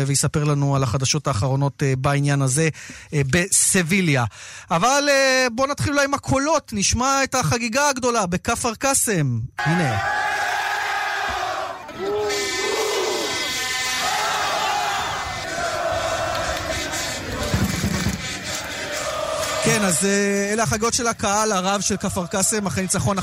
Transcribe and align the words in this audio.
ויספר 0.00 0.44
לנו 0.44 0.76
על 0.76 0.82
החדשות 0.82 1.26
האחרונות 1.26 1.82
בעניין 1.98 2.42
הזה 2.42 2.68
בסביליה. 3.12 4.24
אבל 4.70 5.08
בואו 5.52 5.68
נתחיל 5.70 5.92
אולי 5.92 6.04
עם 6.04 6.14
הקולות, 6.14 6.72
נשמע 6.72 7.24
את 7.24 7.34
החגיגה 7.34 7.88
הגדולה 7.88 8.26
בכפר 8.26 8.74
קאסם. 8.74 9.38
הנה. 9.58 10.23
כן, 19.64 19.82
אז 19.82 20.04
אה, 20.04 20.52
אלה 20.52 20.62
החגות 20.62 20.94
של 20.94 21.06
הקהל 21.06 21.52
הרב 21.52 21.80
של 21.80 21.96
כפר 21.96 22.26
קאסם, 22.26 22.66
אחרי 22.66 22.82
ניצחון 22.82 23.18
1-0 23.18 23.22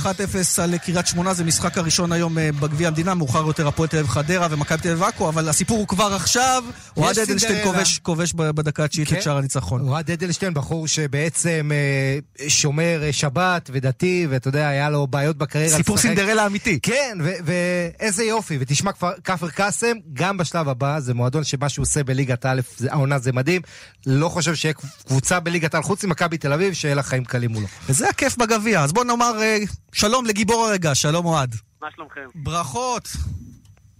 על 0.61 0.77
קריית 0.77 1.07
שמונה, 1.07 1.33
זה 1.33 1.43
משחק 1.43 1.77
הראשון 1.77 2.11
היום 2.11 2.37
אה, 2.37 2.49
בגביע 2.59 2.87
המדינה, 2.87 3.13
מאוחר 3.13 3.47
יותר 3.47 3.67
הפועל 3.67 3.89
תל 3.89 3.97
אביב 3.97 4.09
חדרה 4.09 4.47
ומכבי 4.51 4.81
תל 4.81 4.89
אביב 4.89 5.03
עכו, 5.03 5.29
אבל 5.29 5.49
הסיפור 5.49 5.77
הוא 5.77 5.87
כבר 5.87 6.13
עכשיו, 6.13 6.63
אוהד 6.97 7.19
אדלשטיין 7.19 7.63
כובש, 7.63 7.99
כובש 7.99 8.33
בדקה 8.33 8.83
התשיעית 8.83 9.09
כן. 9.09 9.15
את 9.15 9.21
שער 9.21 9.37
הניצחון. 9.37 9.81
אוהד 9.81 10.11
אדלשטיין, 10.11 10.53
בחור 10.53 10.87
שבעצם 10.87 11.71
אה, 11.73 12.49
שומר 12.49 13.01
שבת 13.11 13.69
ודתי, 13.73 14.27
ואתה 14.29 14.47
יודע, 14.47 14.67
היה 14.67 14.89
לו 14.89 15.07
בעיות 15.07 15.37
בקריירה. 15.37 15.77
סיפור 15.77 15.97
סינדרלה 15.97 16.45
אמיתי. 16.45 16.79
כן, 16.83 17.17
ואיזה 17.45 18.23
יופי, 18.23 18.57
ותשמע, 18.59 18.91
כפר 19.23 19.49
קאסם, 19.49 19.97
גם 20.13 20.37
בשלב 20.37 20.69
הבא, 20.69 20.99
זה 20.99 21.13
מועדון 21.13 21.43
שמה 21.43 21.69
שהוא 21.69 21.83
עושה 21.83 22.03
בליגת 22.03 22.45
א', 22.45 22.61
העונה 22.89 23.19
זה 23.19 23.31
מדהים, 23.31 23.61
לא 24.05 24.29
חושב 24.29 24.55
שיהיה 24.55 24.73
קבוצה 25.07 25.39
בליגת 25.39 25.75
א', 25.75 25.81
חוץ 25.81 26.03
ממכבי 26.03 26.30
תל 26.37 26.53
אביב, 26.53 26.73
שיהיה 26.73 26.95
לה 26.95 27.03
חיים 27.03 27.25
קלים 27.25 27.51
מולו. 27.51 27.67
וזה 27.85 28.09
הכיף 28.09 28.37
בגביע. 28.37 28.83
אז 28.83 28.93
בוא 28.93 29.03
נאמר 29.03 29.41
אה, 29.41 29.57
שלום 29.93 30.25
לגיבור 30.25 30.67
הרגע, 30.67 30.95
שלום 30.95 31.25
אוהד. 31.25 31.55
מה 31.81 31.87
שלומכם? 31.95 32.21
ברכות. 32.35 33.09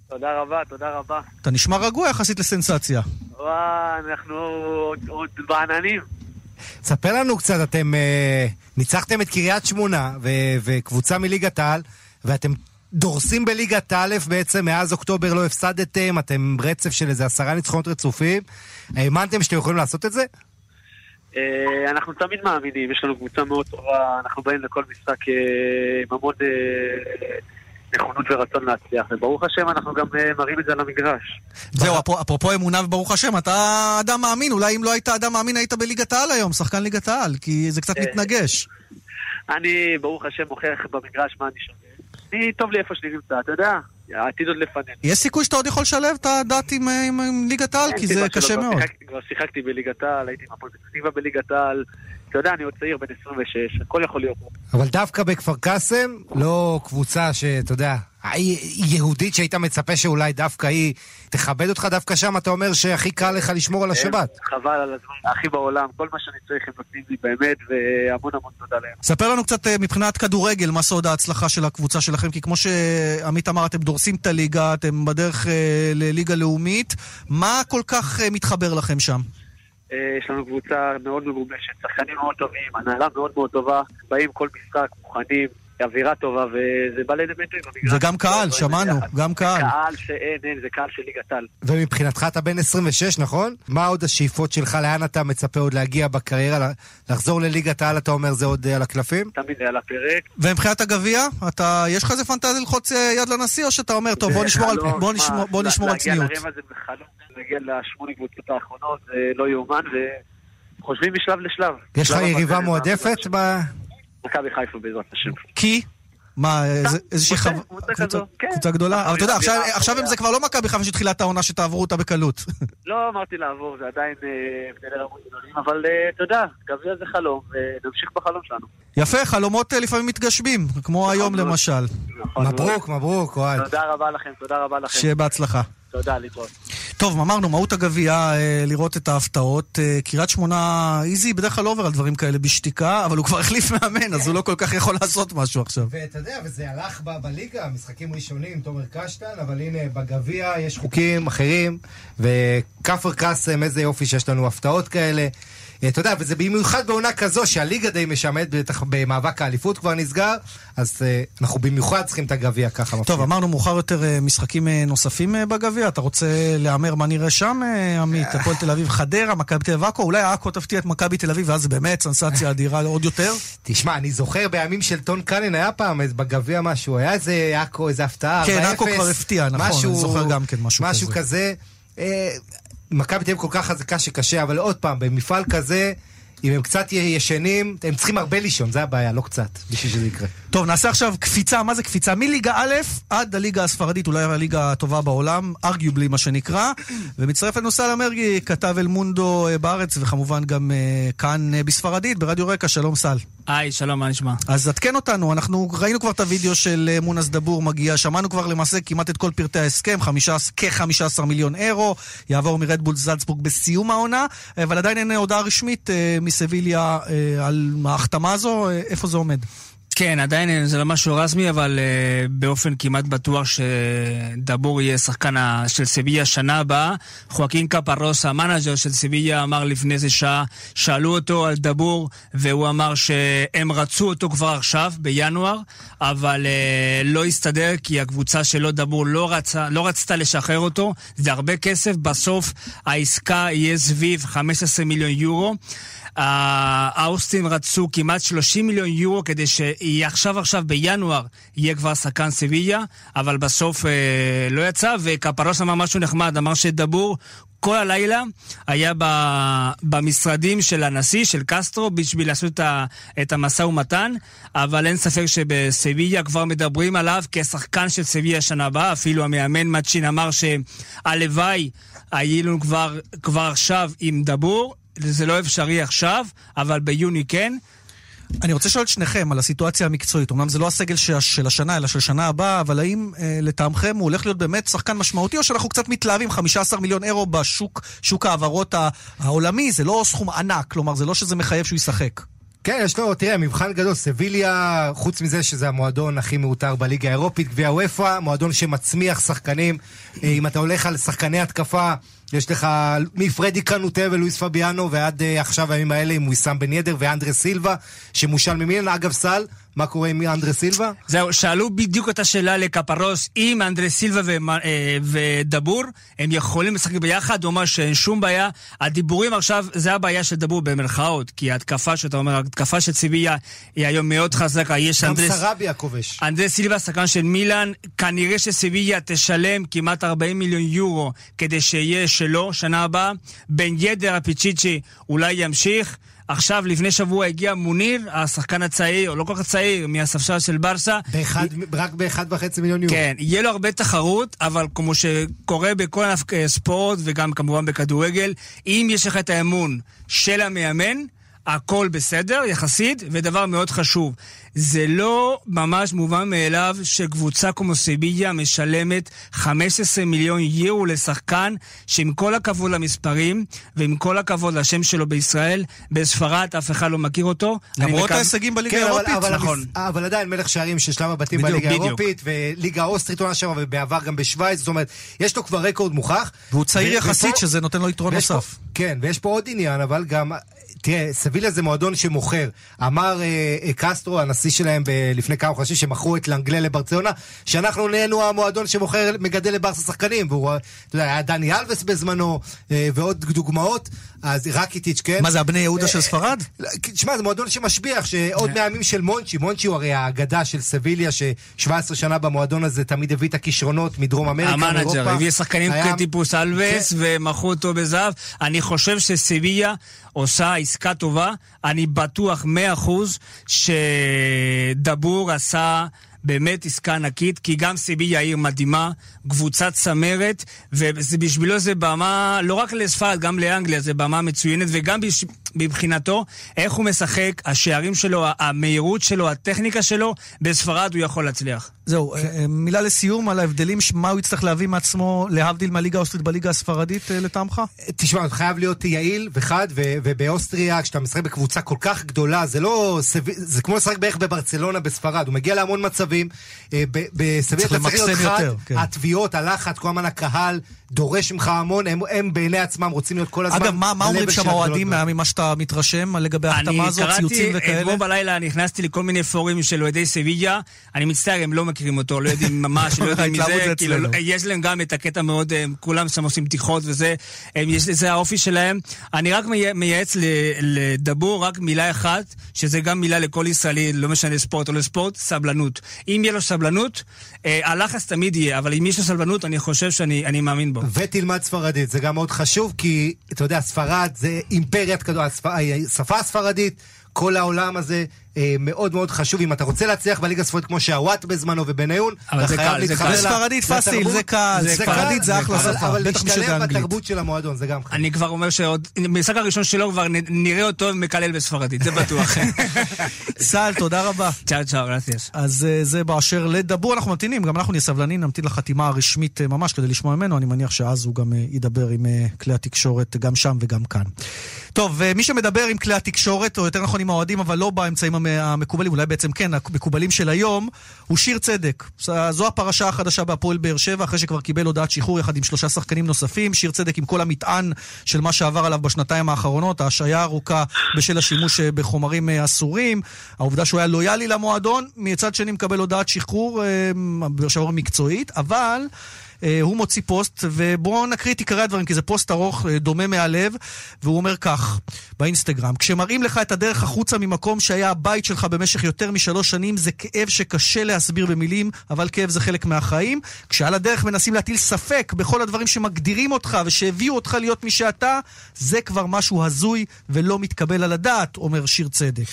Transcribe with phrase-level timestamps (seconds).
[0.09, 1.21] תודה רבה, תודה רבה.
[1.41, 3.02] אתה נשמע רגוע יחסית לסנסציה.
[3.38, 6.02] וואי, אנחנו עוד, עוד בעננים.
[6.84, 11.82] ספר לנו קצת, אתם אה, ניצחתם את קריית שמונה ו- וקבוצה מליגת העל,
[12.26, 12.51] ואתם
[12.93, 18.43] דורסים בליגת א' בעצם, מאז אוקטובר לא הפסדתם, אתם רצף של איזה עשרה ניצחונות רצופים.
[18.95, 20.23] האמנתם שאתם יכולים לעשות את זה?
[21.37, 26.18] אה, אנחנו תמיד מאמינים, יש לנו קבוצה מאוד טובה, אנחנו באים לכל משחק אה, עם
[26.18, 27.38] המון אה,
[27.96, 30.05] נכונות ורצון להצליח, וברוך השם אנחנו גם
[30.38, 31.41] מראים את זה על המגרש.
[31.71, 33.51] זהו, אפרופו אמונה וברוך השם, אתה
[33.99, 37.35] אדם מאמין, אולי אם לא היית אדם מאמין היית בליגת העל היום, שחקן ליגת העל,
[37.41, 38.68] כי זה קצת מתנגש.
[39.49, 41.91] אני, ברוך השם, מוכיח במגרש מה אני שווה.
[42.34, 43.79] אני, טוב לי איפה שאני נמצא, אתה יודע,
[44.15, 44.98] העתיד עוד לפנינו.
[45.04, 47.90] יש סיכוי שאתה עוד יכול לשלב את הדת עם, עם, עם ליגת העל?
[47.98, 48.81] כי זה קשה מאוד.
[49.07, 51.84] כבר שיחקתי בליגת העל, הייתי עם הפועל פתח בליגת העל.
[52.29, 54.37] אתה יודע, אני עוד צעיר, בן 26, הכל יכול להיות.
[54.73, 57.95] אבל דווקא בכפר קאסם, לא קבוצה שאתה יודע,
[58.89, 60.93] יהודית שהיית מצפה שאולי דווקא היא
[61.29, 64.38] תכבד אותך, דווקא שם אתה אומר שהכי קל לך לשמור על השבת.
[64.44, 68.51] חבל על הזמן, הכי בעולם, כל מה שאני צריך הם נותנים לי באמת, והמון המון
[68.59, 68.94] תודה להם.
[69.03, 73.49] ספר לנו קצת אה, מבחינת כדורגל, מה סוד ההצלחה של הקבוצה שלכם, כי כמו שעמית
[73.49, 76.95] אמר, אתם דורסים את הליגה, אתם בדרך אה, לליגה לאומית,
[77.29, 79.19] מה כל כך אה, מתחבר לכם שם?
[80.19, 84.87] יש לנו קבוצה מאוד מגובשת, שחקנים מאוד טובים, הנהלה מאוד מאוד טובה, באים כל משחק
[85.01, 85.47] מוכנים,
[85.83, 87.93] אווירה טובה, וזה בא לידי ביטוי במגרש.
[87.93, 89.61] וגם קהל, שמענו, גם קהל.
[89.61, 91.47] קהל שאין, אין, זה קהל של ליגת העל.
[91.63, 93.55] ומבחינתך אתה בן 26, נכון?
[93.67, 94.77] מה עוד השאיפות שלך?
[94.81, 96.71] לאן אתה מצפה עוד להגיע בקריירה?
[97.09, 99.29] לחזור לליגת העל, אתה אומר, זה עוד אה, על הקלפים?
[99.33, 100.23] תמיד זה על הפרק.
[100.37, 104.31] ומבחינת הגביע, אתה, יש לך איזה פנטזיה ללחוץ אה, יד לנשיא, או שאתה אומר, טוב,
[104.45, 104.77] נשמור על,
[105.49, 106.29] בוא נשמור על צניעות?
[106.29, 109.81] להגיע לרבע זה בחלום, להגיע לשמונה קבוצות האחרונות, זה לא יאומן,
[110.79, 111.73] וחושבים משלב לשלב.
[111.97, 113.37] יש לך יריבה מועדפת ב...
[114.25, 115.31] מכבי חיפה בעזרת השם.
[115.55, 115.81] כי?
[116.37, 116.63] מה,
[117.11, 117.57] איזושהי כן.
[118.51, 119.05] קבוצה גדולה?
[119.07, 119.35] אבל אתה יודע,
[119.73, 122.41] עכשיו אם זה כבר לא מכבי חיפה שתחילת העונה שתעברו אותה בקלות.
[122.87, 124.29] לא אמרתי לעבור, זה עדיין אה,
[124.69, 128.67] הבדלי רמות גדולים, אבל אה, אתה יודע, גביע זה חלום, ונמשיך בחלום שלנו.
[128.97, 131.83] יפה, חלומות אה, לפעמים מתגשמים, כמו נכון היום למשל.
[132.19, 133.63] נכון מברוק, מברוק, אוהד.
[133.63, 134.99] תודה רבה לכם, תודה רבה לכם.
[134.99, 135.61] שיהיה בהצלחה.
[135.91, 136.50] תודה, להתראות.
[136.97, 139.79] טוב, אמרנו, מהות הגביע, אה, לראות את ההפתעות.
[139.81, 143.40] אה, קריית שמונה, איזי בדרך כלל לא עובר על דברים כאלה בשתיקה, אבל הוא כבר
[143.40, 145.88] החליף מאמן, אז הוא לא כל כך יכול לעשות משהו עכשיו.
[145.90, 151.78] ואתה יודע, וזה הלך בליגה, משחקים ראשונים, תומר קשטן, אבל הנה, בגביע יש חוקים אחרים,
[152.19, 155.28] וכפר קאסם, איזה יופי שיש לנו הפתעות כאלה.
[155.87, 160.33] אתה יודע, וזה במיוחד בעונה כזו שהליגה די משעמדת, בטח במאבק האליפות כבר נסגר,
[160.77, 162.91] אז uh, אנחנו במיוחד צריכים את הגביע ככה.
[162.91, 163.19] טוב, מפחיד.
[163.19, 166.25] אמרנו מאוחר יותר uh, משחקים נוספים בגביע, אתה רוצה
[166.57, 167.61] להמר מה נראה שם,
[168.01, 168.35] עמית?
[168.35, 171.49] הפועל תל אביב חדרה, מכבי תל אביב עכו, אולי עכו תפתיע את מכבי תל אביב,
[171.49, 173.33] ואז באמת סנסציה אדירה עוד יותר?
[173.63, 178.03] תשמע, אני זוכר בימים של טון קאלן היה פעם בגביע משהו, היה איזה עכו, איזה
[178.03, 180.91] הפתעה, כן, עכו כבר הפתיע, נכון, אני זוכר גם כן משהו כזה.
[180.91, 181.53] משהו כזה.
[182.91, 185.94] מכבי תל אביב כל כך חזקה שקשה, אבל עוד פעם, במפעל כזה...
[186.44, 190.28] אם הם קצת ישנים, הם צריכים הרבה לישון, זה הבעיה, לא קצת, בשביל שזה יקרה.
[190.50, 192.16] טוב, נעשה עכשיו קפיצה, מה זה קפיצה?
[192.16, 192.74] מליגה א'
[193.09, 196.72] עד הליגה הספרדית, אולי הליגה הטובה בעולם, ארגיובלי מה שנקרא,
[197.19, 202.20] ומצטרף לנו סלאם מרגי, כתב אל מונדו אה, בארץ, וכמובן גם uh, כאן uh, בספרדית,
[202.20, 203.17] ברדיו רקע, שלום סל.
[203.47, 204.34] היי, שלום, מה נשמע?
[204.47, 208.47] אז עדכן אותנו, אנחנו ראינו כבר את הוידאו של uh, מונס דבור מגיע, שמענו כבר
[208.47, 209.97] למעשה כמעט את כל פרטי ההסכם,
[210.58, 211.96] כ-15 מיליון אירו,
[212.29, 214.26] יעבור מרדבול זלצבורג בסיום העונה,
[214.64, 217.09] אבל עדיין אין הודעה רשמית uh, מסביליה uh,
[217.41, 219.39] על ההחתמה הזו, uh, איפה זה עומד?
[219.95, 225.35] כן, עדיין זה לא משהו רסמי, אבל uh, באופן כמעט בטוח שדבור יהיה שחקן
[225.67, 226.95] של סביה שנה הבאה.
[227.29, 230.43] חואקין קפרוס, המנאג'ר של סביה, אמר לפני איזה שעה,
[230.75, 235.57] שאלו אותו על דבור, והוא אמר שהם רצו אותו כבר עכשיו, בינואר,
[236.01, 240.93] אבל uh, לא הסתדר כי הקבוצה שלו, דבור, לא, רצה, לא רצתה לשחרר אותו.
[241.16, 242.53] זה הרבה כסף, בסוף
[242.85, 245.55] העסקה יהיה סביב 15 מיליון יורו.
[246.16, 251.23] האוסטים רצו כמעט 30 מיליון יורו כדי שעכשיו עכשיו בינואר
[251.58, 252.79] יהיה כבר שחקן סביליה,
[253.16, 253.91] אבל בסוף אה,
[254.52, 257.18] לא יצא, וקפרוס אמר משהו נחמד, אמר שדבור
[257.62, 258.24] כל הלילה
[258.68, 259.06] היה ב,
[259.84, 262.60] במשרדים של הנשיא, של קסטרו, בשביל לעשות
[263.22, 264.13] את המשא ומתן,
[264.56, 270.06] אבל אין ספק שבסביליה כבר מדברים עליו כשחקן של סביליה שנה הבאה, אפילו המאמן מצ'ין
[270.06, 271.69] אמר שהלוואי
[272.12, 276.26] היינו כבר, כבר עכשיו עם דבור, זה לא אפשרי עכשיו,
[276.58, 277.58] אבל ביוני כן.
[278.44, 280.32] אני רוצה לשאול את שניכם על הסיטואציה המקצועית.
[280.32, 281.12] אמנם זה לא הסגל ש...
[281.12, 284.98] של השנה, אלא של שנה הבאה, אבל האם אה, לטעמכם הוא הולך להיות באמת שחקן
[284.98, 288.76] משמעותי, או שאנחנו קצת מתלהבים 15 מיליון אירו בשוק שוק ההעברות
[289.20, 289.72] העולמי?
[289.72, 292.22] זה לא סכום ענק, כלומר, זה לא שזה מחייב שהוא ישחק.
[292.64, 297.48] כן, יש לו, תראה, מבחן גדול, סביליה, חוץ מזה שזה המועדון הכי מעוטר בליגה האירופית,
[297.48, 299.78] גביע וופא, מועדון שמצמיח שחקנים.
[300.24, 301.94] אה, אם אתה הולך על שחקני התקפה,
[302.33, 302.68] יש לך
[303.16, 307.75] מפרדי קנוטה ולואיס פביאנו, ועד uh, עכשיו הימים האלה עם וויסאם בן ידר ואנדרה סילבה,
[308.13, 308.88] שמושל ממילן.
[308.88, 309.45] אגב, סל,
[309.76, 310.92] מה קורה עם אנדרה סילבה?
[311.08, 314.22] זהו, שאלו בדיוק את השאלה לקפרוס, אם אנדרה סילבה.
[314.64, 315.84] אה, ודבור,
[316.20, 318.50] הם יכולים לשחק ביחד, הוא אמר שאין שום בעיה.
[318.82, 323.36] הדיבורים עכשיו, זה הבעיה של דבור במרכאות, כי ההתקפה שאתה אומר, ההתקפה של ציביה
[323.76, 324.78] היא היום מאוד חזקה.
[324.78, 325.32] יש גם אנדרס...
[325.32, 326.20] סרביה כובש.
[326.24, 332.54] אנדרה סילבה, שחקן של מילאן, כנראה שסיביה תשלם כמעט 40 מיליון יורו כדי שיהיה שלו
[332.54, 333.12] שנה הבאה.
[333.50, 335.98] בן ידר הפיצ'יצ'י אולי ימשיך.
[336.31, 341.00] עכשיו, לפני שבוע הגיע מוניר, השחקן הצעיר, או לא כל כך צעיר, מהספסל של ברסה.
[341.12, 341.66] באחד, י...
[341.74, 342.95] רק ב-1.5 מיליון יורו.
[342.95, 346.06] כן, יהיה לו הרבה תחרות, אבל כמו שקורה בכל
[346.45, 348.33] הספורט, וגם כמובן בכדורגל,
[348.68, 350.98] אם יש לך את האמון של המאמן,
[351.48, 354.16] הכל בסדר, יחסית, ודבר מאוד חשוב,
[354.56, 361.54] זה לא ממש מובן מאליו שקבוצה כמו סיביליה משלמת 15 מיליון יורו לשחקן
[361.88, 363.46] שעם כל הכבוד למספרים
[363.76, 367.60] ועם כל הכבוד לשם שלו בישראל, בספרד אף אחד לא מכיר אותו.
[367.78, 369.10] למרות ההישגים בליגה כן, האירופית.
[369.16, 369.66] אבל, נכון.
[369.76, 374.16] אבל עדיין מלך שערים של שלב הבתים בליגה האירופית, וליגה האוסטרית עונה שם, ובעבר גם
[374.16, 374.90] בשוויץ, זאת אומרת,
[375.20, 376.32] יש לו כבר רקורד מוכח.
[376.52, 378.56] והוא צעיר יחסית, שזה נותן לו יתרון נוסף.
[378.74, 380.32] כן, ויש פה עוד עניין, אבל גם
[380.81, 382.50] תראה, סביליה זה מועדון שמוכר.
[382.83, 387.10] אמר אה, אה, קסטרו, הנשיא שלהם ב- לפני כמה חודשים, שמכרו את לנגלה לברצלונה,
[387.45, 390.28] שאנחנו נהיינו המועדון שמוכר, מגדל לברסה שחקנים.
[390.30, 392.39] והוא, אתה יודע, היה דני אלווס בזמנו,
[392.72, 393.89] אה, ועוד דוגמאות.
[394.24, 395.19] אז רקיטיץ', כן.
[395.22, 396.44] מה זה, הבני יהודה של ספרד?
[396.81, 398.51] תשמע, זה מועדון שמשביח, שעוד.
[398.51, 403.30] מהימים של מונצ'י, מונצ'י הוא הרי האגדה של סביליה, ש-17 שנה במועדון הזה תמיד הביא
[403.30, 404.80] את הכישרונות מדרום אמריקה, מאירופה.
[404.80, 407.00] המנג'ר, הביא שחקנים כטיפוס אלווס, כן.
[407.00, 408.13] ומכרו אותו בזהב.
[408.42, 409.74] אני חושב שסביליה
[410.13, 411.34] עושה עסקה טובה.
[411.63, 415.86] אני בטוח מאה אחוז שדבור עשה...
[416.24, 418.92] באמת עסקה ענקית, כי גם סיביה עיר מדהימה,
[419.30, 425.00] קבוצת צמרת, ובשבילו זה במה, לא רק לספרד, גם לאנגליה, זה במה מצוינת, וגם
[425.56, 426.25] מבחינתו,
[426.57, 431.71] איך הוא משחק, השערים שלו, המהירות שלו, הטכניקה שלו, בספרד הוא יכול להצליח.
[431.86, 436.24] זהו, אה, אה, מילה לסיום על ההבדלים, מה הוא יצטרך להביא מעצמו, להבדיל מהליגה האוסטרית
[436.24, 437.62] בליגה הספרדית, אה, לטעמך?
[437.95, 443.00] תשמע, אתה חייב להיות יעיל וחד, ובאוסטריה, כשאתה משחק בקבוצה כל כך גדולה, זה לא,
[443.25, 446.30] זה כמו לשחק בערך בברצלונה בספרד, הוא מגיע להמון מצבים,
[447.13, 448.77] בסביר אתה צריך להיות חד, כן.
[448.77, 450.59] התביעות, הלחץ, כל הזמן הקהל
[450.92, 453.62] דורש ממך המון, הם, הם בעיני עצמם רוצים להיות כל הזמן...
[453.62, 457.56] אגב, מה, מה אומרים שם האוהדים ממה שאתה מתרשם לגבי ההחתמה הזאת, ציוצים וכאלה?
[457.56, 460.60] אני קראתי, אתמול בלילה נכנסתי לכל מיני פורומים של אוהדי סביליה,
[460.96, 464.62] אני מצטער, הם לא מכירים אותו, לא יודעים ממש, לא יודעים מזה, כאילו, יש להם
[464.62, 467.15] גם את הקטע מאוד, הם, כולם שם עושים בדיחות וזה,
[467.56, 468.80] הם, יש לזה האופי שלהם.
[469.13, 470.18] אני רק מייעץ
[470.62, 475.15] לדבור רק מילה אחת, שזה גם מילה לכל ישראלי, לא משנה ספורט או לא ספורט,
[475.15, 475.82] סבלנות.
[476.08, 477.04] אם יהיה לו סבלנות,
[477.46, 480.81] אה, הלחץ תמיד יהיה, אבל אם יש לו סבלנות, אני חושב שאני מאמין בו.
[480.94, 486.82] ותלמד ספרדית, זה גם מאוד חשוב, כי אתה יודע, ספרד זה אימפריית כדור, השפה הספרדית,
[487.14, 489.42] כל העולם הזה אה, מאוד מאוד חשוב.
[489.42, 494.10] אם אתה רוצה להצליח בליגה הספרדית כמו שהוואט בזמנו ובניון, אתה חייב להתחבר בספרדית פאסיל,
[494.10, 497.94] זה קל, ספרדית זה אחלה שפה, אבל להשתלב בתרבות של המועדון, זה גם חשוב.
[497.94, 502.38] אני כבר אומר שעוד, במשחק הראשון שלו כבר נראה אותו מקלל בספרדית, זה בטוח.
[503.40, 504.30] סל, תודה רבה.
[504.46, 505.30] צ'או צ'או, גרסיאס.
[505.34, 509.48] אז אה, זה באשר לדבור, אנחנו ממתינים, גם אנחנו נהיה סבלנים, נמתין לחתימה הרשמית אה,
[509.48, 512.06] ממש כדי לשמוע ממנו, אני מניח שאז הוא גם ידבר עם
[512.42, 514.04] כלי התקשורת גם שם וגם כאן.
[514.74, 518.92] טוב, מי שמדבר עם כלי התקשורת, או יותר נכון עם האוהדים, אבל לא באמצעים המקובלים,
[518.92, 520.70] אולי בעצם כן, המקובלים של היום,
[521.08, 521.84] הוא שיר צדק.
[522.30, 526.06] זו הפרשה החדשה בהפועל באר שבע, אחרי שכבר קיבל הודעת שחרור יחד עם שלושה שחקנים
[526.06, 526.54] נוספים.
[526.54, 527.72] שיר צדק עם כל המטען
[528.06, 530.63] של מה שעבר עליו בשנתיים האחרונות, ההשעיה הארוכה
[530.98, 533.01] בשל השימוש אה, בחומרים אה, אסורים,
[533.40, 536.63] העובדה שהוא היה לויאלי למועדון, מצד שני מקבל הודעת שחרור,
[537.32, 538.82] באר שבע מקצועית, אבל...
[539.43, 543.07] אה, הוא מוציא פוסט, ובואו נקריא את עיקרי הדברים, כי זה פוסט ארוך, אה, דומה
[543.07, 543.53] מהלב,
[544.03, 544.79] והוא אומר כך,
[545.19, 549.91] באינסטגרם, כשמראים לך את הדרך החוצה ממקום שהיה הבית שלך במשך יותר משלוש שנים, זה
[549.91, 553.21] כאב שקשה להסביר במילים, אבל כאב זה חלק מהחיים.
[553.50, 558.19] כשעל הדרך מנסים להטיל ספק בכל הדברים שמגדירים אותך ושהביאו אותך להיות מי שאתה,
[558.55, 562.27] זה כבר משהו הזוי ולא מתקבל על הדעת, אומר שיר צדק.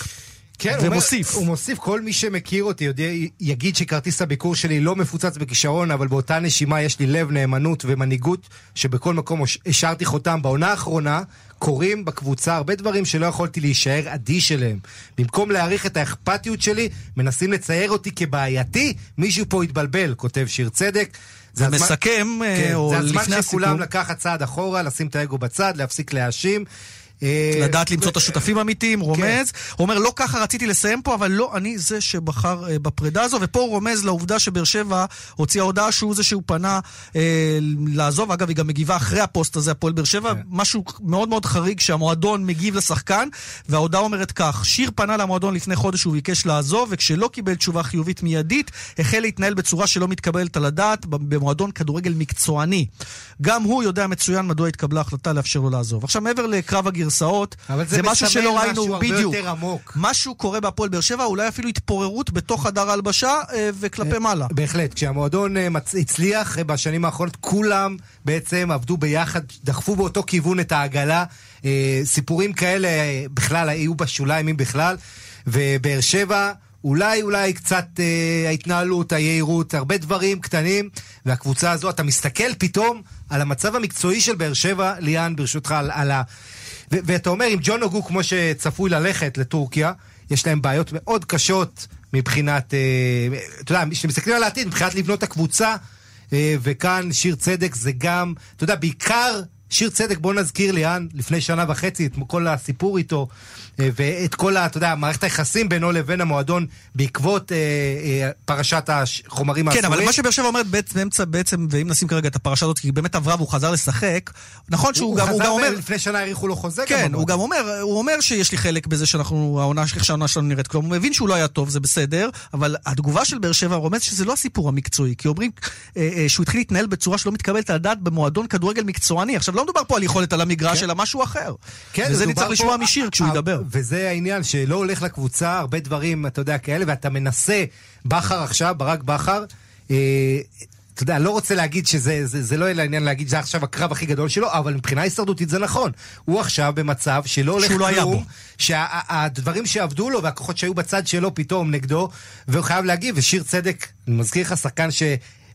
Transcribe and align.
כן, 0.59 0.77
ומוסיף. 0.81 1.31
הוא, 1.31 1.39
הוא 1.39 1.47
מוסיף, 1.47 1.77
כל 1.77 2.01
מי 2.01 2.13
שמכיר 2.13 2.63
אותי 2.63 2.83
יודע, 2.83 3.03
יגיד 3.39 3.75
שכרטיס 3.75 4.21
הביקור 4.21 4.55
שלי 4.55 4.79
לא 4.79 4.95
מפוצץ 4.95 5.37
בכישרון, 5.37 5.91
אבל 5.91 6.07
באותה 6.07 6.39
נשימה 6.39 6.81
יש 6.81 6.99
לי 6.99 7.07
לב, 7.07 7.31
נאמנות 7.31 7.83
ומנהיגות, 7.87 8.49
שבכל 8.75 9.13
מקום 9.13 9.43
השארתי 9.65 10.05
חותם. 10.05 10.41
בעונה 10.41 10.67
האחרונה 10.67 11.21
קורים 11.59 12.05
בקבוצה 12.05 12.55
הרבה 12.55 12.75
דברים 12.75 13.05
שלא 13.05 13.25
יכולתי 13.25 13.61
להישאר 13.61 14.03
אדיש 14.13 14.51
אליהם. 14.51 14.79
במקום 15.17 15.51
להעריך 15.51 15.85
את 15.85 15.97
האכפתיות 15.97 16.61
שלי, 16.61 16.89
מנסים 17.17 17.53
לצייר 17.53 17.91
אותי 17.91 18.11
כבעייתי, 18.11 18.93
מישהו 19.17 19.45
פה 19.49 19.63
התבלבל, 19.63 20.13
כותב 20.17 20.45
שיר 20.47 20.69
צדק. 20.69 21.17
זה 21.53 21.69
מסכם, 21.69 22.27
אה, 22.43 22.63
כן, 22.63 22.73
או 22.73 22.93
לפני 22.93 23.09
הסיכום. 23.09 23.15
זה 23.15 23.25
הזמן 23.25 23.41
שכולם 23.41 23.79
לקחת 23.79 24.17
צעד 24.17 24.41
אחורה, 24.41 24.81
לשים 24.81 25.07
את 25.07 25.15
האגו 25.15 25.37
בצד, 25.37 25.73
להפסיק 25.77 26.13
להאשים. 26.13 26.65
אה, 27.23 27.59
לדעת 27.61 27.91
למצוא 27.91 28.11
את 28.11 28.17
השותפים 28.17 28.57
האמיתיים, 28.57 28.99
רומז. 28.99 29.51
כן. 29.51 29.59
הוא 29.77 29.83
אומר, 29.83 29.99
לא 29.99 30.13
ככה 30.15 30.43
רציתי 30.43 30.67
לסיים 30.67 31.01
פה, 31.01 31.15
אבל 31.15 31.31
לא 31.31 31.51
אני 31.57 31.77
זה 31.77 32.01
שבחר 32.01 32.69
אה, 32.69 32.79
בפרידה 32.79 33.21
הזו, 33.23 33.37
ופה 33.41 33.59
הוא 33.59 33.69
רומז 33.69 34.05
לעובדה 34.05 34.39
שבאר 34.39 34.63
שבע 34.63 35.05
הוציאה 35.35 35.63
הודעה 35.63 35.91
שהוא 35.91 36.15
זה 36.15 36.23
שהוא 36.23 36.43
פנה 36.45 36.79
אה, 37.15 37.59
לעזוב. 37.87 38.31
אגב, 38.31 38.49
היא 38.49 38.55
גם 38.55 38.67
מגיבה 38.67 38.95
אחרי 38.95 39.19
הפוסט 39.19 39.55
הזה, 39.55 39.71
הפועל 39.71 39.93
באר 39.93 40.03
שבע, 40.03 40.33
כן. 40.33 40.41
משהו 40.49 40.83
מאוד 41.01 41.29
מאוד 41.29 41.45
חריג 41.45 41.79
שהמועדון 41.79 42.45
מגיב 42.45 42.75
לשחקן, 42.75 43.27
וההודעה 43.69 44.01
אומרת 44.01 44.31
כך, 44.31 44.65
שיר 44.65 44.91
פנה 44.95 45.17
למועדון 45.17 45.53
לפני 45.53 45.75
חודש 45.75 46.03
הוא 46.03 46.13
ביקש 46.13 46.45
לעזוב, 46.45 46.89
וכשלא 46.91 47.29
קיבל 47.33 47.55
תשובה 47.55 47.83
חיובית 47.83 48.23
מיידית, 48.23 48.71
החל 48.99 49.19
להתנהל 49.19 49.53
בצורה 49.53 49.87
שלא 49.87 50.07
מתקבלת 50.07 50.57
על 50.57 50.65
הדעת 50.65 51.05
במועדון 51.05 51.71
כדורגל 51.71 52.13
מקצועני. 52.13 52.85
גם 53.41 53.63
הוא 53.63 53.83
יודע 53.83 54.07
מצוין 54.07 54.47
מדוע 54.47 54.67
התקבלה 54.67 55.01
החלטה 55.01 55.33
לאפשר 55.33 55.59
לו 55.59 55.69
לעזוב. 55.69 56.03
עכשיו, 56.03 56.21
מעבר 56.21 56.45
לקרב 56.45 56.87
הגיר 56.87 57.08
גרסאות. 57.09 57.55
זה, 57.77 57.83
זה 57.85 58.01
משהו 58.03 58.29
שלא 58.29 58.57
ראינו, 58.57 58.83
משהו 58.83 58.99
בדיוק. 58.99 59.35
יותר 59.35 59.49
עמוק. 59.49 59.93
משהו 59.95 60.35
קורה 60.35 60.59
בהפועל 60.59 60.89
באר 60.89 61.01
שבע, 61.01 61.23
אולי 61.23 61.47
אפילו 61.47 61.69
התפוררות 61.69 62.31
בתוך 62.31 62.67
חדר 62.67 62.89
ההלבשה 62.89 63.41
אה, 63.53 63.69
וכלפי 63.79 64.13
אה, 64.13 64.19
מעלה. 64.19 64.47
בהחלט, 64.51 64.93
כשהמועדון 64.93 65.57
אה, 65.57 65.67
הצליח 65.99 66.59
בשנים 66.59 67.05
האחרונות, 67.05 67.35
כולם 67.35 67.97
בעצם 68.25 68.71
עבדו 68.71 68.97
ביחד, 68.97 69.41
דחפו 69.63 69.95
באותו 69.95 70.23
כיוון 70.23 70.59
את 70.59 70.71
העגלה. 70.71 71.25
סיפורים 72.03 72.53
כאלה 72.53 72.89
בכלל 73.33 73.69
היו 73.69 73.95
בשוליים, 73.95 74.47
אם 74.47 74.57
בכלל. 74.57 74.97
ובאר 75.47 76.01
שבע... 76.01 76.51
אולי, 76.83 77.21
אולי 77.21 77.53
קצת 77.53 77.85
אה, 77.99 78.45
ההתנהלות, 78.47 79.11
היהירות, 79.11 79.73
הרבה 79.73 79.97
דברים 79.97 80.39
קטנים, 80.39 80.89
והקבוצה 81.25 81.71
הזו, 81.71 81.89
אתה 81.89 82.03
מסתכל 82.03 82.53
פתאום 82.57 83.01
על 83.29 83.41
המצב 83.41 83.75
המקצועי 83.75 84.21
של 84.21 84.35
באר 84.35 84.53
שבע, 84.53 84.93
ליאן, 84.99 85.35
ברשותך, 85.35 85.71
על, 85.71 85.91
על, 85.91 86.11
ואתה 86.91 87.29
אומר, 87.29 87.45
אם 87.53 87.59
ג'ון 87.61 87.83
אוגו, 87.83 88.03
כמו 88.03 88.23
שצפוי 88.23 88.89
ללכת 88.89 89.37
לטורקיה, 89.37 89.91
יש 90.31 90.47
להם 90.47 90.61
בעיות 90.61 90.89
מאוד 90.93 91.25
קשות 91.25 91.87
מבחינת, 92.13 92.73
אה, 92.73 93.39
אתה 93.61 93.71
יודע, 93.71 93.83
כשמסתכלים 93.91 94.35
על 94.35 94.43
העתיד, 94.43 94.67
מבחינת 94.67 94.95
לבנות 94.95 95.17
את 95.17 95.23
הקבוצה, 95.23 95.75
אה, 96.33 96.55
וכאן 96.61 97.11
שיר 97.11 97.35
צדק 97.35 97.75
זה 97.75 97.91
גם, 97.97 98.33
אתה 98.55 98.63
יודע, 98.63 98.75
בעיקר 98.75 99.41
שיר 99.69 99.89
צדק, 99.89 100.17
בוא 100.17 100.33
נזכיר 100.33 100.71
ליאן, 100.71 101.07
לפני 101.13 101.41
שנה 101.41 101.65
וחצי, 101.67 102.05
את 102.05 102.11
כל 102.27 102.47
הסיפור 102.47 102.97
איתו, 102.97 103.27
אה, 103.79 103.89
ואת 103.95 104.35
כל, 104.35 104.57
אתה 104.57 104.77
יודע, 104.77 104.95
מערכת 104.95 105.23
היחסים 105.23 105.69
בינו 105.69 105.91
לבין 105.91 106.21
המועדון 106.21 106.65
בעקבות 106.95 107.51
אה, 107.51 107.57
אה, 107.57 108.29
פרשת 108.45 108.89
החומרים 108.89 109.67
האסורים. 109.67 109.89
כן, 109.89 109.93
אבל 109.93 110.05
מה 110.05 110.13
שבאר 110.13 110.31
שבע 110.31 110.47
אומרת 110.47 110.67
באמצע, 110.67 111.25
בעצם, 111.25 111.67
ואם 111.69 111.87
נשים 111.87 112.07
כרגע 112.07 112.27
את 112.27 112.35
הפרשה 112.35 112.65
הזאת, 112.65 112.79
כי 112.79 112.87
היא 112.87 112.93
באמת 112.93 113.15
עברה 113.15 113.35
והוא 113.35 113.47
חזר 113.47 113.71
לשחק, 113.71 114.31
נכון 114.69 114.93
שהוא 114.93 115.17
גם, 115.17 115.27
הוא 115.27 115.39
גם 115.39 115.51
אומר... 115.51 115.69
לפני 115.69 115.99
שנה 115.99 116.19
האריכו 116.19 116.47
לו 116.47 116.55
חוזה 116.55 116.83
כן, 116.85 117.09
גם 117.11 117.19
הוא 117.19 117.27
גם 117.27 117.39
אומר, 117.39 117.79
הוא 117.81 117.97
אומר 117.97 118.21
שיש 118.21 118.51
לי 118.51 118.57
חלק 118.57 118.87
בזה 118.87 119.05
שאנחנו, 119.05 119.57
העונה, 119.61 119.81
איך 119.81 120.05
שהעונה 120.05 120.27
שלנו 120.27 120.47
נראית. 120.47 120.67
כלומר, 120.67 120.87
הוא 120.87 120.95
מבין 120.95 121.13
שהוא 121.13 121.29
לא 121.29 121.33
היה 121.33 121.47
טוב, 121.47 121.69
זה 121.69 121.79
בסדר, 121.79 122.29
אבל 122.53 122.75
התגובה 122.85 123.25
של 123.25 123.37
באר 123.37 123.51
שבע 123.51 123.75
רומז 123.75 124.01
שזה 124.01 124.25
לא 124.25 124.33
הסיפור 124.33 124.69
המקצועי, 124.69 125.15
כי 125.17 125.27
אומרים 125.27 125.51
אה, 125.97 126.09
אה, 126.17 126.29
שהוא 126.29 126.43
התחיל 126.43 126.59
להתנהל 126.59 126.85
בצורה 126.85 127.17
שלא 127.17 127.31
מתקבלת 127.31 127.69
על 127.69 127.75
הדעת 127.75 128.01
במועדון 128.01 128.47
כדורגל 128.47 128.83
מקצועני. 128.83 129.35
עכשיו, 129.35 129.55
לא 129.59 129.63
מדובר 129.63 129.81
פה 129.87 129.97
על 129.97 130.03
יכולת 130.03 130.33
על 130.33 130.41
המגרש, 130.41 130.79
כן. 130.79 130.85
אלא 130.85 130.95
משהו 130.95 131.23
אחר. 131.23 131.53
כן, 131.93 132.07
וזה 132.11 132.25
נצטרך 132.25 132.49
לשמוע 132.49 132.77
משיר 132.77 133.09
כשהוא 133.11 133.27
ידבר. 133.27 133.61
וזה 133.71 134.09
העניין, 134.09 134.43
שלא 134.43 134.75
הולך 134.75 135.01
לקבוצה, 135.01 135.57
הרבה 135.57 135.79
דברים, 135.79 136.25
אתה 136.25 136.41
יודע, 136.41 136.57
כאלה, 136.57 136.85
ואתה 136.87 137.09
מנסה, 137.09 137.63
בכר 138.05 138.43
עכשיו, 138.43 138.75
ברק 138.77 139.03
בכר, 139.03 139.45
אה, 139.91 140.39
אתה 140.93 141.03
יודע, 141.03 141.19
לא 141.19 141.29
רוצה 141.29 141.55
להגיד 141.55 141.87
שזה 141.87 142.25
זה, 142.25 142.43
זה 142.43 142.57
לא 142.57 142.65
יהיה 142.65 142.73
לעניין 142.73 143.03
להגיד 143.03 143.27
שזה 143.27 143.39
עכשיו 143.39 143.63
הקרב 143.63 143.91
הכי 143.91 144.05
גדול 144.05 144.29
שלו, 144.29 144.51
אבל 144.51 144.73
מבחינה 144.73 145.01
הישרדותית 145.01 145.49
זה 145.49 145.59
נכון. 145.59 145.91
הוא 146.25 146.39
עכשיו 146.39 146.73
במצב 146.75 147.21
שלא 147.25 147.51
הולך 147.51 147.71
לא 147.71 147.87
כלום, 147.93 148.23
שהדברים 148.57 149.65
שה, 149.65 149.73
שעבדו 149.73 150.09
לו 150.09 150.23
והכוחות 150.23 150.57
שהיו 150.57 150.73
בצד 150.73 151.07
שלו 151.07 151.35
פתאום 151.35 151.71
נגדו, 151.71 152.09
והוא 152.47 152.63
חייב 152.63 152.85
להגיב, 152.85 153.15
ושיר 153.17 153.43
צדק, 153.43 153.87
אני 154.07 154.15
מזכיר 154.15 154.41
לך, 154.41 154.57
שחקן 154.57 154.91
ש... 154.91 155.03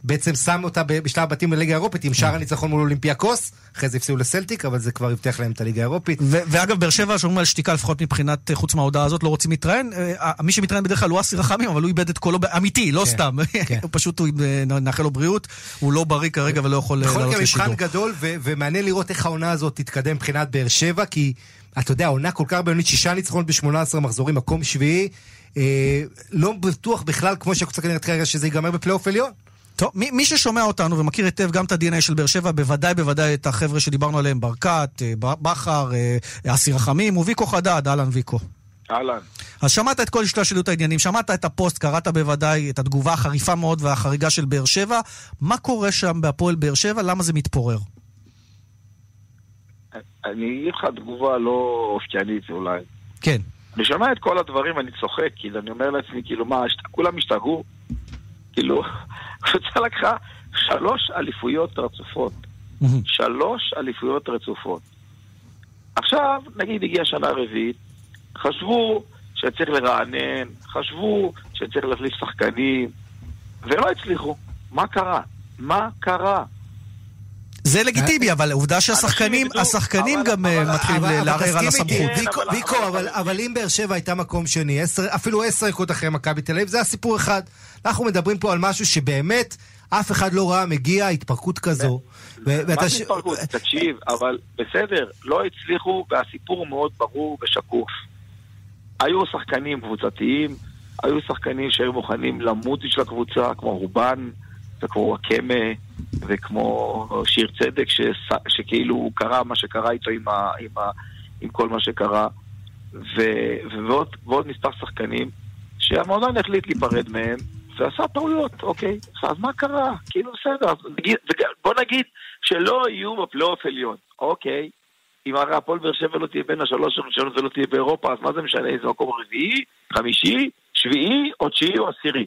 בעצם 0.04 0.34
שם 0.34 0.60
אותה 0.64 0.82
בשלב 0.82 1.24
הבתים 1.24 1.50
בליגה 1.50 1.72
האירופית 1.74 2.04
עם 2.04 2.14
שער 2.14 2.34
הניצחון 2.34 2.70
מול 2.70 2.80
אולימפיאקוס, 2.80 3.52
אחרי 3.76 3.88
זה 3.88 3.96
הפסיעו 3.96 4.18
לסלטיק, 4.18 4.64
אבל 4.64 4.78
זה 4.78 4.92
כבר 4.92 5.10
הבטיח 5.10 5.40
להם 5.40 5.52
את 5.52 5.60
הליגה 5.60 5.80
האירופית. 5.80 6.18
ואגב, 6.22 6.80
באר 6.80 6.90
שבע 6.90 7.18
שומעים 7.18 7.38
על 7.38 7.44
שתיקה 7.44 7.74
לפחות 7.74 8.02
מבחינת, 8.02 8.50
אה, 8.50 8.56
חוץ 8.56 8.74
מההודעה 8.74 9.04
הזאת, 9.04 9.22
לא 9.22 9.28
רוצים 9.28 9.50
להתראיין. 9.50 9.92
אה, 9.92 10.32
מי 10.42 10.52
שמתראיין 10.52 10.84
בדרך 10.84 11.00
כלל 11.00 11.10
הוא 11.10 11.20
אסי 11.20 11.36
רחמים, 11.36 11.70
אבל 11.70 11.82
הוא 11.82 11.88
איבד 11.88 12.08
את 12.08 12.18
קולו, 12.18 12.38
אמיתי, 12.56 12.92
לא 12.92 13.04
כן, 13.04 13.10
סתם. 13.10 13.36
כן. 13.66 13.78
פשוט, 13.90 14.20
אה, 14.20 14.64
נאחל 14.80 15.02
לו 15.02 15.10
בריאות, 15.10 15.48
הוא 15.80 15.92
לא 15.92 16.04
בריא 16.04 16.30
כרגע 16.30 16.60
ולא 16.64 16.76
יכול 16.76 16.98
לעלות 16.98 17.34
לשידור. 17.34 17.66
בכל 17.66 17.74
גדול, 17.74 18.14
ומעניין 18.20 18.84
לראות 18.84 19.10
איך 19.10 19.26
העונה 19.26 19.50
הזאת 19.50 19.76
תתקדם 19.76 20.16
מבחינת 20.16 20.50
באר 20.50 20.68
שבע, 20.68 21.04
כי 21.04 21.32
אתה 21.78 21.92
יודע, 21.92 22.06
עונה 22.06 22.30
כל 22.30 22.44
כך 22.48 22.60
בינונית, 22.60 22.86
שישה 22.86 23.14
ניצחונות 23.14 23.46
ב-18 23.46 24.00
מחזורים, 24.00 24.34
מקום 24.34 24.64
שביעי. 24.64 25.08
לא 26.32 26.52
בטוח 26.60 27.02
בכלל, 27.02 27.36
כמו 27.40 27.54
שהקבוצה 27.54 27.82
כנראה 27.82 27.98
כרגע, 27.98 28.26
שזה 28.26 28.46
ייגמר 28.46 28.70
בפלייאוף 28.70 29.08
עליון. 29.08 29.30
טוב, 29.76 29.90
מי, 29.94 30.10
מי 30.10 30.24
ששומע 30.24 30.62
אותנו 30.62 30.98
ומכיר 30.98 31.24
היטב 31.24 31.50
גם 31.50 31.64
את 31.64 31.72
ה-DNA 31.72 32.00
של 32.00 32.14
באר 32.14 32.26
שבע, 32.26 32.52
בוודאי 32.52 32.94
בוודאי 32.94 33.34
את 33.34 33.46
החבר'ה 33.46 33.80
שדיברנו 33.80 34.18
עליהם, 34.18 34.40
ברקת, 34.40 35.02
אה, 35.02 35.12
בכר, 35.16 35.90
אה, 35.94 36.54
אסי 36.54 36.72
רחמים 36.72 37.16
וויקו 37.16 37.46
חדד, 37.46 37.88
אהלן 37.88 38.08
ויקו. 38.12 38.38
אהלן. 38.90 39.18
אז 39.62 39.70
שמעת 39.72 40.00
את 40.00 40.10
כל 40.10 40.22
השתלשלות 40.22 40.68
העניינים, 40.68 40.98
שמעת 40.98 41.30
את 41.30 41.44
הפוסט, 41.44 41.78
קראת 41.78 42.08
בוודאי 42.08 42.70
את 42.70 42.78
התגובה 42.78 43.12
החריפה 43.12 43.54
מאוד 43.54 43.82
והחריגה 43.82 44.30
של 44.30 44.44
באר 44.44 44.64
שבע. 44.64 45.00
מה 45.40 45.56
קורה 45.56 45.92
שם 45.92 46.20
בהפועל 46.20 46.54
באר 46.54 46.74
שבע? 46.74 47.02
למה 47.02 47.22
זה 47.22 47.32
מתפורר? 47.32 47.78
אני 50.24 50.60
אגיד 50.60 50.74
לך 50.74 50.84
תגובה 50.96 51.38
לא 51.38 51.88
אופיינית 51.94 52.50
אולי. 52.50 52.80
כן. 53.20 53.40
אני 53.76 53.84
שומע 53.84 54.12
את 54.12 54.18
כל 54.18 54.38
הדברים, 54.38 54.78
אני 54.78 54.90
צוחק, 55.00 55.28
כאילו, 55.36 55.60
אני 55.60 55.70
אומר 55.70 55.90
לעצמי, 55.90 56.22
כאילו, 56.24 56.44
מה, 56.44 56.62
כולם 56.90 57.16
השתגעו? 57.16 57.64
כאילו, 58.52 58.82
הקבוצה 59.44 59.80
לקחה 59.80 60.16
שלוש 60.56 61.10
אליפויות 61.16 61.78
רצופות. 61.78 62.32
שלוש 63.04 63.74
אליפויות 63.76 64.28
רצופות. 64.28 64.82
עכשיו, 65.96 66.42
נגיד 66.56 66.84
הגיעה 66.84 67.04
שנה 67.04 67.28
רביעית, 67.28 67.76
חשבו 68.38 69.04
שצריך 69.34 69.68
לרענן, 69.68 70.48
חשבו 70.66 71.32
שצריך 71.54 71.84
להחליף 71.84 72.14
שחקנים, 72.14 72.90
ולא 73.62 73.90
הצליחו. 73.90 74.36
מה 74.72 74.86
קרה? 74.86 75.20
מה 75.58 75.88
קרה? 76.00 76.44
זה 77.64 77.82
לגיטימי, 77.82 78.32
אבל 78.32 78.52
עובדה 78.52 78.80
שהשחקנים 78.80 79.46
השחקנים 79.60 80.24
גם 80.24 80.46
אה, 80.46 80.74
מתחילים 80.74 81.02
לערער 81.02 81.58
על 81.58 81.66
הסמכות. 81.66 82.10
ויקו, 82.52 82.76
אבל 83.14 83.40
אם 83.40 83.52
באר 83.54 83.68
שבע 83.68 83.94
הייתה 83.94 84.14
מקום 84.14 84.46
שני, 84.46 84.80
אפילו 85.14 85.42
עשר 85.42 85.68
דקות 85.68 85.90
אחרי 85.90 86.10
מכבי 86.10 86.42
תל 86.42 86.52
אביב, 86.52 86.68
זה 86.68 86.80
הסיפור 86.80 87.16
אחד. 87.16 87.42
אנחנו 87.86 88.04
מדברים 88.04 88.38
פה 88.38 88.52
על 88.52 88.58
משהו 88.58 88.86
שבאמת 88.86 89.56
אף 89.90 90.12
אחד 90.12 90.32
לא 90.32 90.50
ראה 90.50 90.66
מגיע, 90.66 91.08
התפרקות 91.08 91.58
כזו. 91.58 92.00
מה 92.46 92.52
זה 92.88 93.02
התפרקות? 93.02 93.38
תקשיב, 93.38 93.96
אבל 94.08 94.38
בסדר, 94.58 95.06
לא 95.24 95.42
הצליחו, 95.44 96.06
והסיפור 96.10 96.66
מאוד 96.66 96.92
ברור 96.98 97.38
ושקוף. 97.42 97.88
היו 99.00 99.26
שחקנים 99.26 99.80
קבוצתיים, 99.80 100.56
היו 101.02 101.20
שחקנים 101.20 101.70
שהיו 101.70 101.92
מוכנים 101.92 102.40
למות 102.40 102.80
בשביל 102.84 103.02
הקבוצה, 103.02 103.54
כמו 103.58 103.78
רובן 103.78 104.30
וכמו 104.84 105.02
וואקמה 105.02 105.64
וכמו 106.26 107.08
שיר 107.24 107.50
צדק, 107.58 107.88
שס, 107.88 108.36
שכאילו 108.48 109.10
קרה 109.14 109.44
מה 109.44 109.56
שקרה 109.56 109.90
איתו 109.90 110.10
עם, 110.10 110.28
ה, 110.28 110.50
עם, 110.60 110.78
ה, 110.78 110.90
עם 111.40 111.48
כל 111.48 111.68
מה 111.68 111.80
שקרה, 111.80 112.28
ו, 112.92 113.22
ועוד, 113.72 114.16
ועוד 114.24 114.46
מספר 114.46 114.70
שחקנים 114.80 115.30
שהמועדון 115.78 116.36
החליט 116.36 116.66
להיפרד 116.66 117.08
מהם, 117.08 117.36
ועשה 117.78 118.08
טעויות, 118.08 118.62
אוקיי, 118.62 118.98
אז 119.22 119.38
מה 119.38 119.52
קרה? 119.52 119.92
כאילו 120.10 120.32
בסדר, 120.32 120.72
נגיד, 120.98 121.16
בוא 121.64 121.74
נגיד 121.80 122.04
שלא 122.42 122.82
יהיו 122.88 123.22
בפלייאוף 123.22 123.66
עליון, 123.66 123.96
אוקיי, 124.18 124.70
אם 125.26 125.36
הרי 125.36 125.54
הפועל 125.54 125.78
באר 125.78 125.92
שבע 125.92 126.18
לא 126.18 126.26
תהיה 126.26 126.44
בין 126.48 126.60
השלוש 126.60 126.98
הראשונות 126.98 127.38
ולא 127.38 127.48
תהיה 127.48 127.66
באירופה, 127.70 128.12
אז 128.12 128.18
מה 128.20 128.32
זה 128.32 128.42
משנה 128.42 128.68
איזה 128.68 128.86
מקום 128.86 129.10
רביעי, 129.20 129.64
חמישי, 129.92 130.50
שביעי, 130.74 131.30
או 131.40 131.48
תשיעי 131.48 131.78
או 131.78 131.88
עשירי? 131.88 132.26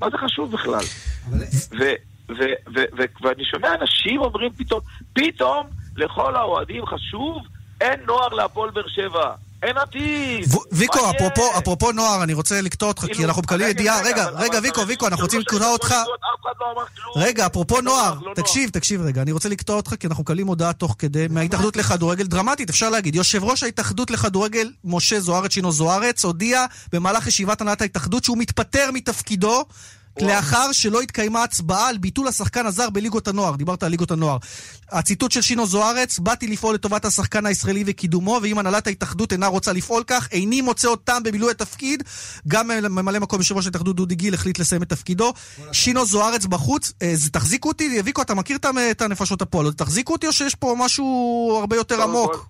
מה 0.00 0.10
זה 0.10 0.18
חשוב 0.18 0.52
בכלל? 0.52 0.84
ואני 3.22 3.44
שומע 3.50 3.74
אנשים 3.80 4.20
אומרים 4.20 4.50
פתאום, 4.56 4.80
פתאום 5.12 5.66
לכל 5.96 6.36
האוהדים 6.36 6.86
חשוב, 6.86 7.42
אין 7.80 8.00
נוער 8.06 8.28
להפועל 8.28 8.70
באר 8.70 8.88
שבע. 8.88 9.34
אין 9.62 9.76
עתיד. 9.78 10.44
ויקו, 10.72 11.10
אפרופו 11.58 11.92
נוער, 11.92 12.22
אני 12.22 12.34
רוצה 12.34 12.60
לקטוע 12.60 12.88
אותך, 12.88 13.02
כי 13.02 13.14
כאילו, 13.14 13.28
אנחנו 13.28 13.42
מקבלים 13.42 13.68
ידיעה, 13.68 14.02
רגע, 14.02 14.26
רגע, 14.28 14.58
ויקו, 14.62 14.86
ויקו, 14.86 15.06
אנחנו 15.06 15.24
רוצים 15.24 15.40
לקטוע 15.40 15.72
אותך. 15.72 15.94
לא 17.16 17.22
רגע, 17.22 17.46
אפרופו 17.46 17.80
נוער, 17.80 18.14
לא 18.22 18.34
תקשיב, 18.34 18.70
תקשיב 18.70 19.00
רגע, 19.00 19.22
אני 19.22 19.32
רוצה 19.32 19.48
לקטוע 19.48 19.76
אותך, 19.76 19.94
כי 20.00 20.06
אנחנו 20.06 20.22
מקבלים 20.22 20.46
הודעה 20.46 20.72
תוך 20.72 20.96
כדי 20.98 21.26
מההתאחדות 21.30 21.76
לכדורגל 21.76 22.26
דרמטית, 22.26 22.70
אפשר 22.70 22.90
להגיד. 22.90 23.14
יושב 23.14 23.44
ראש 23.44 23.62
ההתאחדות 23.62 24.10
לכדורגל, 24.10 24.70
משה 24.84 25.20
זוארץ, 25.20 25.52
שינו 25.52 25.72
זוארץ, 25.72 26.24
הודיע 26.24 26.66
במהלך 26.92 27.26
ישיבת 27.26 27.60
הנהלת 27.60 27.80
ההתאחדות 27.80 28.24
שהוא 28.24 28.38
מתפטר 28.38 28.90
מתפקידו 28.92 29.64
לאחר 30.22 30.72
שלא 30.72 31.00
התקיימה 31.00 31.42
הצבעה 31.42 31.88
על 31.88 31.98
ביטול 31.98 32.28
השחקן 32.28 32.66
הזר 32.66 32.90
בליגות 32.90 33.28
הנוער. 33.28 33.56
דיברת 33.56 33.82
על 33.82 33.90
ליגות 33.90 34.10
הנוער. 34.10 34.36
הציטוט 34.90 35.32
של 35.32 35.40
שינו 35.40 35.66
זוארץ, 35.66 36.18
באתי 36.18 36.46
לפעול 36.46 36.74
לטובת 36.74 37.04
השחקן 37.04 37.46
הישראלי 37.46 37.84
וקידומו, 37.86 38.38
ואם 38.42 38.58
הנהלת 38.58 38.86
ההתאחדות 38.86 39.32
אינה 39.32 39.46
רוצה 39.46 39.72
לפעול 39.72 40.02
כך, 40.06 40.28
איני 40.32 40.60
מוצא 40.60 40.88
אותם 40.88 41.22
במילוי 41.24 41.50
התפקיד. 41.50 42.02
גם 42.48 42.68
ממלא 42.68 43.18
מקום 43.18 43.38
יושב 43.38 43.56
ראש 43.56 43.66
ההתאחדות 43.66 43.96
דודי 43.96 44.14
גיל 44.14 44.34
החליט 44.34 44.58
לסיים 44.58 44.82
את 44.82 44.88
תפקידו. 44.88 45.32
שינו 45.72 46.06
זוארץ 46.06 46.46
בחוץ, 46.46 46.92
אה, 47.02 47.14
תחזיקו 47.32 47.68
אותי, 47.68 48.00
ויקו, 48.04 48.22
אתה 48.22 48.34
מכיר 48.34 48.58
את 48.90 49.02
הנפשות 49.02 49.42
הפועלות, 49.42 49.78
תחזיקו 49.78 50.12
אותי 50.12 50.26
או 50.26 50.32
שיש 50.32 50.54
פה 50.54 50.74
משהו 50.78 51.56
הרבה 51.60 51.76
יותר 51.76 52.02
עמוק? 52.02 52.46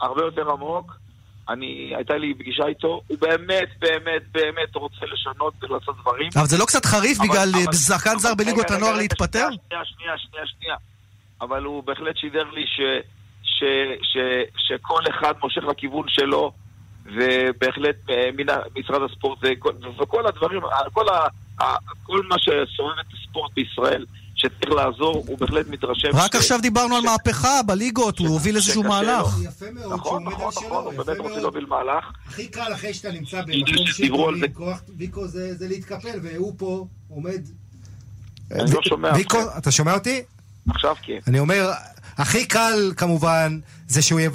הרבה 0.00 0.22
יותר 0.22 0.50
עמוק. 0.50 1.07
אני, 1.48 1.92
הייתה 1.96 2.16
לי 2.16 2.34
פגישה 2.34 2.66
איתו, 2.66 3.00
הוא 3.06 3.18
באמת, 3.20 3.68
באמת, 3.78 4.22
באמת 4.32 4.74
רוצה 4.74 5.06
לשנות 5.12 5.54
ולעשות 5.62 5.96
דברים. 6.00 6.28
אבל 6.36 6.46
זה 6.46 6.58
לא 6.58 6.64
קצת 6.64 6.84
חריף 6.84 7.18
בגלל 7.18 7.48
שחקן 7.72 8.18
זר 8.18 8.34
בליגות 8.34 8.70
הנוער 8.70 8.96
להתפטר? 8.96 9.48
שנייה, 9.68 9.84
שנייה, 9.84 10.18
שנייה, 10.18 10.46
שנייה. 10.46 10.76
אבל 11.40 11.64
הוא 11.64 11.82
בהחלט 11.84 12.16
שידר 12.16 12.50
לי 12.50 12.64
ש, 12.66 12.80
ש, 13.42 13.64
ש, 14.02 14.16
שכל 14.56 15.02
אחד 15.10 15.32
מושך 15.42 15.62
לכיוון 15.64 16.04
שלו, 16.08 16.52
ובהחלט 17.04 17.96
אה, 18.10 18.28
משרד 18.76 19.02
הספורט 19.10 19.38
וכל 19.98 20.26
הדברים, 20.26 20.60
כל, 20.92 21.08
ה, 21.08 21.28
כל 22.02 22.22
מה 22.28 22.36
שסובב 22.38 22.98
את 23.00 23.06
הספורט 23.12 23.52
בישראל. 23.54 24.04
שצריך 24.38 24.72
לעזור, 24.72 25.24
הוא 25.28 25.38
בהחלט 25.38 25.66
מתרשם. 25.68 26.08
רק 26.14 26.34
עכשיו 26.34 26.60
דיברנו 26.62 26.96
על 26.96 27.02
מהפכה 27.02 27.62
בליגות, 27.66 28.18
הוא 28.18 28.28
הוביל 28.28 28.56
איזשהו 28.56 28.82
מהלך. 28.82 29.26
יפה 29.42 29.66
מאוד 29.70 30.00
שהוא 30.04 30.16
עומד 30.16 30.32
על 30.32 30.50
שלו, 30.50 30.80
הוא 30.80 31.04
באמת 31.04 31.18
רוצה 31.18 31.40
להוביל 31.40 31.66
מהלך. 31.66 32.04
הכי 32.26 32.48
קל 32.48 32.72
אחרי 32.74 32.94
שאתה 32.94 33.12
נמצא 33.12 33.42
במקום 33.42 33.86
שלטוני, 33.86 34.54
כוח 34.54 34.82
ויקו 34.96 35.26
זה 35.28 35.68
להתקפל, 35.68 36.18
והוא 36.22 36.54
פה 36.56 36.86
עומד... 37.08 37.40
אני 38.50 38.72
לא 38.72 38.80
שומע. 38.82 39.12
ויקו, 39.14 39.38
אתה 39.58 39.70
שומע 39.70 39.94
אותי? 39.94 40.22
עכשיו 40.70 40.96
כן. 41.02 41.18
אני 41.26 41.38
אומר, 41.38 41.70
הכי 42.18 42.46
קל 42.46 42.92
כמובן 42.96 43.58
זה 43.86 44.02
שהוא 44.02 44.20
יב... 44.20 44.32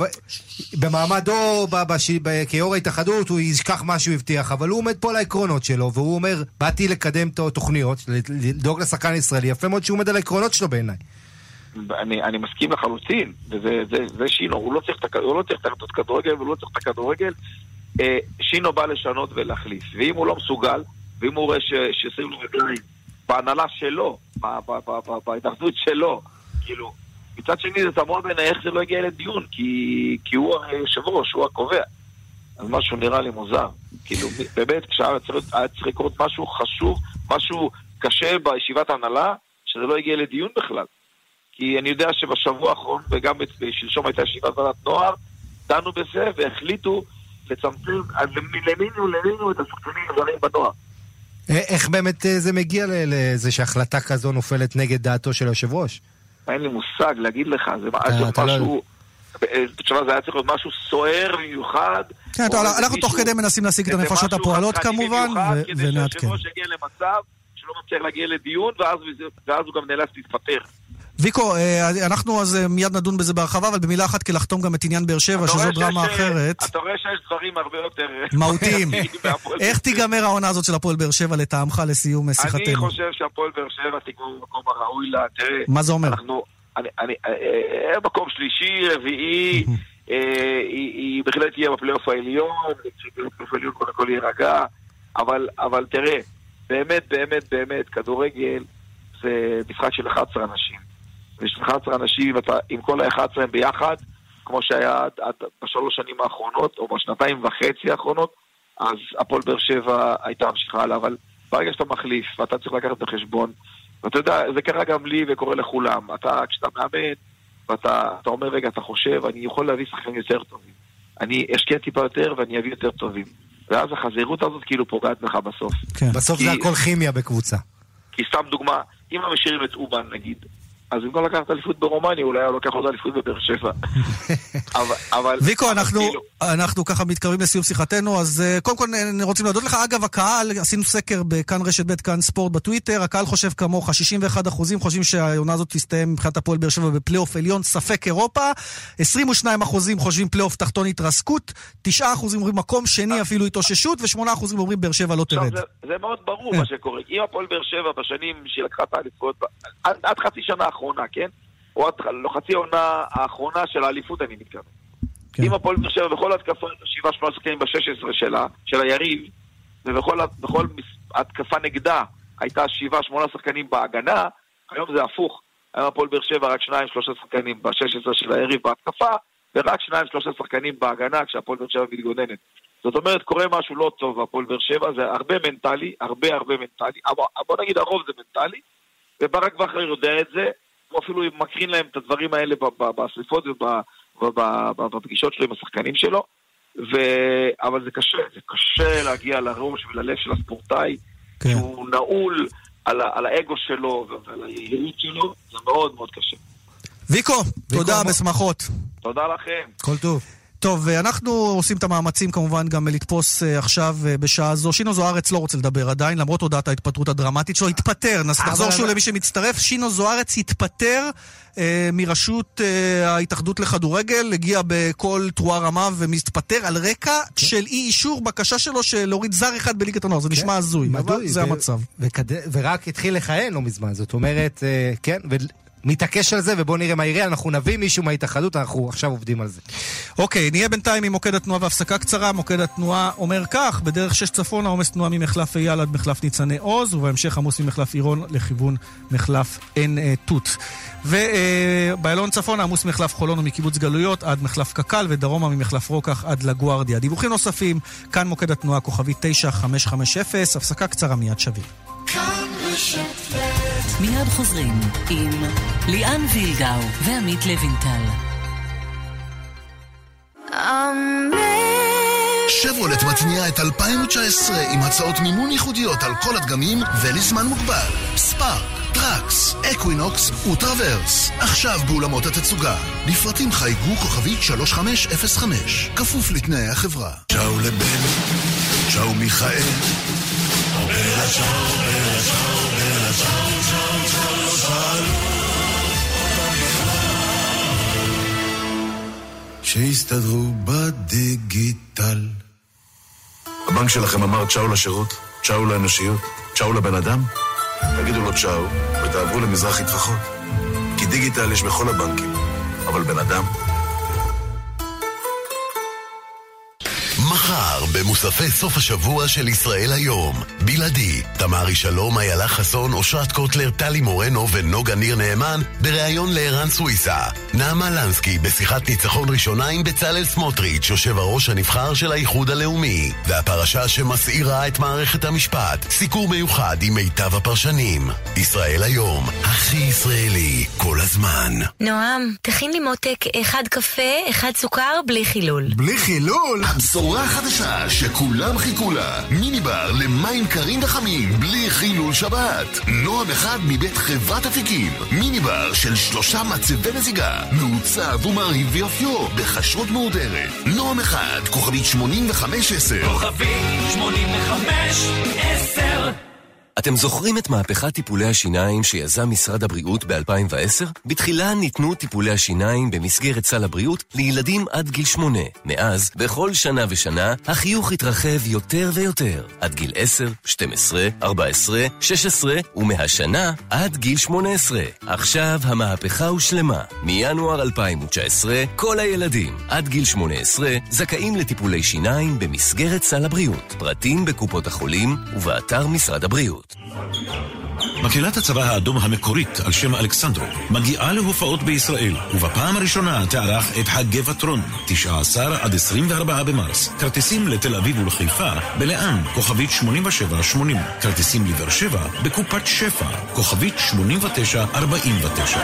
במעמדו 0.80 1.68
בש... 1.72 2.12
כיו"ר 2.50 2.74
ההתאחדות 2.74 3.30
הוא 3.30 3.40
ישכח 3.40 3.84
מה 3.84 4.00
שהוא 4.00 4.13
הבטיח, 4.13 4.52
אבל 4.52 4.70
הוא 4.70 4.80
עומד 4.80 4.98
פה 5.00 5.10
על 5.10 5.16
העקרונות 5.16 5.63
שלו, 5.63 5.94
והוא 5.94 6.16
אומר, 6.16 6.44
באתי 6.60 6.88
לקדם 6.88 7.28
את 7.28 7.40
התוכניות, 7.40 7.98
לדאוג 8.30 8.82
לשחקן 8.82 9.12
הישראלי, 9.12 9.48
יפה 9.48 9.68
מאוד 9.68 9.84
שהוא 9.84 9.96
עומד 9.96 10.10
על 10.10 10.16
העקרונות 10.16 10.54
שלו 10.54 10.68
בעיניי. 10.68 10.96
אני, 12.02 12.24
אני 12.24 12.38
מסכים 12.38 12.72
לחלוטין, 12.72 13.34
וזה 13.50 13.84
זה, 13.92 13.98
זה 14.18 14.28
שינו, 14.28 14.58
הוא 14.58 14.74
לא 14.74 14.80
צריך 14.80 14.98
את 14.98 15.16
לא 15.16 15.44
הכדורגל 15.90 16.34
והוא 16.34 16.48
לא 16.48 16.56
צריך 16.56 16.72
את 16.72 16.78
הכדורגל. 16.78 17.34
אה, 18.02 18.17
שינו 18.41 18.74
בא 18.74 18.86
לשנות 18.86 19.30
ולהחליף, 19.34 19.84
ואם 19.98 20.15
הוא 20.15 20.28
לא 20.28 20.36
מסוגל, 20.36 20.84
ואם 21.19 21.36
הוא 21.36 21.46
רואה 21.46 21.58
ששמים 21.91 22.30
לו 22.30 22.39
רגליים 22.39 22.78
בהנהלה 23.30 23.65
שלו, 23.69 24.17
בהתאחדות 25.26 25.74
שלו, 25.76 26.22
כאילו, 26.65 26.93
מצד 27.38 27.60
שני 27.60 27.84
זה 27.84 27.91
תמוה 27.91 28.22
בעיניי 28.22 28.46
איך 28.46 28.58
זה 28.63 28.72
לא 28.72 28.82
הגיע 28.82 29.02
לדיון, 29.02 29.46
כי, 29.52 30.17
כי 30.26 30.36
הוא 30.36 30.56
היושב 30.65 31.02
ראש, 31.06 31.32
הוא 31.32 31.46
הקובע. 31.46 31.82
אז 32.60 32.69
משהו 32.69 32.98
נראה 32.98 33.22
לי 33.22 33.30
מוזר. 33.30 33.67
כאילו, 34.06 34.28
באמת, 34.56 34.86
כשהיה 34.89 35.19
צריך 35.67 35.88
לקרות 35.88 36.22
משהו 36.22 36.48
חשוב, 36.48 37.00
משהו 37.32 37.72
קשה 38.00 38.39
בישיבת 38.39 38.89
ההנהלה, 38.89 39.34
שזה 39.65 39.84
לא 39.84 39.98
הגיע 39.98 40.15
לדיון 40.15 40.50
בכלל. 40.58 40.86
כי 41.52 41.80
אני 41.80 41.89
יודע 41.89 42.08
שבשבוע 42.13 42.69
האחרון, 42.69 43.02
וגם 43.10 43.36
שלשום 43.72 44.06
הייתה 44.06 44.22
ישיבת 44.22 44.58
ועדת 44.58 44.76
נוער, 44.86 45.13
דנו 45.67 45.91
בזה 45.91 46.26
והחליטו 46.36 47.04
לצמצם 47.50 47.91
למינו 48.67 49.08
למינו 49.08 49.52
את 49.52 49.60
השחקנים 49.60 50.04
הזרים 50.10 50.36
בנוער. 50.41 50.72
איך 51.50 51.89
באמת 51.89 52.26
אה, 52.26 52.39
זה 52.39 52.54
מגיע 52.54 52.86
לזה 52.89 53.52
שהחלטה 53.52 54.00
כזו 54.00 54.32
נופלת 54.32 54.76
נגד 54.76 55.02
דעתו 55.02 55.34
של 55.34 55.46
היושב 55.46 55.74
ראש? 55.74 56.02
אין 56.47 56.62
לי 56.62 56.67
מושג 56.67 57.13
להגיד 57.17 57.47
לך, 57.47 57.71
זה 57.82 57.89
היה 58.03 58.19
לא- 58.21 58.45
משהו... 58.45 58.82
תשמע, 59.75 60.03
זה 60.06 60.12
היה 60.12 60.21
צריך 60.21 60.36
להיות 60.36 60.51
משהו 60.56 60.71
סוער 60.89 61.36
במיוחד. 61.38 62.03
כן, 62.34 62.47
אנחנו 62.79 62.97
תוך 62.97 63.15
כדי 63.17 63.34
מנסים 63.34 63.63
להשיג 63.63 63.89
את 63.89 63.99
הנפשות 63.99 64.34
הפועלות 64.34 64.77
כמובן, 64.77 65.27
ונעדכן. 65.29 65.73
כדי 65.73 65.91
שהיושב-ראש 65.91 66.45
יגיע 66.45 66.63
למצב 66.67 67.21
שלא 67.56 67.73
מצליח 67.86 68.01
להגיע 68.01 68.27
לדיון, 68.27 68.73
ואז 68.79 69.65
הוא 69.65 69.73
גם 69.75 69.88
נאלץ 69.88 70.10
להתפטר. 70.15 70.58
ויקו, 71.19 71.56
אה, 71.56 72.06
אנחנו 72.06 72.41
אז 72.41 72.56
אה, 72.56 72.67
מיד 72.67 72.97
נדון 72.97 73.17
בזה 73.17 73.34
בהרחבה, 73.34 73.67
אבל 73.67 73.80
במילה 73.80 74.06
אחת 74.06 74.23
כלחתום 74.23 74.62
גם 74.62 74.76
את 74.76 74.84
עניין 74.84 75.06
באר 75.06 75.17
שבע, 75.17 75.47
שזו 75.47 75.71
דרמה 75.71 76.06
אחרת. 76.06 76.56
אתה 76.69 76.80
רואה 76.80 76.97
שיש 76.97 77.19
דברים 77.26 77.58
הרבה 77.58 77.78
יותר... 77.78 78.08
מהותיים. 78.39 78.88
איך 79.60 79.78
תיגמר 79.78 80.23
העונה 80.23 80.47
הזאת 80.49 80.65
של 80.65 80.76
הפועל 80.76 80.95
באר 80.95 81.12
שבע 81.12 81.36
לטעמך 81.36 81.82
לסיום 81.88 82.34
שיחתנו? 82.34 82.63
אני 82.65 82.76
חושב 82.76 83.10
שהפועל 83.12 83.52
באר 83.56 83.67
שבע 83.69 83.99
תיגמר 83.99 84.26
במקום 84.39 84.62
הראוי 84.67 85.10
לה. 85.10 85.26
תראה... 85.38 85.58
מה 85.67 85.82
זה 85.82 85.93
אומר? 85.93 86.08
אנחנו... 86.08 86.43
אה, 86.78 87.99
מקום 88.06 88.28
שלישי, 88.30 88.88
רביעי, 88.95 89.65
היא 90.73 91.23
בהחלט 91.26 91.54
תהיה 91.54 91.71
בפלייאוף 91.71 92.10
העליון, 92.10 92.49
בפלייאוף 93.08 93.54
העליון 93.54 93.73
קודם 93.73 93.93
כל 93.93 94.10
יירגע, 94.10 94.65
אבל 95.60 95.86
תראה, 95.91 96.19
באמת, 96.69 97.04
באמת, 97.10 97.43
באמת, 97.52 97.89
כדורגל 97.89 98.63
זה 99.21 99.60
משחק 99.69 99.93
של 99.93 100.08
11 100.08 100.43
אנשים. 100.43 100.83
ויש 101.43 101.60
11 101.62 101.95
אנשים, 101.95 102.36
ואתה 102.36 102.58
עם 102.69 102.82
כל 102.82 103.01
ה-11 103.01 103.41
הם 103.41 103.51
ביחד, 103.51 103.95
כמו 104.45 104.60
שהיה 104.62 105.03
עד, 105.03 105.12
עד 105.21 105.34
בשלוש 105.63 105.95
שנים 105.95 106.15
האחרונות, 106.23 106.75
או 106.77 106.88
בשנתיים 106.95 107.43
וחצי 107.43 107.91
האחרונות, 107.91 108.34
אז 108.79 108.97
הפועל 109.19 109.41
באר 109.45 109.58
שבע 109.58 110.15
הייתה 110.23 110.45
ממשיכה 110.45 110.84
הלאה, 110.84 110.97
אבל 110.97 111.17
ברגע 111.51 111.73
שאתה 111.73 111.86
מחליף, 111.86 112.25
ואתה 112.39 112.58
צריך 112.58 112.73
לקחת 112.73 112.97
בחשבון, 112.97 113.51
ואתה 114.03 114.19
יודע, 114.19 114.41
זה 114.56 114.62
קרה 114.62 114.84
גם 114.84 115.06
לי 115.06 115.25
וקורה 115.27 115.56
לכולם, 115.56 116.08
אתה, 116.13 116.41
כשאתה 116.49 116.67
מאמן, 116.77 117.13
ואתה 117.69 118.29
אומר, 118.29 118.47
רגע, 118.47 118.69
אתה 118.69 118.82
חושב, 118.82 119.25
אני 119.25 119.45
יכול 119.45 119.67
להביא 119.67 119.86
שחקנים 119.86 120.15
יותר 120.15 120.43
טובים. 120.43 120.73
אני 121.21 121.45
אשקיע 121.56 121.77
טיפה 121.77 122.01
יותר 122.01 122.34
ואני 122.38 122.60
אביא 122.60 122.71
יותר 122.71 122.91
טובים. 122.91 123.25
ואז 123.69 123.89
החזירות 123.91 124.43
הזאת 124.43 124.63
כאילו 124.63 124.88
פוגעת 124.88 125.21
בך 125.21 125.36
בסוף. 125.36 125.73
כן. 125.97 126.12
בסוף 126.12 126.38
כי... 126.38 126.43
זה 126.43 126.51
הכל 126.51 126.75
כימיה 126.75 127.12
בקבוצה. 127.12 127.58
כי 128.12 128.23
סתם 128.27 128.49
דוגמה, 128.51 128.82
אם 129.12 129.21
הם 129.21 129.34
משאירים 129.34 129.63
את 129.63 129.75
אובן 129.75 130.03
נגיד, 130.13 130.45
אז 130.93 131.03
במקום 131.03 131.25
לקחת 131.25 131.51
אליפות 131.51 131.79
ברומניה, 131.79 132.25
אולי 132.25 132.39
היה 132.39 132.51
לוקח 132.51 132.69
עוד 132.73 132.86
אליפות 132.86 133.13
בבאר 133.13 133.39
שבע. 133.39 133.71
אבל... 135.19 135.38
ויקו, 135.41 135.71
אנחנו, 135.71 135.99
כאילו... 135.99 136.21
אנחנו 136.41 136.86
ככה 136.86 137.06
מתקרבים 137.06 137.41
לסיום 137.41 137.63
שיחתנו, 137.63 138.19
אז 138.19 138.43
אה, 138.43 138.62
קודם 138.62 138.77
כל 138.77 138.88
רוצים 139.23 139.45
להודות 139.45 139.63
לך. 139.63 139.77
אגב, 139.86 140.03
הקהל, 140.03 140.51
עשינו 140.62 140.84
סקר 140.84 141.23
בכאן 141.27 141.62
רשת 141.65 141.86
ב', 141.86 142.01
כאן 142.01 142.21
ספורט 142.21 142.51
בטוויטר, 142.51 143.01
הקהל 143.01 143.25
חושב 143.25 143.49
כמוך, 143.49 143.93
61 143.93 144.47
אחוזים 144.47 144.79
חושבים 144.79 145.03
שהעונה 145.03 145.53
הזאת 145.53 145.69
תסתיים 145.69 146.13
מבחינת 146.13 146.38
הפועל 146.38 146.58
באר 146.58 146.69
שבע 146.69 146.89
בפלייאוף 146.89 147.36
עליון, 147.36 147.63
ספק 147.63 148.08
אירופה, 148.08 148.51
22 148.99 149.62
אחוזים 149.62 149.99
חושבים 149.99 150.29
פלייאוף 150.29 150.56
תחתון 150.56 150.88
התרסקות, 150.88 151.53
9 151.82 152.13
אחוזים 152.13 152.39
אומרים 152.39 152.56
מקום 152.56 152.86
שני 152.86 153.21
אפילו 153.21 153.45
התאוששות, 153.45 154.01
ו-8 154.01 154.34
אחוזים 154.34 154.60
אומרים 154.60 154.82
באר 154.82 154.91
שבע 154.91 155.15
לא 155.15 155.25
תרד. 155.29 155.56
זה, 155.88 155.97
מאוד 156.01 156.19
ברור 156.25 156.56
מה 156.56 156.65
שקורה. 156.65 157.01
אם 157.10 157.21
הפועל 157.23 157.45
באר 157.45 157.63
שבע 157.63 157.91
בשנים 157.97 158.36
שהיא 158.45 158.65
לקחה 158.65 158.84
את 158.84 158.93
האליפות, 158.93 159.36
עד 159.84 160.19
חצי 160.19 160.39
שנה 160.43 160.67
האחרונה, 160.84 161.08
כן? 161.12 161.28
או 161.76 161.89
לא 162.12 162.30
חצי 162.30 162.54
העונה 162.54 163.04
האחרונה 163.12 163.67
של 163.67 163.84
האליפות, 163.84 164.22
אני 164.22 164.36
מתכוון. 164.36 164.63
כן. 165.34 165.43
אם 165.43 165.54
הפועל 165.54 165.76
באר 165.76 165.89
שבע 165.89 166.08
בכל 166.08 166.34
התקפה, 166.34 166.67
שבעה 166.86 167.13
שמונה 167.13 167.36
שחקנים 167.36 167.60
ב-16 167.60 168.08
שלה, 168.12 168.48
של 168.65 168.82
היריב, 168.82 169.30
ובכל 169.86 170.17
התקפה 171.15 171.58
נגדה 171.63 172.04
הייתה 172.39 172.65
שבעה 172.67 173.04
שמונה 173.04 173.26
שחקנים 173.34 173.69
בהגנה, 173.69 174.28
היום 174.72 174.96
זה 174.96 175.04
הפוך. 175.04 175.41
היום 175.74 175.88
הפועל 175.88 176.08
באר 176.08 176.22
שבע 176.22 176.48
רק 176.48 176.62
שניים 176.62 176.88
שלושה 176.88 177.12
שחקנים 177.22 177.62
ב-16 177.62 178.13
של 178.13 178.32
היריב 178.32 178.62
בהתקפה, 178.63 179.10
ורק 179.56 179.82
שניים 179.82 180.06
שלושה 180.12 180.30
שחקנים 180.38 180.76
בהגנה 180.80 181.26
כשהפועל 181.26 181.58
באר 181.58 181.67
שבע 181.69 181.86
מתגוננת. 181.91 182.39
זאת 182.84 182.96
אומרת, 182.96 183.24
קורה 183.24 183.46
משהו 183.52 183.76
לא 183.76 183.91
טוב 184.00 184.19
בהפועל 184.19 184.46
באר 184.46 184.60
שבע, 184.60 184.88
זה 184.98 185.06
הרבה 185.06 185.36
מנטלי, 185.48 185.93
הרבה 186.02 186.36
הרבה 186.36 186.58
מנטלי, 186.58 187.00
בוא 187.48 187.58
נגיד 187.62 187.78
הרוב 187.78 188.02
זה 188.08 188.13
מנטלי, 188.17 188.62
וברק 189.22 189.56
בכר 189.56 189.80
יודע 189.80 190.22
את 190.22 190.28
זה, 190.34 190.50
הוא 190.93 190.99
אפילו 191.03 191.21
מקרין 191.39 191.69
להם 191.69 191.86
את 191.91 191.97
הדברים 191.97 192.34
האלה 192.34 192.56
בשריפות 192.97 193.43
ובפגישות 194.21 195.34
שלו 195.34 195.45
עם 195.45 195.51
השחקנים 195.51 195.95
שלו, 195.95 196.23
ו... 196.77 196.97
אבל 197.63 197.84
זה 197.84 197.91
קשה, 197.91 198.17
זה 198.36 198.39
קשה 198.45 199.03
להגיע 199.03 199.39
לראש 199.39 199.86
וללב 199.86 200.15
של 200.17 200.32
הספורטאי, 200.32 200.97
כן. 201.39 201.49
שהוא 201.49 201.89
נעול 201.89 202.47
על, 202.86 203.01
ה... 203.01 203.10
על 203.13 203.25
האגו 203.25 203.53
שלו 203.58 204.08
ועל 204.25 204.43
היעילות 204.43 204.95
שלו, 204.97 205.34
זה 205.51 205.58
מאוד 205.65 205.95
מאוד 205.95 206.10
קשה. 206.12 206.38
ויקו, 207.10 207.34
ויקו 207.34 207.84
תודה, 207.84 208.01
בשמחות. 208.10 208.63
תודה 209.01 209.21
לכם. 209.36 209.69
כל 209.82 209.97
טוב. 209.97 210.42
טוב, 210.63 210.89
אנחנו 210.89 211.32
עושים 211.32 211.78
את 211.78 211.84
המאמצים 211.84 212.32
כמובן 212.32 212.67
גם 212.67 212.88
לתפוס 212.88 213.43
uh, 213.43 213.45
עכשיו 213.45 213.97
uh, 214.02 214.17
בשעה 214.17 214.56
זו. 214.56 214.73
שינו 214.73 214.93
זוארץ 214.93 215.32
לא 215.32 215.38
רוצה 215.38 215.58
לדבר 215.58 215.89
עדיין, 215.89 216.17
למרות 216.17 216.41
הודעת 216.41 216.67
ההתפטרות 216.67 217.10
הדרמטית 217.10 217.56
שלו, 217.56 217.67
התפטר. 217.67 218.23
נחזור 218.23 218.71
שוב 218.71 218.86
למי 218.86 219.02
שמצטרף. 219.02 219.60
שינו 219.60 219.89
זוארץ 219.89 220.38
התפטר 220.38 221.10
uh, 221.52 221.58
מראשות 221.93 222.62
uh, 222.63 223.08
ההתאחדות 223.08 223.60
לכדורגל, 223.60 224.34
הגיע 224.34 224.62
בכל 224.67 225.30
תרועה 225.36 225.60
רמה 225.60 225.89
ומתפטר 225.97 226.60
על 226.63 226.78
רקע 226.78 227.19
כן. 227.36 227.45
של 227.45 227.65
אי 227.67 227.86
אישור 227.86 228.21
בקשה 228.21 228.60
שלו 228.60 228.84
של 228.84 229.06
להוריד 229.06 229.32
זר 229.32 229.58
אחד 229.58 229.80
בליגת 229.80 230.06
הנוער. 230.06 230.19
זה 230.19 230.30
כן. 230.30 230.36
נשמע 230.36 230.56
הזוי, 230.56 230.89
אבל 230.97 231.28
זה 231.28 231.41
המצב. 231.41 231.80
ורק 232.52 232.88
התחיל 232.88 233.15
לכהן 233.15 233.54
לא 233.54 233.62
מזמן, 233.62 233.93
זאת 233.93 234.13
אומרת, 234.13 234.63
uh, 234.63 234.99
כן, 235.04 235.19
מתעקש 235.86 236.34
על 236.34 236.41
זה, 236.41 236.54
ובואו 236.58 236.78
נראה 236.78 236.96
מה 236.96 237.06
יראה. 237.06 237.26
אנחנו 237.26 237.52
נביא 237.52 237.78
מישהו 237.78 238.04
מההתאחדות, 238.04 238.56
אנחנו 238.56 238.89
עכשיו 238.89 239.12
עובדים 239.12 239.41
על 239.41 239.48
זה. 239.48 239.62
אוקיי, 240.17 240.52
נהיה 240.52 240.69
בינתיים 240.69 241.04
עם 241.04 241.12
מוקד 241.12 241.36
התנועה 241.36 241.60
והפסקה 241.62 241.98
קצרה. 241.98 242.32
מוקד 242.32 242.60
התנועה 242.60 243.12
אומר 243.17 243.43
כך, 243.52 243.82
בדרך 243.82 244.15
שש 244.15 244.30
צפונה 244.30 244.69
עומס 244.69 244.91
תנועה 244.91 245.10
ממחלף 245.10 245.58
אייל 245.58 245.80
עד 245.80 245.89
מחלף 245.93 246.24
ניצני 246.24 246.58
עוז, 246.58 246.93
ובהמשך 246.93 247.38
עמוס 247.38 247.60
ממחלף 247.60 247.93
עירון 247.93 248.24
לכיוון 248.30 248.76
מחלף 249.12 249.60
עין 249.76 249.98
אה, 249.98 250.13
תות. 250.26 250.58
ובאלון 251.06 252.30
צפונה 252.30 252.63
עמוס 252.63 252.86
מחלף 252.86 253.15
חולון 253.15 253.39
ומקיבוץ 253.39 253.78
גלויות 253.78 254.24
עד 254.24 254.43
מחלף 254.43 254.74
קק"ל, 254.74 255.06
ודרומה 255.10 255.50
ממחלף 255.50 255.89
רוקח 255.89 256.26
עד 256.26 256.43
לגוארדיה. 256.43 257.00
דיווחים 257.00 257.30
נוספים, 257.30 257.80
כאן 258.12 258.28
מוקד 258.28 258.52
התנועה 258.52 258.80
כוכבי 258.80 259.13
9550, 259.19 260.41
הפסקה 260.56 260.88
קצרה 260.88 261.15
מיד 261.15 261.39
שווים. 261.39 261.63
מיד 264.01 264.27
חוזרים 264.27 264.79
עם 265.10 265.43
ליאן 265.88 266.25
וילדאו 266.34 266.82
ועמית 267.06 267.45
לוינטל. 267.45 268.03
שברולט 272.49 273.03
מתניעה 273.03 273.47
את 273.47 273.60
2019 273.60 274.62
עם 274.62 274.79
הצעות 274.79 275.19
מימון 275.19 275.51
ייחודיות 275.51 276.03
על 276.03 276.15
כל 276.21 276.38
הדגמים 276.38 276.79
ולזמן 277.01 277.45
מוגבל. 277.45 277.88
ספארק, 278.17 278.63
טראקס, 278.93 279.56
אקווינוקס 279.71 280.32
וטרוורס. 280.47 281.32
עכשיו 281.39 281.79
באולמות 281.88 282.25
התצוגה. 282.25 282.77
לפרטים 283.08 283.51
חייגו 283.51 283.95
כוכבית 283.95 284.41
3505. 284.41 285.89
כפוף 285.95 286.32
לתנאי 286.32 286.67
החברה. 286.67 287.12
צ'או 287.32 287.60
לבן, 287.60 288.01
צ'או 288.93 289.13
מיכאל. 289.13 289.63
Bella 290.88 291.28
ciao, 291.34 291.78
bella 291.78 292.22
ciao, 292.24 292.69
bella 292.78 293.13
ciao. 293.13 293.53
שיסתדרו 299.74 300.54
בדיגיטל. 300.64 302.28
הבנק 303.68 303.90
שלכם 303.90 304.24
אמר 304.24 304.46
צ'או 304.46 304.68
לשירות, 304.68 305.14
צ'או 305.44 305.66
לאנושיות, 305.66 306.22
צ'או 306.56 306.74
לבן 306.74 306.96
אדם? 306.96 307.24
תגידו 307.98 308.22
לו 308.22 308.34
צ'או 308.34 308.64
ותעברו 309.04 309.40
למזרחי 309.40 309.84
טפחות. 309.84 310.20
כי 310.98 311.06
דיגיטל 311.06 311.52
יש 311.52 311.64
בכל 311.64 311.90
הבנקים, 311.90 312.34
אבל 312.88 313.04
בן 313.04 313.20
אדם... 313.20 313.44
מחר 317.43 317.86
במוספי 317.93 318.51
סוף 318.51 318.77
השבוע 318.77 319.27
של 319.27 319.47
ישראל 319.47 319.91
היום. 319.93 320.43
בלעדי, 320.62 321.21
תמרי 321.38 321.75
שלום, 321.75 322.19
איילה 322.19 322.47
חסון, 322.47 322.93
אושרת 322.93 323.32
קוטלר, 323.32 323.69
טלי 323.69 324.01
מורנו 324.01 324.49
ונוגה 324.51 324.95
ניר 324.95 325.15
נאמן 325.15 325.62
בריאיון 325.82 326.34
לערן 326.34 326.69
סוויסה. 326.69 327.17
נעמה 327.53 327.89
לנסקי 327.89 328.39
בשיחת 328.39 328.89
ניצחון 328.89 329.29
ראשונה 329.29 329.67
עם 329.67 329.84
בצלאל 329.84 330.25
סמוטריץ', 330.25 330.89
יושב 330.89 331.17
הראש 331.17 331.49
הנבחר 331.49 331.93
של 331.93 332.12
האיחוד 332.12 332.49
הלאומי. 332.49 333.12
והפרשה 333.27 333.88
שמסעירה 333.88 334.67
את 334.67 334.79
מערכת 334.79 335.25
המשפט. 335.25 335.89
סיקור 335.89 336.29
מיוחד 336.29 336.77
עם 336.82 336.93
מיטב 336.93 337.36
הפרשנים. 337.36 338.10
ישראל 338.38 338.84
היום, 338.84 339.29
הכי 339.43 339.77
ישראלי, 339.77 340.65
כל 340.77 340.99
הזמן. 340.99 341.53
נועם, 341.79 342.36
תכין 342.41 342.71
לי 342.71 342.79
מותק 342.79 343.25
אחד 343.41 343.63
קפה, 343.69 344.29
אחד 344.29 344.51
סוכר, 344.58 345.01
בלי 345.08 345.25
חילול. 345.25 345.69
בלי 345.75 345.97
חילול? 345.97 346.63
הבשורה 346.63 347.33
החדשה 347.34 347.89
שכולם 347.89 348.58
חיכו 348.58 348.91
לה. 348.91 349.22
מיני 349.30 349.60
בר 349.60 349.91
למים 349.91 350.48
קרים 350.48 350.80
וחמים, 350.84 351.39
בלי 351.39 351.69
חילול 351.69 352.13
שבת. 352.13 352.80
נועם 352.88 353.32
אחד 353.32 353.60
מבית 353.63 353.98
חברת 353.98 354.46
אפיקים. 354.46 354.93
מיני 355.12 355.39
בר 355.39 355.74
של 355.74 355.96
שלושה 355.96 356.43
מצבי 356.43 356.89
מזיגה. 356.96 357.39
מעוצב 357.52 358.26
ומרהיב 358.26 358.67
ויופיו, 358.72 359.28
בכשרות 359.28 359.91
מהודרת. 359.91 360.50
נועם 360.65 361.00
אחד, 361.00 361.41
כוכבית 361.50 361.86
8510. 361.86 363.08
כוכבית 363.08 363.91
8510 363.93 366.23
אתם 366.80 366.96
זוכרים 366.96 367.38
את 367.38 367.50
מהפכת 367.50 367.94
טיפולי 367.94 368.26
השיניים 368.26 368.84
שיזם 368.84 369.30
משרד 369.30 369.64
הבריאות 369.64 370.06
ב-2010? 370.06 370.86
בתחילה 371.06 371.54
ניתנו 371.54 371.96
טיפולי 371.96 372.32
השיניים 372.32 372.92
במסגרת 372.92 373.46
סל 373.46 373.64
הבריאות 373.64 374.04
לילדים 374.16 374.66
עד 374.72 374.90
גיל 374.90 375.06
שמונה. 375.06 375.40
מאז, 375.66 376.12
בכל 376.16 376.54
שנה 376.54 376.86
ושנה, 376.90 377.34
החיוך 377.48 377.92
התרחב 377.92 378.48
יותר 378.48 378.92
ויותר, 378.94 379.46
עד 379.62 379.76
גיל 379.76 379.92
10, 379.96 380.28
12, 380.46 381.08
14, 381.24 381.86
16, 382.00 382.56
ומהשנה 382.76 383.54
עד 383.70 383.98
גיל 383.98 384.18
18. 384.18 384.84
עכשיו 385.08 385.60
המהפכה 385.64 386.28
הושלמה. 386.28 386.84
מינואר 387.04 387.62
2019, 387.62 388.64
כל 388.76 389.00
הילדים 389.00 389.58
עד 389.70 389.88
גיל 389.88 390.06
18 390.06 390.78
זכאים 390.90 391.36
לטיפולי 391.36 391.84
שיניים 391.84 392.40
במסגרת 392.40 393.04
סל 393.04 393.26
הבריאות. 393.26 393.76
פרטים 393.80 394.26
בקופות 394.26 394.68
החולים 394.68 395.16
ובאתר 395.36 395.88
משרד 395.88 396.24
הבריאות. 396.24 396.62
מקהלת 398.04 398.38
הצבא 398.38 398.63
האדום 398.63 398.97
המקורית 398.97 399.60
על 399.65 399.71
שם 399.71 399.95
אלכסנדרו 399.95 400.45
מגיעה 400.69 401.13
להופעות 401.13 401.63
בישראל, 401.63 402.15
ובפעם 402.34 402.78
הראשונה 402.78 403.26
תערך 403.30 403.80
את 403.80 403.88
חגי 403.88 404.21
וטרון, 404.26 404.62
19 404.86 405.58
עד 405.62 405.76
24 405.76 406.43
במרס. 406.43 406.89
כרטיסים 406.99 407.47
לתל 407.47 407.76
אביב 407.76 407.99
ולחיפה, 407.99 408.52
בלאן, 408.80 409.23
כוכבית 409.34 409.71
8780. 409.71 410.78
כרטיסים 411.02 411.45
לבאר 411.45 411.69
שבע, 411.69 412.08
בקופת 412.23 412.67
שפע, 412.67 413.08
כוכבית 413.34 413.73
8949. 413.78 415.60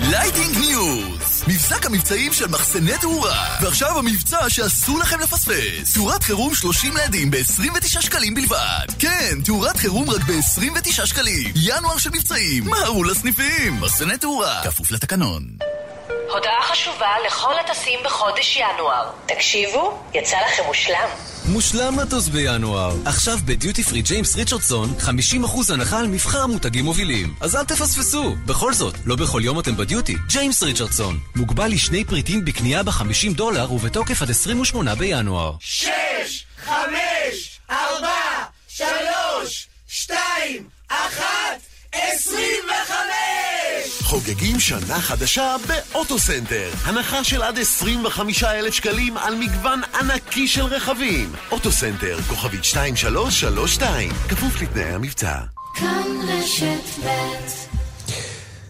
Lighting 0.00 0.58
news! 0.58 1.25
מבזק 1.48 1.86
המבצעים 1.86 2.32
של 2.32 2.46
מחסני 2.46 2.98
תאורה. 3.00 3.56
ועכשיו 3.62 3.98
המבצע 3.98 4.50
שאסור 4.50 4.98
לכם 4.98 5.20
לפספס. 5.20 5.94
תאורת 5.94 6.22
חירום 6.22 6.54
30 6.54 6.96
לידים 6.96 7.30
ב-29 7.30 8.00
שקלים 8.00 8.34
בלבד. 8.34 8.86
כן, 8.98 9.38
תאורת 9.44 9.76
חירום 9.76 10.10
רק 10.10 10.22
ב-29 10.22 11.06
שקלים. 11.06 11.52
ינואר 11.56 11.98
של 11.98 12.10
מבצעים. 12.10 12.64
מהרו 12.64 13.04
לסניפים. 13.04 13.80
מחסני 13.80 14.18
תאורה. 14.18 14.60
כפוף 14.64 14.90
לתקנון. 14.90 15.42
הודעה 16.08 16.62
חשובה 16.62 17.10
לכל 17.26 17.58
הטסים 17.58 17.98
בחודש 18.04 18.56
ינואר. 18.56 19.10
תקשיבו, 19.26 19.98
יצא 20.14 20.36
לכם 20.46 20.62
מושלם. 20.66 21.08
מושלם 21.48 22.00
לטוס 22.00 22.28
בינואר. 22.28 22.94
עכשיו 23.04 23.38
בדיוטי 23.44 23.82
פרי 23.82 24.02
ג'יימס 24.02 24.36
ריצ'רדסון, 24.36 24.94
50% 25.00 25.72
הנחה 25.72 25.98
על 25.98 26.06
מבחר 26.06 26.46
מותגים 26.46 26.84
מובילים. 26.84 27.34
אז 27.40 27.56
אל 27.56 27.64
תפספסו. 27.64 28.34
בכל 28.46 28.72
זאת, 28.72 28.94
לא 29.04 29.16
בכל 29.16 29.40
יום 29.44 29.60
אתם 29.60 29.76
בדיוטי. 29.76 30.16
ג'יימס 30.28 30.62
ריצ'רדסון. 30.62 31.18
מוגבל 31.36 31.68
לשני 31.68 32.04
פריטים 32.04 32.44
בקנייה 32.44 32.82
ב-50 32.82 33.34
דולר 33.36 33.72
ובתוקף 33.72 34.22
עד 34.22 34.30
28 34.30 34.94
בינואר. 34.94 35.52
6, 35.60 35.88
5, 36.64 36.80
4, 37.70 38.08
3, 38.68 39.66
2, 39.88 40.68
1, 40.88 40.96
25! 40.98 41.35
חוגגים 44.06 44.60
שנה 44.60 45.00
חדשה 45.00 45.56
באוטוסנטר. 45.66 46.70
הנחה 46.84 47.24
של 47.24 47.42
עד 47.42 47.58
25,000 47.58 48.74
שקלים 48.74 49.16
על 49.16 49.34
מגוון 49.34 49.80
ענקי 50.00 50.48
של 50.48 50.64
רכבים. 50.64 51.32
אוטוסנטר, 51.50 52.18
כוכבית 52.28 52.60
2332, 52.60 54.10
כפוף 54.28 54.62
לתנאי 54.62 54.84
המבצע. 54.84 55.34
כאן 55.74 56.06
רשת 56.28 57.04
ב' 57.04 57.65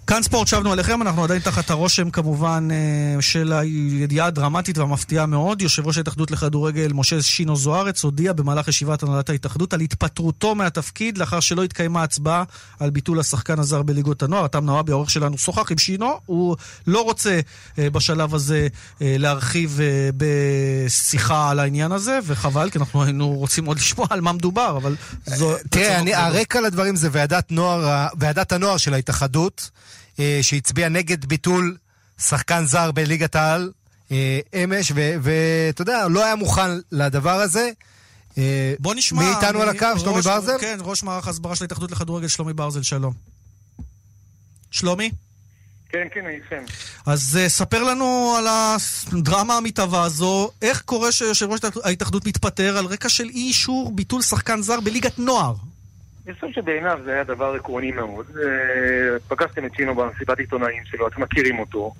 כאן 0.07 0.23
ספורט, 0.23 0.49
שבנו 0.49 0.73
עליכם, 0.73 1.03
אנחנו 1.03 1.25
עדיין 1.25 1.40
תחת 1.40 1.71
הרושם 1.71 2.11
כמובן 2.11 2.69
אה, 2.71 3.23
של 3.23 3.53
הידיעה 3.53 4.27
הדרמטית 4.27 4.79
והמפתיעה 4.79 5.27
מאוד. 5.27 5.62
יושב 5.62 5.87
ראש 5.87 5.97
ההתאחדות 5.97 6.31
לכדורגל 6.31 6.92
משה 6.95 7.23
שינו 7.23 7.57
זוארץ 7.57 8.05
הודיע 8.05 8.33
במהלך 8.33 8.69
ישיבת 8.69 9.03
הנהלת 9.03 9.31
ההתאחדות 9.31 9.75
על 9.75 9.81
התפטרותו 9.81 10.55
מהתפקיד 10.55 11.19
לאחר 11.19 11.40
שלא 11.40 11.64
התקיימה 11.64 12.03
הצבעה 12.03 12.45
על 12.81 12.90
ביטול 12.90 13.21
השחקן 13.21 13.59
הזר 13.59 13.83
בליגות 13.83 14.23
הנוער. 14.23 14.45
אתם 14.45 14.64
נוואבי, 14.64 14.92
העורך 14.92 15.11
שלנו, 15.11 15.38
שוחח 15.38 15.73
עם 15.73 15.79
שינו, 15.79 16.21
הוא 16.27 16.57
לא 16.87 17.05
רוצה 17.05 17.40
אה, 17.79 17.90
בשלב 17.90 18.35
הזה 18.35 18.69
אה, 19.03 19.16
להרחיב 19.19 19.81
בשיחה 20.16 21.51
על 21.51 21.59
העניין 21.59 21.92
הזה, 21.92 22.19
וחבל, 22.27 22.71
כי 22.71 22.79
אנחנו 22.79 23.03
היינו 23.03 23.29
רוצים 23.29 23.64
עוד 23.64 23.77
לשמוע 23.77 24.07
על 24.11 24.21
מה 24.21 24.33
מדובר, 24.33 24.77
אבל 24.77 24.97
זו... 25.27 25.55
תראה, 25.71 26.27
הרקע 26.27 26.61
לדברים 26.61 26.97
זה 26.97 27.09
ועדת 27.12 28.53
הנוער 28.53 28.77
של 28.77 28.95
ההתאחדות. 28.95 29.71
אה, 30.18 30.38
שהצביע 30.42 30.88
נגד 30.88 31.24
ביטול 31.24 31.76
שחקן 32.18 32.66
זר 32.66 32.92
בליגת 32.92 33.37
העל 33.37 33.72
אה, 34.12 34.40
אמש, 34.55 34.92
ואתה 35.22 35.83
יודע, 35.83 36.09
לא 36.09 36.24
היה 36.24 36.35
מוכן 36.35 36.70
לדבר 36.92 37.40
הזה. 37.40 37.70
אה, 38.38 38.74
בוא 38.79 38.94
נשמע... 38.94 39.22
מי 39.22 39.29
איתנו 39.29 39.62
על 39.62 39.68
הקו? 39.68 39.87
שלומי 39.98 40.22
ברזל? 40.22 40.59
כן, 40.61 40.79
ראש 40.81 41.02
מערך 41.02 41.29
הסברה 41.29 41.57
של 41.57 41.64
ההתאחדות 41.64 41.90
לכדורגל, 41.90 42.29
שלומי 42.29 42.52
ברזל, 42.52 42.83
שלום. 42.83 43.12
שלומי? 44.70 45.11
כן, 45.88 46.07
כן, 46.14 46.20
אני 46.26 46.35
איתכם. 46.35 46.64
אז 47.07 47.38
uh, 47.44 47.48
ספר 47.48 47.83
לנו 47.83 48.35
על 48.38 48.46
הדרמה 48.48 49.57
המתהווה 49.57 50.02
הזו, 50.02 50.50
איך 50.62 50.81
קורה 50.81 51.12
שיושב 51.12 51.50
ראש 51.50 51.61
ההתאחדות 51.85 52.26
מתפטר 52.26 52.76
על 52.76 52.87
רקע 52.87 53.09
של 53.09 53.29
אי 53.29 53.48
אישור 53.48 53.92
ביטול 53.94 54.22
שחקן 54.22 54.62
זר 54.62 54.81
בליגת 54.81 55.18
נוער? 55.18 55.55
חושב 56.35 56.53
שבעיניו 56.53 56.99
זה 57.05 57.12
היה 57.12 57.25
דבר 57.25 57.55
עקרוני 57.55 57.93
מאוד. 57.93 58.27
אה, 58.37 59.19
פגשתם 59.29 59.67
את 59.67 59.75
שינו 59.75 59.95
במסיבת 59.95 60.39
עיתונאים 60.39 60.83
שלו, 60.85 61.09
אתם 61.09 61.23
מכירים 61.23 61.59
אותו. 61.59 61.93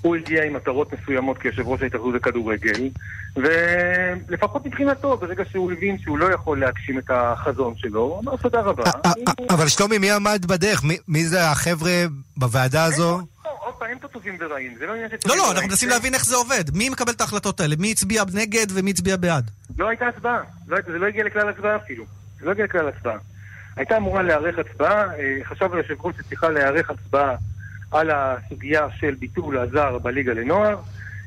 הוא 0.00 0.16
הגיע 0.16 0.44
עם 0.44 0.52
מטרות 0.52 0.92
מסוימות 0.92 1.38
כיושב 1.38 1.68
ראש 1.68 1.82
ההתאחדות 1.82 2.14
לכדורגל, 2.14 2.88
ולפחות 3.36 4.66
מבחינתו, 4.66 5.16
ברגע 5.16 5.44
שהוא 5.50 5.72
הבין 5.72 5.98
שהוא 5.98 6.18
לא 6.18 6.32
יכול 6.32 6.60
להגשים 6.60 6.98
את 6.98 7.10
החזון 7.10 7.74
שלו, 7.76 8.00
הוא 8.00 8.20
אמר 8.20 8.36
תודה 8.36 8.60
רבה. 8.60 8.82
אה, 8.84 8.90
אה, 9.28 9.32
אבל 9.50 9.68
שלומי, 9.68 9.98
מי 9.98 10.10
עמד 10.10 10.46
בדרך? 10.46 10.82
מי 11.08 11.24
זה 11.24 11.50
החבר'ה 11.50 12.04
בוועדה 12.36 12.84
הזו? 12.84 13.20
עוד 13.42 13.74
פעם, 13.74 13.88
אין 13.88 13.98
פה 13.98 14.08
טובים 14.08 14.36
ורעים, 14.40 14.74
זה 14.78 14.86
לא 14.86 14.92
עניין 14.92 15.10
של 15.10 15.16
טובים 15.16 15.38
ורעים. 15.38 15.48
לא, 15.48 15.52
לא, 15.52 15.52
אנחנו 15.52 15.68
מנסים 15.68 15.88
להבין 15.88 16.14
איך 16.14 16.24
זה 16.24 16.36
עובד. 16.36 16.64
מי 16.74 16.88
מקבל 16.88 17.12
את 17.12 17.20
ההחלטות 17.20 17.60
האלה? 17.60 17.74
מי 17.78 17.92
הצביע 17.92 18.22
נגד 18.34 18.66
ומי 18.70 18.90
הצביע 18.90 19.16
בעד? 19.16 19.50
לא 19.78 19.88
הייתה 19.88 20.06
הצבעה. 20.06 20.42
לא 20.68 20.78
זה 20.86 20.98
לא 20.98 21.06
הגיע 21.06 21.24
לכלל 21.24 21.48
הצבעה 21.48 21.76
אפילו. 21.76 22.04
זה 22.40 22.46
לא 22.46 22.50
הגיע 22.50 22.64
לכלל 22.64 22.88
הצבעה. 22.88 23.16
הייתה 23.76 23.96
אמורה 23.96 24.22
להיערך 24.22 24.58
הצבעה, 24.58 25.04
אה, 25.04 25.38
חשב 25.44 25.74
היושב 25.74 25.94
ראש 26.00 26.14
שצריכה 26.16 26.48
להיערך 26.48 26.90
הצבעה 26.90 27.34
על 27.90 28.10
הסוגיה 28.10 28.86
של 29.00 29.14
ביטול 29.18 29.58
הזר 29.58 29.98
בליגה 29.98 30.32
לנוער. 30.32 30.76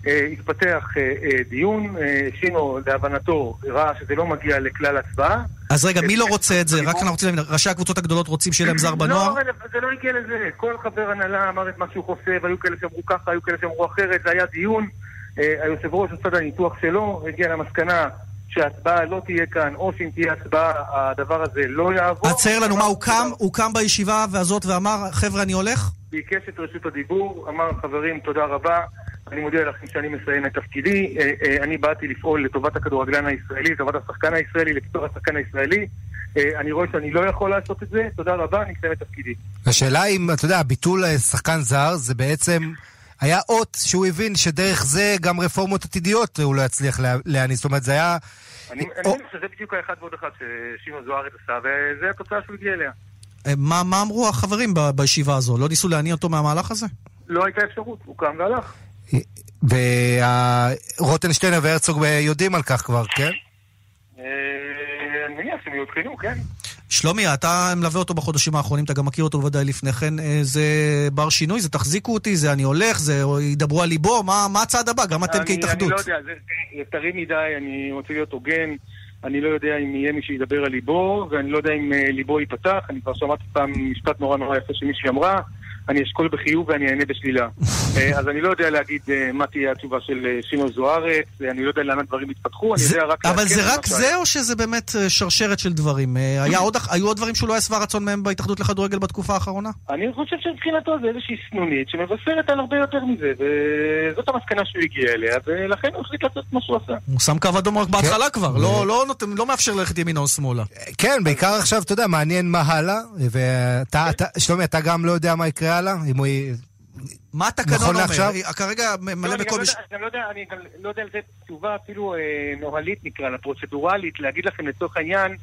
אה, 0.07 0.27
התפתח 0.31 0.89
אה, 0.97 1.43
דיון, 1.49 1.95
שינו 2.39 2.79
להבנתו 2.87 3.57
ראה 3.63 3.91
שזה 3.99 4.15
לא 4.15 4.27
מגיע 4.27 4.59
לכלל 4.59 4.97
הצבעה. 4.97 5.43
אז 5.69 5.85
רגע, 5.85 6.01
מי 6.01 6.15
לא 6.15 6.25
רוצה 6.25 6.61
את 6.61 6.67
זה? 6.67 6.81
רק 6.81 6.95
אנחנו 6.95 7.11
רוצים 7.11 7.29
להבין, 7.35 7.53
ראשי 7.53 7.69
הקבוצות 7.69 7.97
הגדולות 7.97 8.27
רוצים 8.27 8.53
שיהיה 8.53 8.67
להם 8.67 8.77
זר 8.77 8.95
בנוער? 8.95 9.33
לא, 9.33 9.41
זה 9.71 9.79
לא 9.79 9.91
הגיע 9.91 10.13
לזה. 10.13 10.49
כל 10.57 10.77
חבר 10.83 11.11
הנהלה 11.11 11.49
אמר 11.49 11.69
את 11.69 11.77
מה 11.77 11.85
שהוא 11.93 12.03
חושב, 12.05 12.45
היו 12.45 12.59
כאלה 12.59 12.75
שאמרו 12.81 13.05
ככה, 13.05 13.31
היו 13.31 13.41
כאלה 13.41 13.57
שאמרו 13.61 13.85
אחרת, 13.85 14.21
זה 14.23 14.31
היה 14.31 14.45
דיון. 14.45 14.87
היושב 15.37 15.93
ראש 15.93 16.11
עשה 16.11 16.27
את 16.27 16.33
הניתוח 16.33 16.81
שלו, 16.81 17.25
הגיע 17.27 17.47
למסקנה 17.47 18.07
שההצבעה 18.55 19.05
לא 19.05 19.21
תהיה 19.25 19.45
כאן, 19.45 19.75
או 19.75 19.91
שאם 19.97 20.09
תהיה 20.13 20.33
הצבעה, 20.33 20.73
הדבר 20.89 21.43
הזה 21.43 21.61
לא 21.67 21.93
יעבור. 21.93 22.29
אז 22.29 22.35
צייר 22.35 22.59
לנו 22.59 22.77
מה, 22.77 22.83
הוא 22.83 23.01
קם, 23.01 23.27
הוא 23.37 23.53
קם 23.53 23.73
בישיבה 23.73 24.25
הזאת 24.33 24.65
ואמר, 24.65 25.11
חבר'ה, 25.11 25.43
אני 25.43 25.53
הולך? 25.53 25.89
ביקש 26.11 26.49
את 26.49 26.59
רשות 26.59 26.85
הדיבור, 26.85 27.45
אמר, 27.49 27.69
חברים, 27.81 28.19
תודה 28.19 28.45
רבה. 28.45 28.79
אני 29.31 29.41
מודיע 29.41 29.69
לכם 29.69 29.87
שאני 29.93 30.07
מסיים 30.07 30.45
את 30.45 30.53
תפקידי. 30.53 31.17
אה, 31.19 31.31
אה, 31.45 31.63
אני 31.63 31.77
באתי 31.77 32.07
לפעול 32.07 32.45
לטובת 32.45 32.75
הכדורגלן 32.75 33.25
הישראלי, 33.25 33.71
לטובת 33.71 33.95
השחקן 33.95 34.33
הישראלי, 34.33 34.73
לקיצור 34.73 35.05
השחקן 35.05 35.35
הישראלי. 35.35 35.87
אה, 36.37 36.59
אני 36.59 36.71
רואה 36.71 36.87
שאני 36.91 37.11
לא 37.11 37.29
יכול 37.29 37.49
לעשות 37.49 37.83
את 37.83 37.89
זה, 37.89 38.07
תודה 38.15 38.35
רבה, 38.35 38.61
אני 38.61 38.73
מסיים 38.77 38.93
את 38.93 38.99
תפקידי. 38.99 39.33
השאלה 39.65 40.05
אם, 40.05 40.29
אתה 40.33 40.45
יודע, 40.45 40.63
ביטול 40.63 41.17
שחקן 41.17 41.59
זר 41.61 41.95
זה 41.95 42.15
בעצם... 42.15 42.71
היה 43.21 43.39
אות 43.49 43.77
שהוא 43.81 44.05
הבין 44.05 44.35
שדרך 44.35 44.85
זה 44.85 45.15
גם 45.21 45.39
רפורמות 45.39 45.85
עתידיות 45.85 46.39
הוא 46.39 46.55
לא 46.55 46.61
יצליח 46.61 46.99
להניס. 47.25 47.57
זאת 47.57 47.65
אומרת, 47.65 47.83
זה 47.83 47.91
היה... 47.91 48.17
אני 48.75 48.85
מבין 48.99 49.27
שזה 49.31 49.47
בדיוק 49.55 49.73
האחד 49.73 49.93
ועוד 49.99 50.13
אחד 50.13 50.29
ששימון 50.37 51.03
זוארץ 51.05 51.33
עשה, 51.43 51.59
וזה 51.59 52.09
התוצאה 52.09 52.37
שהוא 52.45 52.55
הגיע 52.55 52.73
אליה. 52.73 52.91
אה, 53.47 53.53
מה, 53.57 53.83
מה 53.83 54.01
אמרו 54.01 54.29
החברים 54.29 54.73
בישיבה 54.95 55.35
הזו? 55.35 55.57
לא 55.57 55.69
ניסו 55.69 55.87
להניע 55.87 56.13
אותו 56.13 56.29
מהמהלך 56.29 56.71
הזה? 56.71 56.85
לא 57.27 57.45
הייתה 57.45 57.61
אפשרות, 57.65 57.99
הוא 58.05 58.17
קם 58.17 58.35
והלך. 58.39 58.73
ורוטנשטיינר 60.99 61.59
והרצוג 61.61 62.05
יודעים 62.19 62.55
על 62.55 62.61
כך 62.61 62.81
כבר, 62.81 63.03
כן? 63.15 63.31
אה, 65.35 65.41
אני 65.41 65.49
מניח 65.49 65.61
שהם 65.65 65.73
יותחנו, 65.73 66.17
כן. 66.17 66.33
שלומי, 66.89 67.33
אתה 67.33 67.73
מלווה 67.77 67.99
אותו 67.99 68.13
בחודשים 68.13 68.55
האחרונים, 68.55 68.85
אתה 68.85 68.93
גם 68.93 69.05
מכיר 69.05 69.23
אותו 69.23 69.39
בוודאי 69.39 69.65
לפני 69.65 69.91
כן. 69.91 70.19
אה, 70.19 70.39
זה 70.41 70.61
בר 71.13 71.29
שינוי? 71.29 71.61
זה 71.61 71.69
תחזיקו 71.69 72.13
אותי? 72.13 72.35
זה 72.35 72.53
אני 72.53 72.63
הולך? 72.63 72.99
זה 72.99 73.23
ידברו 73.41 73.81
על 73.81 73.89
ליבו? 73.89 74.23
מה, 74.23 74.47
מה 74.53 74.61
הצעד 74.61 74.89
הבא? 74.89 75.05
גם 75.05 75.23
אתם 75.23 75.39
כהתאחדות. 75.45 75.81
אני 75.81 75.89
לא 75.91 75.99
יודע, 75.99 76.17
זה 76.25 76.83
טרי 76.91 77.11
מדי, 77.15 77.53
אני 77.57 77.91
רוצה 77.91 78.13
להיות 78.13 78.31
הוגן. 78.31 78.75
אני 79.23 79.41
לא 79.41 79.49
יודע 79.49 79.77
אם 79.77 79.95
יהיה 79.95 80.11
מי 80.11 80.21
שידבר 80.21 80.63
על 80.65 80.71
ליבו, 80.71 81.27
ואני 81.31 81.49
לא 81.51 81.57
יודע 81.57 81.73
אם 81.73 81.93
אה, 81.93 82.11
ליבו 82.11 82.39
ייפתח. 82.39 82.85
אני 82.89 83.01
כבר 83.01 83.13
שמעתי 83.13 83.43
פעם 83.53 83.91
משפט 83.91 84.19
נורא 84.19 84.37
נורא 84.37 84.57
יפה 84.57 84.73
שמישהי 84.73 85.09
אמרה. 85.09 85.41
אני 85.89 86.03
אשקול 86.03 86.27
בחיוב 86.27 86.69
ואני 86.69 86.89
אענה 86.89 87.05
בשלילה. 87.05 87.47
אה, 87.97 88.19
אז 88.19 88.27
אני 88.27 88.41
לא 88.41 88.49
יודע 88.49 88.69
להגיד 88.69 89.01
אה, 89.09 89.29
מה 89.33 89.47
תהיה 89.47 89.71
התשובה 89.71 89.97
של 90.01 90.25
אה, 90.25 90.39
שימו 90.49 90.69
זוארץ, 90.69 91.25
אני 91.51 91.63
לא 91.63 91.69
יודע 91.69 91.83
לאן 91.83 91.99
הדברים 91.99 92.31
יתפתחו, 92.31 92.75
אני 92.75 92.83
יודע 92.83 93.05
רק... 93.05 93.25
אבל 93.25 93.45
זה 93.45 93.73
רק 93.73 93.85
זה 93.85 94.15
או 94.15 94.25
שזה 94.25 94.55
באמת 94.55 94.91
שרשרת 95.07 95.59
של 95.59 95.73
דברים? 95.73 96.17
היו 96.91 97.07
עוד 97.07 97.17
דברים 97.17 97.35
שהוא 97.35 97.47
לא 97.47 97.53
היה 97.53 97.61
שבע 97.61 97.77
רצון 97.77 98.05
מהם 98.05 98.23
בהתאחדות 98.23 98.59
לכדורגל 98.59 98.99
בתקופה 98.99 99.33
האחרונה? 99.33 99.69
אני 99.89 100.13
חושב 100.13 100.35
שמבחינתו 100.39 100.95
זה 101.01 101.07
איזושהי 101.07 101.35
סנונית 101.49 101.89
שמבשרת 101.89 102.49
על 102.49 102.59
הרבה 102.59 102.77
יותר 102.77 103.05
מזה, 103.05 103.31
וזאת 103.39 104.29
המסקנה 104.29 104.61
שהוא 104.65 104.81
הגיע 104.83 105.13
אליה, 105.13 105.35
ולכן 105.45 105.89
הוא 105.93 106.01
החליט 106.01 106.23
לעשות 106.23 106.45
מה 106.51 106.59
שהוא 106.61 106.77
עשה. 106.83 106.93
הוא 107.07 107.19
שם 107.19 107.37
קו 107.39 107.49
אדום 107.57 107.77
רק 107.77 107.87
בהתחלה 107.89 108.25
כן. 108.25 108.29
כבר, 108.29 108.57
לא, 108.57 108.87
לא, 108.87 109.05
לא 109.35 109.45
מאפשר 109.45 109.73
ללכת 109.73 109.97
ימינה 109.97 110.19
או 110.19 110.27
שמאלה. 110.27 110.63
כן, 110.97 111.23
בעיקר 111.23 111.53
עכשיו, 111.59 111.81
אתה 111.81 111.93
יודע, 111.93 112.07
מעניין 112.07 112.51
מה 112.51 112.61
הלאה, 112.61 112.99
ואתה, 113.31 114.09
שלומי, 114.37 114.63
אתה 114.63 114.79
גם 114.79 115.05
לא 115.05 115.11
יודע 115.11 115.35
מה 115.35 115.47
יקרה 115.47 115.74
הלאה? 115.77 115.93
אם 116.11 116.17
הוא... 116.17 116.27
מה 117.33 117.47
התקנון 117.47 117.75
נכון 117.75 117.95
אומר? 117.95 117.99
לעכשיו? 117.99 118.33
כרגע 118.55 118.95
ממלא 119.01 119.37
מקום... 119.37 119.59
אני 119.91 120.01
לא 120.01 120.05
יודע, 120.05 120.19
אני 120.31 120.45
גם 120.51 120.57
לא 120.81 120.89
יודע 120.89 121.01
על 121.01 121.09
זה 121.13 121.19
תשובה 121.43 121.75
אפילו 121.75 122.15
אה, 122.15 122.19
נוהלית 122.59 122.99
נקרא 123.03 123.29
לה, 123.29 123.37
פרוצדורלית, 123.37 124.19
להגיד 124.19 124.45
לכם 124.45 124.67
לצורך 124.67 124.97
העניין 124.97 125.35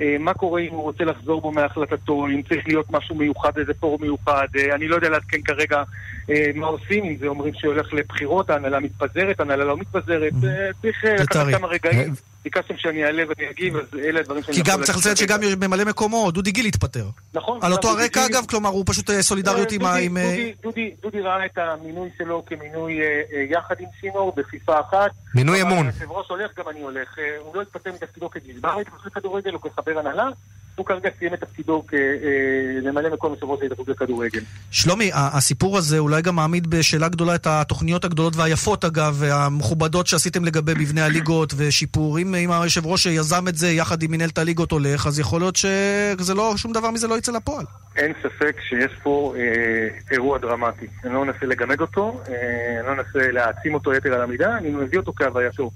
אה, 0.00 0.16
מה 0.20 0.34
קורה 0.34 0.60
אם 0.60 0.70
הוא 0.70 0.82
רוצה 0.82 1.04
לחזור 1.04 1.40
בו 1.40 1.52
מהחלטתו, 1.52 2.26
אם 2.26 2.42
צריך 2.42 2.68
להיות 2.68 2.90
משהו 2.90 3.14
מיוחד, 3.14 3.58
איזה 3.58 3.74
פורום 3.74 4.02
מיוחד. 4.02 4.46
אה, 4.58 4.74
אני 4.74 4.88
לא 4.88 4.94
יודע 4.94 5.08
לעדכן 5.08 5.42
כרגע 5.42 5.82
מה 6.54 6.66
עושים, 6.66 7.04
אם 7.04 7.16
זה 7.20 7.26
אומרים 7.26 7.54
שהולך 7.54 7.92
לבחירות, 7.92 8.50
ההנהלה 8.50 8.80
מתפזרת, 8.80 9.40
ההנהלה 9.40 9.64
לא 9.64 9.76
מתפזרת. 9.76 10.32
צריך 10.82 11.04
לקחת 11.04 11.46
כמה 11.50 11.68
רגעים. 11.68 12.14
ביקשתם 12.44 12.74
שאני 12.76 13.04
אעלה 13.04 13.22
ואני 13.28 13.50
אגיב, 13.50 13.76
אז 13.76 13.84
אלה 13.98 14.20
הדברים 14.20 14.42
שאני 14.42 14.56
יכול... 14.56 14.72
כי 14.72 14.78
גם 14.78 14.84
צריך 14.84 14.98
לציין 14.98 15.16
שגם 15.16 15.40
ממלא 15.60 15.84
מקומו, 15.84 16.30
דודי 16.30 16.50
גיל 16.50 16.66
התפטר. 16.66 17.06
נכון. 17.34 17.58
על 17.62 17.72
אותו 17.72 17.88
הרקע 17.88 18.26
אגב, 18.26 18.44
כלומר, 18.48 18.70
הוא 18.70 18.84
פשוט 18.86 19.10
אה, 19.10 19.22
סולידריות 19.22 19.72
עם... 19.72 19.86
אה, 20.16 20.50
דודי 21.02 21.20
ראה 21.20 21.46
את 21.46 21.58
המינוי 21.58 22.10
שלו 22.18 22.42
כמינוי 22.46 23.00
אה, 23.00 23.22
יחד 23.50 23.74
עם 23.80 23.86
סינור 24.00 24.32
בכפיפה 24.36 24.80
אחת. 24.80 25.10
מינוי 25.34 25.62
אמון. 25.62 25.86
היושב-ראש 25.86 26.28
הולך, 26.28 26.58
גם 26.58 26.68
אני 26.68 26.80
הולך. 26.80 27.18
הוא 27.38 27.56
לא 27.56 27.62
התפטר 27.62 27.92
מתפקידו 27.92 28.30
כגזבר 28.30 28.76
כדורגל 29.14 29.54
או 29.54 29.60
כחבר 29.60 29.98
הנהלה. 29.98 30.28
הוא 30.74 30.86
כרגע 30.86 31.08
סיים 31.18 31.34
את 31.34 31.40
תפקידו 31.40 31.84
כממלא 31.88 33.12
מקום 33.12 33.32
יושב 33.32 33.46
ראש 33.46 33.62
ההתאחדות 33.62 33.88
לכדורגל. 33.88 34.40
שלומי, 34.70 35.10
הסיפור 35.14 35.78
הזה 35.78 35.98
אולי 35.98 36.22
גם 36.22 36.36
מעמיד 36.36 36.70
בשאלה 36.70 37.08
גדולה 37.08 37.34
את 37.34 37.46
התוכניות 37.46 38.04
הגדולות 38.04 38.36
והיפות 38.36 38.84
אגב, 38.84 39.16
והמכובדות 39.18 40.06
שעשיתם 40.06 40.44
לגבי 40.44 40.72
מבנה 40.78 41.04
הליגות 41.04 41.54
ושיפור. 41.56 42.18
אם, 42.18 42.34
אם 42.34 42.52
היושב 42.52 42.86
ראש 42.86 43.06
יזם 43.06 43.48
את 43.48 43.54
זה 43.54 43.70
יחד 43.70 44.02
עם 44.02 44.10
מנהלת 44.10 44.38
הליגות 44.38 44.70
הולך, 44.70 45.06
אז 45.06 45.18
יכול 45.18 45.40
להיות 45.40 45.56
שזה 45.56 46.34
לא, 46.34 46.54
שום 46.56 46.72
דבר 46.72 46.90
מזה 46.90 47.08
לא 47.08 47.18
יצא 47.18 47.32
לפועל. 47.32 47.64
אין 47.96 48.12
ספק 48.22 48.56
שיש 48.68 48.92
פה 49.02 49.34
אה, 49.36 49.88
אירוע 50.10 50.38
דרמטי. 50.38 50.86
אני 51.04 51.14
לא 51.14 51.24
מנסה 51.24 51.46
לגמד 51.46 51.80
אותו, 51.80 52.20
אה, 52.28 52.80
אני 52.80 52.86
לא 52.86 52.94
מנסה 52.94 53.32
להעצים 53.32 53.74
אותו 53.74 53.94
יתר 53.94 54.14
על 54.14 54.22
המידה, 54.22 54.56
אני 54.56 54.70
מביא 54.70 54.98
אותו 54.98 55.12
כהווייתו. 55.16 55.70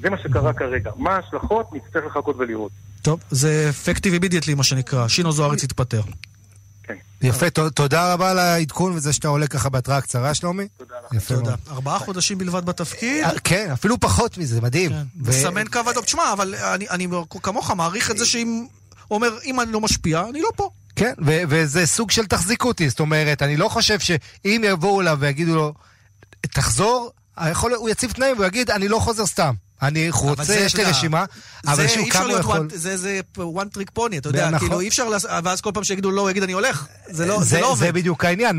זה 0.00 0.10
מה 0.10 0.18
שקרה 0.18 0.52
כרגע. 0.52 0.90
מה 0.96 1.16
ההשלכות? 1.16 1.66
נצטרך 1.72 2.06
לחכות 2.06 2.36
ולראות. 2.38 2.72
טוב, 3.06 3.20
זה 3.30 3.66
אפקטיב 3.70 4.12
איבידיאטלי 4.12 4.54
מה 4.54 4.64
שנקרא. 4.64 5.08
שינו 5.08 5.32
זוארץ 5.32 5.64
התפטר. 5.64 6.02
יפה, 7.22 7.50
ת- 7.50 7.58
תודה 7.58 8.12
רבה 8.12 8.30
על 8.30 8.38
העדכון 8.38 8.92
וזה 8.92 9.12
שאתה 9.12 9.28
עולה 9.28 9.46
ככה 9.46 9.68
בהתראה 9.68 10.00
קצרה, 10.00 10.34
שלומי. 10.34 10.68
תודה 10.76 10.94
יפה 11.12 11.34
תודה. 11.34 11.50
מאוד. 11.50 11.58
ארבעה 11.70 11.98
חודשים 11.98 12.38
בלבד 12.38 12.66
בתפקיד. 12.66 13.24
אה, 13.24 13.30
כן, 13.44 13.70
אפילו 13.72 14.00
פחות 14.00 14.38
מזה, 14.38 14.60
מדהים. 14.60 14.92
ו- 14.92 15.30
מסמן 15.30 15.68
קו 15.68 15.80
אדום. 15.90 16.04
תשמע, 16.04 16.32
אבל 16.32 16.54
אני, 16.54 16.88
אני 16.88 17.08
כמוך 17.42 17.70
מעריך 17.70 18.10
את 18.10 18.18
זה 18.18 18.26
שאם... 18.26 18.66
אומר, 19.10 19.38
אם 19.44 19.60
אני 19.60 19.72
לא 19.72 19.80
משפיע, 19.80 20.24
אני 20.30 20.40
לא 20.40 20.48
פה. 20.56 20.70
כן, 20.96 21.12
ו- 21.26 21.42
וזה 21.48 21.86
סוג 21.86 22.10
של 22.10 22.26
תחזיק 22.26 22.64
אותי, 22.64 22.88
זאת 22.88 23.00
אומרת, 23.00 23.42
אני 23.42 23.56
לא 23.56 23.68
חושב 23.68 23.98
שאם 24.00 24.62
יבואו 24.66 25.00
אליו 25.00 25.16
ויגידו 25.20 25.54
לו, 25.54 25.74
תחזור, 26.40 27.10
יכול, 27.50 27.72
הוא 27.74 27.88
יציב 27.88 28.10
תנאים 28.12 28.36
והוא 28.36 28.46
יגיד, 28.46 28.70
אני 28.70 28.88
לא 28.88 28.98
חוזר 28.98 29.26
סתם. 29.26 29.54
אני 29.82 30.10
רוצה, 30.10 30.54
יש 30.54 30.76
לי 30.76 30.84
רשימה, 30.84 31.24
אבל 31.66 31.84
אפשר 31.84 32.00
כמה 32.10 32.24
הוא 32.24 32.38
יכול... 32.38 32.68
זה, 32.74 32.96
זה 32.96 33.20
one 33.38 33.78
trick 33.78 33.98
pony, 33.98 34.16
אתה 34.18 34.28
יודע, 34.28 34.50
נכון. 34.50 34.58
כאילו 34.68 34.80
אי 34.80 34.88
אפשר, 34.88 35.08
לעשות- 35.08 35.30
ואז 35.44 35.60
כל 35.60 35.70
פעם 35.74 35.84
שיגידו 35.84 36.10
לא, 36.10 36.20
הוא 36.20 36.30
יגיד 36.30 36.42
אני 36.42 36.52
הולך, 36.52 36.86
זה 37.10 37.26
לא, 37.26 37.40
לא 37.60 37.66
עובד. 37.66 37.78
זה 37.86 37.92
בדיוק 37.92 38.24
העניין, 38.24 38.56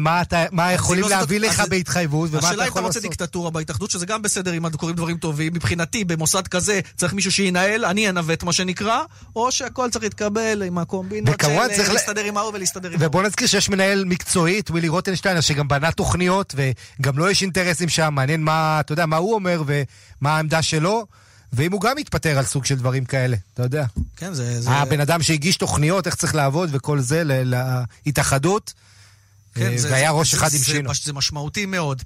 מה, 0.52 0.74
יכולים 0.74 1.04
להביא 1.10 1.40
לך 1.40 1.64
בהתחייבות 1.70 2.30
ומה 2.30 2.40
השאלה 2.40 2.54
אתה 2.54 2.62
אם 2.64 2.68
אתה 2.68 2.68
יכול 2.70 2.82
רוצה 2.84 3.00
לעשות. 3.00 3.12
דיקטטורה 3.12 3.50
בהתאחדות, 3.52 3.92
שזה 3.92 4.06
גם 4.06 4.22
בסדר 4.22 4.58
אם 4.58 4.70
קורים 4.70 4.96
דברים 4.96 5.18
טובים. 5.18 5.54
מבחינתי, 5.54 6.04
במוסד 6.04 6.48
כזה 6.48 6.80
צריך 6.96 7.14
מישהו 7.14 7.32
שינהל, 7.32 7.86
אני 7.86 8.10
אנווט 8.10 8.44
מה 8.44 8.54
שנקרא, 8.54 9.00
או 9.36 9.52
שהכל 9.52 9.90
צריך 9.90 10.04
להתקבל 10.04 10.64
עם 10.64 10.78
הקומבינות 10.78 11.36
של 11.42 11.48
ל- 11.90 11.94
להסתדר 11.94 12.24
עם 12.24 12.38
ההוא 12.38 12.52
ולהסתדר 12.54 12.90
עם 12.90 12.96
ההוא. 12.96 13.08
ובוא 13.08 13.24
נזכיר 13.24 13.48
שיש 13.48 13.70
מנהל 13.70 14.06
מקצועי, 14.06 14.62
ווילי 14.70 14.88
רוטנשטיין, 14.88 15.42
שגם 15.42 15.68
בנה 15.68 15.92
תוכניות, 15.92 16.56
וגם 17.00 17.18
לו 17.18 17.30
יש 17.30 17.42
אינטרסים 17.42 17.90
שם, 17.90 18.14
מעניין 18.14 18.44
מה, 18.44 18.80
אתה 18.80 18.94
יודע, 18.94 19.06
מה 19.06 19.18
הוא 19.18 19.34
אומר 19.34 19.64
ומה 19.66 20.36
העמדה 20.36 20.62
שלו, 20.62 21.07
ואם 21.54 21.72
הוא 21.72 21.82
גם 21.82 21.98
יתפטר 21.98 22.38
על 22.38 22.46
סוג 22.46 22.66
של 22.66 22.76
דברים 22.76 23.06
כאלה, 23.06 23.38
אתה 23.54 23.64
יודע. 23.64 23.86
כן, 24.18 24.34
זה... 24.34 24.62
זה... 24.62 24.70
הבן 24.72 25.00
אדם 25.00 25.22
שהגיש 25.22 25.58
תוכניות, 25.58 26.08
איך 26.08 26.16
צריך 26.16 26.36
לעבוד 26.36 26.70
וכל 26.74 27.00
זה 27.00 27.24
להתאחדות, 28.06 28.74
כן, 29.56 29.62
אה, 29.72 29.78
זה- 29.78 29.92
והיה 29.92 30.12
זה- 30.12 30.18
ראש 30.18 30.32
זה- 30.32 30.38
אחד 30.38 30.50
עם 30.52 30.58
זה- 30.58 30.66
שינו. 30.66 30.90
זה 31.04 31.14
משמעותי 31.14 31.66
מאוד. 31.66 32.02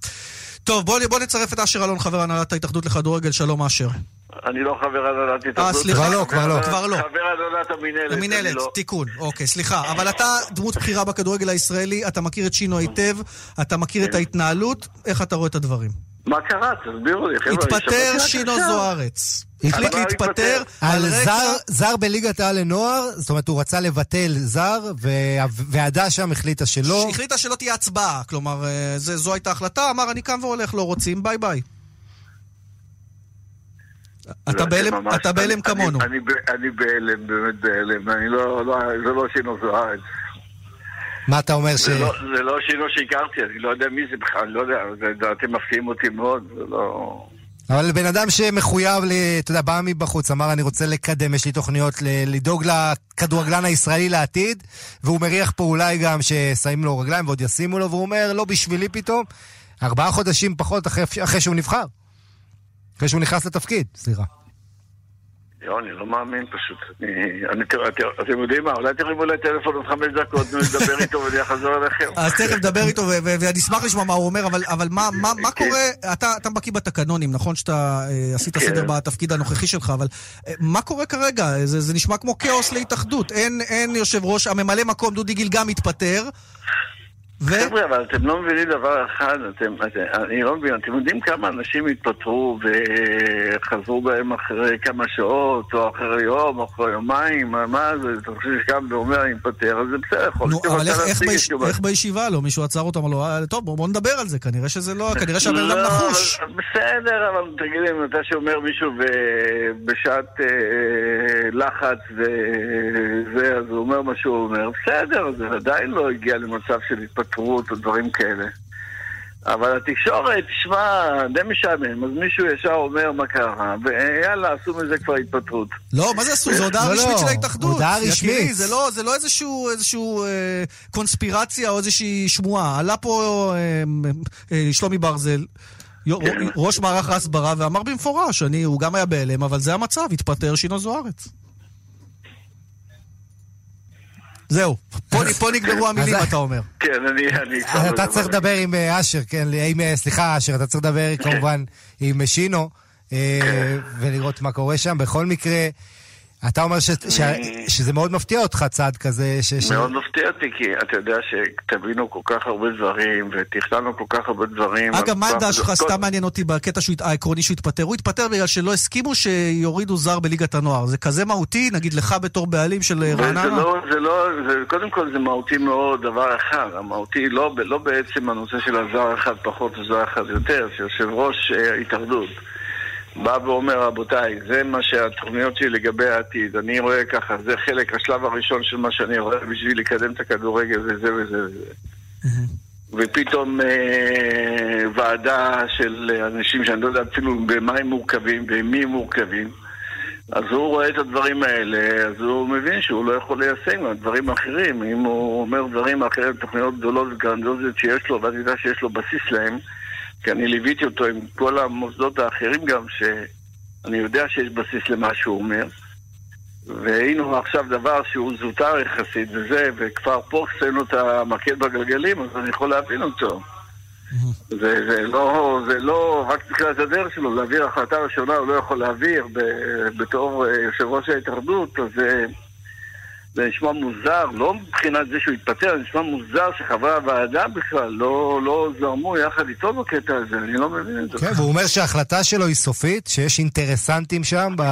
טוב, 0.63 0.85
בוא 0.85 0.99
בוא 1.09 1.19
נצרף 1.19 1.53
את 1.53 1.59
אשר 1.59 1.83
אלון, 1.85 1.99
חבר 1.99 2.21
הנהלת 2.21 2.53
ההתאחדות 2.53 2.85
לכדורגל, 2.85 3.31
שלום 3.31 3.63
אשר. 3.63 3.89
אני 4.45 4.59
לא 4.63 4.75
חבר 4.81 4.99
הנהלת 5.07 5.45
התאחדות. 5.45 5.75
אה, 5.75 5.81
סליחה. 5.81 5.99
כבר 5.99 6.09
לא, 6.09 6.25
כבר 6.29 6.47
לא. 6.47 6.61
כבר 6.63 6.87
לא. 6.87 6.95
חבר 6.97 7.19
הנהלת 7.49 7.71
המינהלת. 7.79 8.11
המינהלת, 8.11 8.53
לא. 8.55 8.71
תיקון, 8.73 9.07
אוקיי, 9.19 9.47
סליחה. 9.47 9.91
אבל 9.91 10.09
אתה 10.09 10.37
דמות 10.51 10.75
בכירה 10.75 11.03
בכדורגל 11.03 11.49
הישראלי, 11.49 12.07
אתה 12.07 12.21
מכיר 12.21 12.47
את 12.47 12.53
שינו 12.53 12.77
היטב, 12.77 13.17
אתה 13.61 13.77
מכיר 13.77 14.05
את 14.05 14.15
ההתנהלות, 14.15 14.87
איך 15.05 15.21
אתה 15.21 15.35
רואה 15.35 15.47
את 15.47 15.55
הדברים? 15.55 16.10
מה 16.25 16.37
קרה? 16.49 16.71
תסבירו 16.75 17.27
לי, 17.27 17.39
חבר'ה. 17.39 17.53
התפטר 17.53 18.19
שינו. 18.19 18.55
זוארץ. 18.67 19.45
החליט 19.63 19.93
להתפטר 19.95 20.25
התפטר? 20.25 20.63
על. 20.81 21.09
זר, 21.09 21.53
זר 21.67 21.97
בליגת 21.97 22.39
העל 22.39 22.59
לנוער, 22.59 23.09
זאת 23.15 23.29
אומרת, 23.29 23.47
הוא 23.47 23.59
רצה 23.61 23.79
לבטל 23.79 24.31
זר, 24.37 24.79
והוועדה 25.01 26.09
שם 26.09 26.31
החליטה 26.31 26.65
שלא. 26.65 27.05
שהחליטה 27.09 27.37
שלא 27.37 27.55
תהיה 27.55 27.73
הצבעה, 27.73 28.21
כלומר, 28.29 28.65
אה, 28.65 28.93
זה- 28.97 29.17
זו 29.17 29.33
הייתה 29.33 29.51
החלטה, 29.51 29.89
אמר 29.91 30.11
אני 30.11 30.21
קם 30.21 30.39
והולך, 30.41 30.73
לא 30.73 30.81
רוצים, 30.85 31.23
ביי 31.23 31.37
ביי. 31.37 31.61
אתה 34.49 34.63
לא, 34.63 34.65
בהלם- 34.65 35.07
אתה 35.15 35.31
בהלם 35.31 35.61
כמונו. 35.61 36.01
אני- 36.01 36.19
בהלם, 36.75 37.27
באמת 37.27 37.55
בהלם. 37.61 38.09
אני 38.09 38.29
לא, 38.29 38.65
לא- 38.65 38.79
זה 39.05 39.11
לא 39.11 39.25
שינו 39.33 39.57
זוארץ. 39.61 39.99
מה 41.27 41.39
אתה 41.39 41.53
אומר 41.53 41.77
ש... 41.77 41.81
זה 41.81 41.99
לא- 41.99 42.13
זה 42.35 42.43
לא 42.43 42.57
שינו 42.67 42.83
שהכרתי, 42.89 43.41
אני 43.51 43.59
לא 43.59 43.69
יודע 43.69 43.85
מי 43.91 44.01
זה 44.11 44.17
בכלל, 44.21 44.41
אני 44.43 44.53
לא 44.53 44.61
יודע, 44.61 44.75
זה- 45.21 45.31
אתם 45.31 45.55
מפתיעים 45.55 45.87
אותי 45.87 46.09
מאוד, 46.09 46.43
זה 46.55 46.63
לא... 46.69 47.25
אבל 47.69 47.91
בן 47.91 48.05
אדם 48.05 48.29
שמחויב. 48.29 49.03
אתה 49.39 49.51
יודע, 49.51 49.61
בא 49.61 49.81
מבחוץ, 49.83 50.31
אמר, 50.31 50.53
אני 50.53 50.61
רוצה 50.61 50.85
לקדם, 50.85 51.33
יש 51.33 51.45
לי 51.45 51.51
תוכניות. 51.51 51.93
לדאוג 52.27 52.63
לכדורגלן 52.65 53.65
הישראלי 53.65 54.09
לעתיד, 54.09 54.63
והוא 55.03 55.21
מריח 55.21 55.51
פה 55.55 55.63
אולי 55.63 55.97
גם 55.97 56.19
ששמים 56.21 56.83
לו 56.83 56.99
רגליים 56.99 57.25
ועוד 57.27 57.41
ישימו 57.41 57.79
לו, 57.79 57.89
והוא 57.89 58.01
אומר, 58.01 58.31
לא 58.33 58.45
בשבילי 58.45 58.89
פתאום. 58.89 59.23
ארבעה 59.83 60.11
חודשים 60.11 60.55
פחות 60.55 60.87
אחרי, 60.87 61.03
אחרי 61.23 61.41
שהוא 61.41 61.55
נבחר. 61.55 61.83
אחרי 62.97 63.07
שהוא 63.09 63.21
נכנס 63.21 63.45
לתפקיד, 63.45 63.87
סליחה. 63.95 64.23
יואו, 65.65 65.79
אני 65.79 65.91
לא 65.91 66.05
מאמין 66.05 66.45
פשוט. 66.45 66.77
אני- 67.03 67.11
אני- 67.53 67.63
אתם- 67.63 68.03
אתם 68.23 68.39
יודעים 68.41 68.63
מה, 68.63 68.71
אולי 68.73 68.93
תרימו 68.93 69.23
אליי 69.23 69.37
טלפון 69.37 69.75
עוד 69.75 69.85
חמש 69.87 70.07
דקות, 70.21 70.47
לי 70.53 70.59
לדבר 70.59 70.99
איתו 70.99 71.19
ואני 71.21 71.41
אחזור 71.41 71.75
אליכם. 71.75 72.05
אז 72.17 72.33
תכף 72.33 72.55
נדבר 72.55 72.81
איתו, 72.87 73.01
ואני 73.23 73.59
אשמח 73.59 73.83
לשמוע 73.83 74.03
מה 74.03 74.13
הוא 74.13 74.25
אומר, 74.25 74.45
אבל, 74.47 74.61
אבל 74.67 74.87
מה, 74.91 75.09
מה, 75.13 75.31
מה 75.41 75.51
קורה, 75.51 75.79
אתה, 76.13 76.33
אתה 76.37 76.49
בקיא 76.49 76.71
בתקנונים, 76.71 77.31
נכון 77.31 77.55
שאתה 77.55 78.05
אה, 78.09 78.35
עשית 78.35 78.57
כן. 78.57 78.65
סדר 78.65 78.85
בתפקיד 78.85 79.31
הנוכחי 79.31 79.67
שלך, 79.67 79.89
אבל 79.93 80.07
אה, 80.47 80.53
מה 80.59 80.81
קורה 80.81 81.05
כרגע? 81.05 81.65
זה, 81.65 81.79
זה 81.81 81.93
נשמע 81.93 82.17
כמו 82.17 82.37
כאוס 82.37 82.71
להתאחדות. 82.71 83.31
אין, 83.31 83.61
אין 83.61 83.95
יושב 83.95 84.25
ראש, 84.25 84.47
הממלא 84.47 84.83
מקום 84.83 85.13
דודי 85.13 85.33
גיל 85.33 85.47
גם 85.51 85.67
מתפטר. 85.67 86.23
ו... 87.41 87.51
חבר'ה, 87.51 87.85
אבל 87.85 88.03
אתם 88.03 88.27
לא 88.27 88.41
מבינים 88.41 88.63
דבר 88.63 89.05
אחד, 89.05 89.37
אתם, 89.49 89.73
אתם, 89.75 89.99
אני 90.13 90.41
לא 90.41 90.55
מבין, 90.55 90.75
אתם 90.75 90.95
יודעים 90.95 91.19
כמה 91.21 91.47
אנשים 91.47 91.87
התפטרו 91.87 92.59
וחזרו 93.61 94.01
בהם 94.01 94.33
אחרי 94.33 94.77
כמה 94.79 95.03
שעות, 95.15 95.73
או 95.73 95.89
אחרי 95.89 96.23
יום, 96.23 96.59
או 96.59 96.65
אחרי 96.65 96.91
יומיים, 96.91 97.51
מה- 97.51 97.67
מה 97.67 97.91
זה, 98.01 98.07
אתה 98.23 98.31
חושב 98.37 98.49
שקם 98.63 98.85
ואומר 98.89 99.21
אני 99.25 99.33
מתפטר, 99.33 99.77
אז 99.79 99.87
זה 99.91 99.97
בסדר, 99.97 100.27
יכול 100.35 100.47
נו, 100.49 100.51
להיות 100.51 100.63
שהוא 100.63 100.75
אבל 100.75 100.87
איך, 100.87 100.99
איך, 101.07 101.19
ביש. 101.21 101.49
איך 101.67 101.79
בישיבה 101.79 102.29
לא? 102.29 102.41
מישהו 102.41 102.63
עצר 102.63 102.83
לו, 103.11 103.23
"אה, 103.23 103.39
טוב, 103.49 103.65
בוא, 103.65 103.77
בוא 103.77 103.87
נדבר 103.87 104.09
על 104.19 104.27
זה, 104.27 104.39
כנראה 104.39 104.69
שזה 104.69 104.93
לא, 104.93 105.11
כנראה 105.19 105.39
שהבן 105.39 105.57
אדם 105.57 105.77
לא, 105.77 105.83
נחוש. 105.83 106.39
בסדר, 106.39 107.29
אבל 107.29 107.51
תגיד 107.57 107.81
לי, 107.81 108.05
מתי 108.05 108.17
שאומר 108.23 108.59
מישהו 108.59 108.91
ב- 108.91 109.05
בשעת 109.91 110.39
אה, 110.39 110.45
לחץ 111.53 111.99
וזה, 112.11 113.57
אז 113.57 113.65
הוא 113.69 113.77
אומר 113.79 114.01
מה 114.01 114.13
שהוא 114.15 114.43
אומר, 114.43 114.69
בסדר, 114.69 115.31
זה 115.37 115.47
עדיין 115.47 115.91
לא 115.91 116.09
הגיע 116.09 116.37
למצב 116.37 116.79
של 116.87 116.97
התפטרות 117.03 117.30
או 117.37 117.61
דברים 117.61 118.09
כאלה. 118.09 118.45
אבל 119.45 119.77
התקשורת, 119.77 120.43
תשמע, 120.47 121.27
די 121.33 121.39
משעמם, 121.45 122.03
אז 122.03 122.09
מישהו 122.19 122.45
ישר 122.45 122.73
אומר 122.73 123.11
מה 123.11 123.27
קרה, 123.27 123.75
ויאללה, 123.83 124.53
עשו 124.53 124.73
מזה 124.73 124.97
כבר 124.97 125.15
התפטרות. 125.15 125.67
לא, 125.93 126.13
מה 126.15 126.23
זה 126.23 126.33
עשו? 126.33 126.53
זו 126.53 126.63
הודעה 126.63 126.87
לא, 126.87 126.93
רשמית 126.93 127.11
לא, 127.11 127.17
של 127.17 127.27
ההתאחדות. 127.27 127.71
הודעה 127.71 127.99
רשמית. 127.99 128.55
זה 128.55 128.67
לא, 128.67 128.89
זה 128.93 129.03
לא 129.03 129.15
איזשהו, 129.15 129.69
איזשהו 129.69 130.23
אה, 130.23 130.63
קונספירציה 130.91 131.69
או 131.69 131.77
איזושהי 131.77 132.29
שמועה. 132.29 132.79
עלה 132.79 132.97
פה 132.97 133.53
אה, 133.55 133.83
אה, 134.51 134.69
שלומי 134.71 134.97
ברזל, 134.97 135.45
כן. 136.05 136.47
ראש 136.55 136.79
מערך 136.79 137.09
ההסברה, 137.09 137.53
ואמר 137.57 137.83
במפורש, 137.83 138.43
אני, 138.43 138.63
הוא 138.63 138.79
גם 138.79 138.95
היה 138.95 139.05
בהלם, 139.05 139.43
אבל 139.43 139.59
זה 139.59 139.73
המצב, 139.73 140.07
התפטר 140.11 140.55
שינו 140.55 140.79
זוארץ. 140.79 141.27
זהו, 144.51 144.77
פה, 145.39 145.51
נגמרו 145.53 145.87
המילים, 145.87 146.15
אתה 146.23 146.35
אומר. 146.35 146.61
כן, 146.79 147.05
אני... 147.07 147.63
כבר 147.63 147.83
לא 147.83 147.89
אתה 147.89 148.07
צריך 148.07 148.27
לדבר 148.27 148.55
עם 148.55 148.73
אה, 148.73 148.99
אשר, 148.99 149.19
כן, 149.27 149.47
אה, 149.53 149.95
סליחה, 149.95 150.37
אשר, 150.37 150.55
אתה 150.55 150.67
צריך 150.67 150.83
לדבר 150.85 151.17
כמובן 151.17 151.63
עם 151.99 152.25
שינו, 152.25 152.69
אה, 153.13 153.77
ולראות 153.99 154.41
מה 154.41 154.51
קורה 154.51 154.77
שם. 154.77 154.97
בכל 154.97 155.25
מקרה, 155.25 155.67
אתה 156.47 156.63
אומר 156.63 156.79
ש- 156.79 156.91
ש- 157.09 157.21
שזה 157.67 157.93
מאוד 157.93 158.11
מפתיע 158.11 158.39
אותך, 158.39 158.65
צעד 158.69 158.97
כזה, 158.97 159.37
ש... 159.41 159.71
מאוד 159.71 159.91
מפתיע 159.91 160.27
אותי, 160.27 160.51
כי 160.57 160.73
אתה 160.73 160.97
יודע 160.97 161.17
שתבינו 161.21 162.09
כל 162.09 162.19
כך 162.25 162.47
הרבה 162.47 162.69
דברים, 162.69 163.29
ותכננו 163.31 163.97
כל 163.97 164.03
כך 164.09 164.27
הרבה 164.27 164.45
דברים. 164.45 164.93
אגב, 164.93 165.17
מה 165.17 165.27
העמדה 165.27 165.53
שלך? 165.53 165.71
סתם 165.73 166.01
מעניין 166.01 166.23
אותי 166.23 166.43
בקטע 166.43 166.79
העקרוני 167.01 167.41
שהוא 167.41 167.53
התפטר. 167.53 167.83
הוא 167.83 167.95
התפטר 167.95 168.27
בגלל 168.27 168.47
שלא 168.47 168.73
הסכימו 168.73 169.15
שיורידו 169.15 169.97
זר 169.97 170.19
בליגת 170.19 170.55
הנוער. 170.55 170.85
זה 170.85 170.97
כזה 170.97 171.25
מהותי, 171.25 171.69
נגיד 171.73 171.93
לך 171.93 172.15
בתור 172.21 172.47
בעלים 172.47 172.81
של 172.81 173.03
אה, 173.03 173.13
רעננה? 173.17 173.45
לא, 173.45 173.75
זה 173.91 173.99
לא, 173.99 174.25
זה, 174.47 174.55
קודם 174.67 174.89
כל 174.89 175.11
זה 175.13 175.19
מהותי 175.19 175.57
מאוד 175.57 176.01
דבר 176.01 176.35
אחד, 176.35 176.67
המהותי 176.77 177.29
לא, 177.29 177.53
לא 177.57 177.77
בעצם 177.77 178.29
הנושא 178.29 178.59
של 178.59 178.75
הזר 178.75 179.13
אחד 179.13 179.33
פחות 179.43 179.77
וזר 179.77 180.03
אחד 180.03 180.23
יותר, 180.29 180.67
שיושב 180.77 181.09
ראש 181.09 181.51
אה, 181.55 181.71
ההתאחדות 181.73 182.29
בא 183.15 183.37
ואומר, 183.43 183.79
רבותיי, 183.79 184.39
זה 184.47 184.63
מה 184.63 184.83
שהתוכניות 184.83 185.57
שלי 185.57 185.69
לגבי 185.69 186.09
העתיד, 186.09 186.55
אני 186.55 186.79
רואה 186.79 187.05
ככה, 187.05 187.37
זה 187.37 187.57
חלק, 187.57 187.95
השלב 187.95 188.25
הראשון 188.25 188.63
של 188.63 188.77
מה 188.77 188.91
שאני 188.91 189.19
רואה 189.19 189.39
בשביל 189.39 189.79
לקדם 189.79 190.11
את 190.11 190.19
הכדורגל 190.19 190.79
וזה 190.79 191.13
וזה 191.13 191.43
וזה. 191.43 191.73
ופתאום 192.93 193.61
אה, 193.61 194.83
ועדה 194.95 195.63
של 195.77 196.11
אנשים 196.33 196.65
שאני 196.65 196.81
לא 196.81 196.87
יודע 196.87 197.01
אפילו 197.11 197.39
במה 197.39 197.73
הם 197.79 197.87
מורכבים 197.87 198.45
ומי 198.49 198.83
הם 198.83 198.89
מורכבים 198.89 199.51
אז 200.31 200.43
הוא 200.49 200.67
רואה 200.67 200.89
את 200.89 200.97
הדברים 200.97 201.43
האלה, 201.43 202.07
אז 202.07 202.21
הוא 202.21 202.49
מבין 202.49 202.81
שהוא 202.81 203.05
לא 203.05 203.13
יכול 203.13 203.43
ליישם 203.43 203.93
דברים 203.93 204.29
אחרים. 204.29 204.83
אם 204.83 204.99
הוא 204.99 205.41
אומר 205.41 205.67
דברים 205.67 206.03
אחרים, 206.03 206.33
תוכניות 206.33 206.77
גדולות 206.77 207.07
וגרנדוזיות 207.13 207.77
שיש 207.77 208.09
לו, 208.09 208.21
ואני 208.21 208.37
יודע 208.37 208.57
שיש 208.57 208.81
לו 208.81 208.89
בסיס 208.89 209.31
להם, 209.31 209.57
כי 210.23 210.31
אני 210.31 210.47
ליוויתי 210.47 210.85
אותו 210.85 211.05
עם 211.05 211.19
כל 211.35 211.59
המוסדות 211.59 212.19
האחרים 212.19 212.65
גם, 212.65 212.85
שאני 212.89 213.97
יודע 213.97 214.29
שיש 214.29 214.49
בסיס 214.49 214.89
למה 214.89 215.09
שהוא 215.13 215.39
אומר. 215.39 215.65
הוא 217.19 217.37
עכשיו 217.37 217.65
דבר 217.69 218.01
שהוא 218.11 218.33
זוטר 218.39 218.79
יחסית 218.79 219.29
וזה, 219.31 219.69
וכבר 219.75 220.21
פה 220.29 220.45
עשינו 220.55 220.81
את 220.83 220.93
המקל 220.93 221.55
בגלגלים, 221.55 222.21
אז 222.21 222.29
אני 222.35 222.49
יכול 222.49 222.69
להבין 222.69 223.01
אותו. 223.01 223.41
זה, 224.49 224.89
זה, 224.89 225.01
לא, 225.01 225.59
זה 225.67 225.79
לא 225.79 226.25
רק 226.29 226.43
תחילת 226.43 226.79
הדרך 226.79 227.13
שלו, 227.15 227.35
להעביר 227.35 227.65
החלטה 227.65 227.97
ראשונה 227.97 228.35
הוא 228.35 228.47
לא 228.47 228.53
יכול 228.53 228.79
להעביר 228.79 229.27
ב- 229.33 229.97
בתור 229.97 230.45
אה, 230.47 230.53
יושב 230.61 230.83
ראש 230.83 231.09
ההתאחדות, 231.09 231.79
אז 231.79 231.99
אה, 231.99 232.25
זה 233.33 233.47
נשמע 233.47 233.71
מוזר, 233.71 234.25
לא 234.33 234.53
מבחינת 234.53 235.07
זה 235.07 235.19
שהוא 235.19 235.33
התפטר, 235.33 235.77
זה 235.77 235.83
נשמע 235.83 236.01
מוזר 236.01 236.49
שחברי 236.57 236.91
הוועדה 236.91 237.47
בכלל 237.47 237.89
לא, 237.89 238.39
לא 238.43 238.69
זרמו 238.79 239.17
יחד 239.17 239.49
איתו 239.49 239.73
בקטע 239.73 240.15
הזה, 240.15 240.37
אני 240.37 240.53
לא 240.53 240.69
מבין 240.69 241.03
את 241.03 241.09
זה. 241.09 241.17
כן, 241.17 241.31
והוא 241.35 241.49
אומר 241.49 241.67
שההחלטה 241.67 242.23
שלו 242.23 242.45
היא 242.45 242.55
סופית, 242.55 243.07
שיש 243.07 243.39
אינטרסנטים 243.39 244.23
שם 244.23 244.53
ב... 244.57 244.63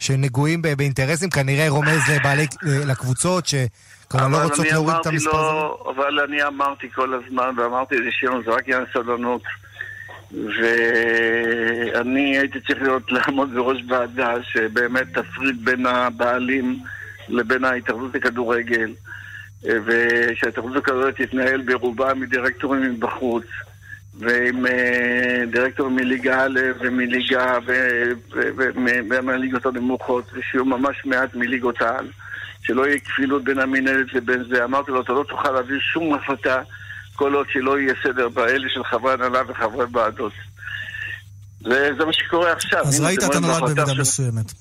שנגועים 0.00 0.62
באינטרסים, 0.62 1.30
כנראה 1.30 1.68
רומז 1.68 2.00
לבעלי, 2.10 2.46
לקבוצות 2.62 3.46
שכמובן 3.46 4.32
לא 4.32 4.36
אבל 4.36 4.44
רוצות 4.44 4.60
אני 4.60 4.72
להוריד 4.72 4.96
את 5.00 5.06
המספר 5.06 5.36
הזה. 5.36 5.90
אבל 5.90 6.20
אני 6.20 6.42
אמרתי 6.42 6.90
כל 6.90 7.14
הזמן, 7.14 7.50
ואמרתי 7.56 7.94
לשמעון, 7.98 8.42
זה 8.44 8.50
רק 8.50 8.68
עניין 8.68 8.84
סבלנות. 8.94 9.42
ואני 10.32 12.38
הייתי 12.38 12.60
צריך 12.60 12.82
להיות 12.82 13.12
לעמוד 13.12 13.54
בראש 13.54 13.78
ועדה 13.88 14.34
שבאמת 14.42 15.18
תפריד 15.18 15.64
בין 15.64 15.86
הבעלים 15.86 16.78
לבין 17.30 17.64
ההתאחדות 17.64 18.14
לכדורגל, 18.14 18.94
אה, 19.66 19.72
ושההתאחדות 19.86 20.76
לכדורגל 20.76 21.12
תתנהל 21.12 21.62
ברובה 21.62 22.14
מדירקטורים 22.14 22.82
מבחוץ. 22.82 23.44
ועם 24.18 24.66
אה, 24.66 25.42
דירקטורים 25.52 25.96
מליגה 25.96 26.44
א' 26.44 26.60
ומליגה 26.80 27.58
ו- 27.66 28.12
ומהליגות 29.10 29.66
הנמוכות, 29.66 30.24
ושיהיו 30.32 30.64
ממש 30.64 30.96
מעט 31.04 31.34
מליגות 31.34 31.82
העל. 31.82 32.06
שלא 32.62 32.86
יהיה 32.86 32.98
כפילות 32.98 33.44
בין 33.44 33.58
המינהלת 33.58 34.14
לבין 34.14 34.44
זה. 34.48 34.64
אמרתי 34.64 34.90
לו, 34.90 35.00
אתה 35.00 35.12
לא 35.12 35.24
תוכל 35.28 35.50
להביא 35.50 35.78
שום 35.92 36.14
החלטה 36.14 36.62
כל 37.14 37.34
עוד 37.34 37.46
שלא 37.52 37.78
יהיה 37.78 37.94
סדר 38.02 38.28
באלה 38.28 38.68
של 38.68 38.84
חברי 38.84 39.12
הנהלה 39.12 39.42
וחברי 39.48 39.86
ועדות. 39.92 40.32
וזה 41.60 42.04
מה 42.06 42.12
שקורה 42.12 42.52
עכשיו. 42.52 42.80
אז 42.80 43.00
ראית 43.00 43.24
את 43.24 43.34
הנולד 43.34 43.62
במידה 43.62 43.94
מסוימת. 44.00 44.52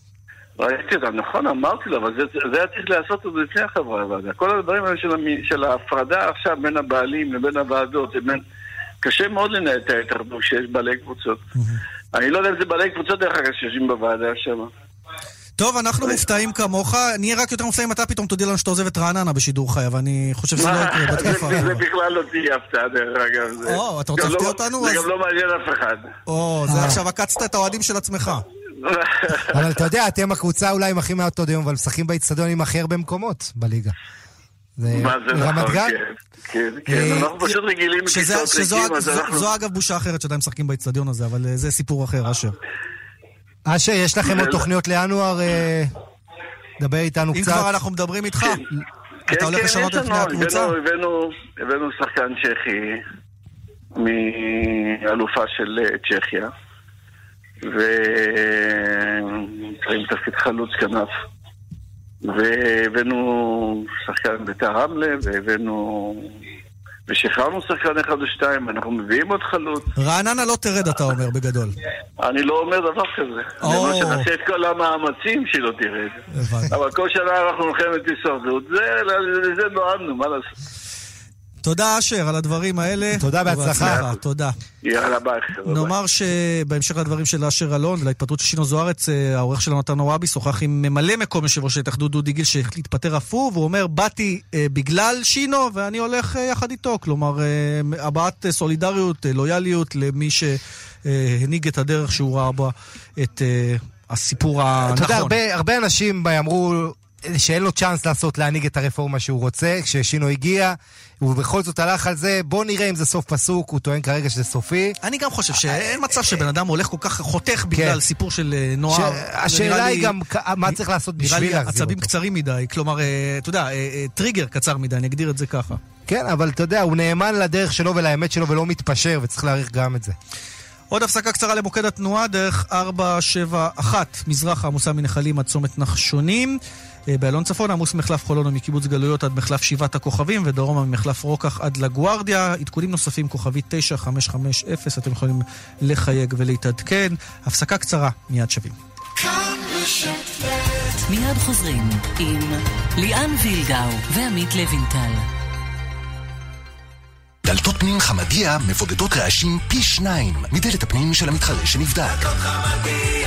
ראיתי 0.60 0.96
אותה, 0.96 1.10
נכון, 1.10 1.48
אמרתי 1.48 1.90
לו, 1.90 1.98
אבל 1.98 2.14
זה, 2.18 2.22
זה 2.54 2.58
היה 2.58 2.68
צריך 2.68 2.90
לעשות 2.90 3.26
עוד 3.26 3.34
לפני 3.36 3.68
חברי 3.68 4.02
הוועדה. 4.02 4.34
כל 4.34 4.60
הדברים 4.60 4.84
האלה 4.84 4.98
של, 4.98 5.10
של 5.44 5.64
ההפרדה 5.64 6.30
עכשיו 6.30 6.58
בין 6.62 6.78
הבעלים 6.78 7.34
לבין 7.34 7.58
הוועדות, 7.58 8.16
לבין... 8.16 8.40
קשה 9.02 9.28
מאוד 9.28 9.52
לנהל 9.52 9.80
את 9.86 9.90
ההתאחדות 9.90 10.42
כשיש 10.42 10.66
בעלי 10.72 10.98
קבוצות. 10.98 11.40
אני 12.14 12.30
לא 12.30 12.38
יודע 12.38 12.50
אם 12.50 12.56
זה 12.60 12.66
בעלי 12.66 12.92
קבוצות 12.92 13.20
דרך 13.20 13.38
אגב 13.38 13.52
שיושבים 13.60 13.88
בוועדה 13.88 14.26
שם. 14.36 14.58
טוב, 15.56 15.78
אנחנו 15.78 16.08
מופתעים 16.08 16.52
כמוך. 16.52 16.96
נהיה 17.20 17.36
רק 17.42 17.52
יותר 17.52 17.66
מופתעים 17.66 17.88
אם 17.88 17.92
אתה 17.92 18.06
פתאום 18.06 18.28
תודיע 18.28 18.48
לנו 18.48 18.58
שאתה 18.58 18.70
עוזב 18.70 18.88
את 18.88 18.98
רעננה 18.98 19.34
בשידור 19.34 19.74
חי, 19.74 19.86
אבל 19.88 20.00
אני 20.00 20.32
חושב 20.34 20.58
שזה 20.58 20.72
לא 20.72 20.78
יקרה 20.80 21.16
בתקופה 21.16 21.48
זה-. 21.62 21.76
בכלל 21.76 22.12
לא 22.14 22.22
תהיה 22.32 22.56
הפתעה 22.56 22.88
דרך 22.88 23.18
אגב. 23.18 23.52
זה- 23.52 23.76
או, 23.76 24.02
אתה 24.02 24.12
רוצה 24.12 24.24
לא- 24.24 24.30
להפתיע 24.32 24.48
אותנו? 24.48 24.86
זה 24.86 24.96
גם 24.96 25.10
לא 25.10 25.20
מעניין 25.20 25.46
אף 25.50 25.74
אחד. 25.80 25.96
או, 26.28 26.66
זה 26.74 26.80
עכשיו 26.86 27.08
עקצת 27.08 27.44
את 27.46 27.56
האוהדים 27.56 27.82
של 27.82 27.98
עצמך. 27.98 28.32
אבל 29.54 29.72
אתה 29.72 29.84
יודע, 29.84 30.08
אתם 30.08 30.32
הקבוצה 30.32 30.72
אולי 30.72 30.92
עם 30.92 30.98
הכי 30.98 31.14
מעט 31.14 31.40
עוד 31.40 31.50
היום, 31.50 31.64
אבל 31.64 31.74
משחקים 31.74 32.08
באיצטדיון 32.08 32.50
עם 32.50 32.62
הכי 32.62 32.80
הרבה 32.80 32.98
מקומות 32.98 33.52
בליגה. 33.56 33.92
זה 34.78 34.88
רמת 35.36 35.58
נכון, 35.58 35.74
גן? 35.74 35.90
כן, 35.90 36.04
כן, 36.52 36.70
כן, 36.86 36.94
אה, 36.94 37.18
אנחנו 37.22 37.40
פשוט 37.40 37.64
רגילים 37.64 38.08
שזה- 38.08 38.20
לכיסאות 38.22 38.48
שזו- 38.48 38.76
ריקים, 38.76 38.96
אז 38.96 39.04
זו- 39.04 39.12
אנחנו... 39.22 39.38
זו 39.38 39.56
אגב 39.56 39.74
בושה 39.74 39.98
אחרת 39.98 40.22
שעדיין 40.22 40.38
משחקים 40.38 40.68
באיצטדיון 40.68 41.08
הזה, 41.08 41.26
אבל 41.26 41.46
אה, 41.46 41.58
זה 41.58 41.72
סיפור 41.72 42.04
אחר, 42.06 42.32
אשר. 42.32 42.50
אשר, 43.64 43.92
יש 43.92 44.18
לכם 44.18 44.38
עוד 44.38 44.46
זה- 44.46 44.52
תוכניות 44.52 44.88
לינואר? 44.88 45.40
אה, 45.42 45.84
דבר 46.82 46.98
איתנו 46.98 47.34
אם 47.34 47.42
קצת. 47.42 47.52
כבר 47.52 47.70
אנחנו 47.70 47.92
מדברים 47.92 48.26
איתך, 48.26 48.40
כן, 48.40 48.64
אתה 49.34 49.46
הולך 49.46 49.58
כן, 49.60 49.66
לשנות 49.66 49.94
יש 49.94 50.00
את 50.00 50.06
פני 50.06 50.18
הקבוצה? 50.18 50.66
הבאנו- 50.66 51.90
שחקן 52.00 52.34
צ'כי 52.44 52.80
מאלופה 53.96 55.42
של 55.58 55.80
צ'כיה, 56.10 56.50
ועם 57.64 59.56
תפקיד 60.10 60.36
חלוץ 60.36 60.70
כנף. 60.80 61.10
והבאנו 62.22 63.84
שחקן 64.06 64.46
ביתר 64.46 64.72
רמלה, 64.72 65.08
והבאנו... 65.24 66.16
ושחררנו 67.12 67.62
שחקן 67.62 67.98
אחד 68.00 68.22
או 68.22 68.28
שתיים, 68.28 68.68
ואנחנו 68.68 68.92
מביאים 68.92 69.30
עוד 69.32 69.42
חלוץ. 69.44 69.84
רעננה 70.00 70.46
לא 70.46 70.56
תרד, 70.62 70.88
אתה 70.88 71.04
אומר, 71.04 71.30
בגדול. 71.34 71.70
אני 72.24 72.44
לא 72.44 72.60
אומר 72.60 72.80
דבר 72.80 73.04
כזה. 73.16 73.42
אני 73.64 73.76
אומר 73.78 73.94
שנעשה 73.96 74.34
את 74.34 74.40
כל 74.48 74.64
המאמצים 74.66 75.44
שלא 75.48 75.72
תרד. 75.80 76.10
אבל 76.74 76.92
כל 76.92 77.10
שנה 77.10 77.50
אנחנו 77.50 77.66
מלחמת 77.68 78.08
הישרדות, 78.08 78.64
זה- 78.76 79.02
לזה 79.42 79.64
נועדנו, 79.72 80.16
מה 80.16 80.26
לעשות? 80.28 80.89
תודה, 81.62 82.00
אשר, 82.00 82.30
על 82.30 82.36
הדברים 82.36 82.80
האלה. 82.80 83.14
תודה, 83.20 83.44
בהצלחה. 83.44 84.16
תודה. 84.22 84.50
יאללה, 84.84 85.20
ביי. 85.20 85.40
חבר'ה, 85.56 85.74
נאמר 85.74 86.06
שבהמשך 86.06 86.98
לדברים 86.98 87.26
של 87.26 87.46
אשר 87.46 87.76
אלון 87.76 88.02
ולהתפטרות 88.02 88.40
של 88.40 88.46
שינו 88.46 88.66
זוארץ, 88.66 89.10
אה, 89.10 89.38
העורך 89.38 89.62
שלנו 89.62 89.80
נתן 89.80 90.00
וואבי 90.00 90.28
שוחח 90.28 90.64
עם 90.64 90.82
ממלא 90.82 91.16
מקום 91.16 91.44
יושב 91.44 91.64
ראש 91.64 91.78
ההתאחדות 91.78 92.12
דודי 92.12 92.34
גיל 92.34 92.46
שהחליט 92.46 92.76
להתפטר 92.76 93.18
אף 93.18 93.34
הוא, 93.34 93.52
והוא 93.54 93.64
אומר, 93.64 93.88
באתי 93.88 94.42
אה, 94.54 94.66
בגלל 94.74 95.20
שינו 95.24 95.70
ואני 95.74 95.98
הולך 95.98 96.36
אה, 96.38 96.42
יחד 96.42 96.72
איתו. 96.72 96.98
כלומר, 97.02 97.40
אה, 97.42 98.06
הבעת 98.06 98.46
אה, 98.46 98.52
סולידריות, 98.52 99.26
אה, 99.26 99.34
לויאליות 99.34 99.96
למי 99.96 100.30
שהנהיג 100.32 101.68
את 101.68 101.78
הדרך 101.78 102.12
שהוא 102.12 102.38
ראה 102.38 102.52
בה 102.52 102.70
את 103.24 103.42
אה, 103.42 103.76
הסיפור 104.10 104.62
הנכון. 104.62 104.98
אתה 104.98 105.04
יודע, 105.04 105.18
הרבה, 105.18 105.56
הרבה 105.56 105.78
אנשים 105.78 106.28
אמרו 106.28 106.94
שאין 107.38 107.64
לו 107.64 107.72
צ'אנס 107.72 108.06
לעשות, 108.06 108.38
להנהיג 108.38 108.66
את 108.66 108.78
הרפורמה 108.78 109.20
שהוא 109.20 109.40
רוצה, 109.40 109.80
כששינו 109.84 110.28
הגיע, 110.28 110.74
הוא 111.20 111.36
בכל 111.36 111.64
זאת 111.64 111.80
הלך 111.80 112.08
על 112.08 112.16
זה, 112.16 112.42
בוא 112.46 112.66
נראה 112.66 112.90
אם 112.90 112.96
זה 112.96 113.06
סוף 113.06 113.26
פסוק, 113.26 113.70
הוא 113.70 113.80
טוען 113.80 114.02
כרגע 114.02 114.30
שזה 114.30 114.44
סופי. 114.44 114.94
אני 115.04 115.18
גם 115.18 115.32
חושב 115.32 115.54
שאין 115.54 116.00
מצב 116.04 116.22
שבן 116.24 116.48
אדם 116.48 116.68
הולך 116.68 116.88
כל 116.88 116.98
כך 117.00 117.22
חותך 117.22 117.66
בגלל 117.70 118.00
סיפור 118.00 118.32
של 118.32 118.56
אה, 118.58 118.74
נוער. 118.78 119.14
השאלה 119.34 119.76
נראה 119.76 119.86
היא 119.86 119.98
לי- 119.98 120.04
גם 120.04 120.20
מה 120.58 120.72
צריך 120.72 120.90
לעשות 120.90 121.16
נראה 121.18 121.26
בשביל 121.28 121.50
לי 121.50 121.54
להחזיר 121.56 121.70
עצבים 121.84 121.98
אותו. 121.98 122.08
קצרים 122.08 122.34
מדי, 122.34 122.66
כלומר, 122.72 123.00
אה, 123.00 123.06
אתה 123.38 123.50
יודע, 123.50 123.64
אה, 123.66 123.72
אה, 123.72 124.06
טריגר 124.16 124.46
קצר 124.46 124.78
מדי, 124.78 124.96
אני 124.96 125.08
אגדיר 125.08 125.30
את 125.30 125.38
זה 125.38 125.48
ככה. 125.48 125.76
כן, 126.08 126.26
אבל 126.26 126.50
אתה 126.50 126.64
יודע, 126.64 126.82
הוא 126.82 126.96
נאמן 126.96 127.36
לדרך 127.36 127.74
שלו 127.74 127.96
ולאמת 127.96 128.32
שלו 128.32 128.48
ולא 128.48 128.66
מתפשר, 128.66 129.20
וצריך 129.24 129.44
להעריך 129.44 129.72
גם 129.72 129.96
את 129.96 130.04
זה. 130.04 130.12
עוד 130.90 131.04
הפסקה 131.04 131.32
קצרה 131.32 131.56
למוקד 131.56 131.86
התנועה, 131.86 132.28
דרך 132.28 132.66
471, 132.72 134.18
מזרחה 134.28 134.68
עמוסה 134.68 134.94
מנחלים 134.94 135.40
עד 135.40 135.46
צומת 135.46 135.78
נחשונים. 135.78 136.60
אה, 137.10 137.18
באלון 137.18 137.44
צפון 137.44 137.72
עמוס 137.72 137.94
מחלף 137.94 138.26
חולון 138.26 138.48
ומקיבוץ 138.48 138.88
גלויות 138.88 139.24
עד 139.24 139.36
מחלף 139.36 139.62
שבעת 139.62 139.96
הכוכבים, 139.96 140.42
ודרומה 140.46 140.86
ממחלף 140.86 141.24
רוקח 141.24 141.62
עד 141.62 141.78
לגוארדיה. 141.78 142.54
עדכונים 142.54 142.92
נוספים, 142.92 143.28
כוכבי 143.28 143.62
9550, 143.68 144.70
אתם 144.98 145.12
יכולים 145.12 145.40
לחייג 145.82 146.34
ולהתעדכן. 146.38 147.14
הפסקה 147.46 147.78
קצרה, 147.78 148.10
מיד 148.30 148.50
שווים. 148.50 148.74
מיד 151.10 151.38
חוזרים 151.38 151.90
עם 152.20 152.40
ליאן 152.98 153.30
וילדאו 153.44 153.90
ועמית 154.14 154.56
לוינטל. 154.56 155.12
דלתות 157.46 157.76
פנים 157.78 158.00
חמדיה 158.00 158.58
מבודדות 158.68 159.14
רעשים 159.14 159.60
פי 159.68 159.82
שניים 159.84 160.34
מדלת 160.52 160.84
הפנים 160.84 161.14
של 161.14 161.30
המתחרה 161.30 161.66
שנבדק. 161.66 162.26
על 162.26 162.80
פי 162.84 163.24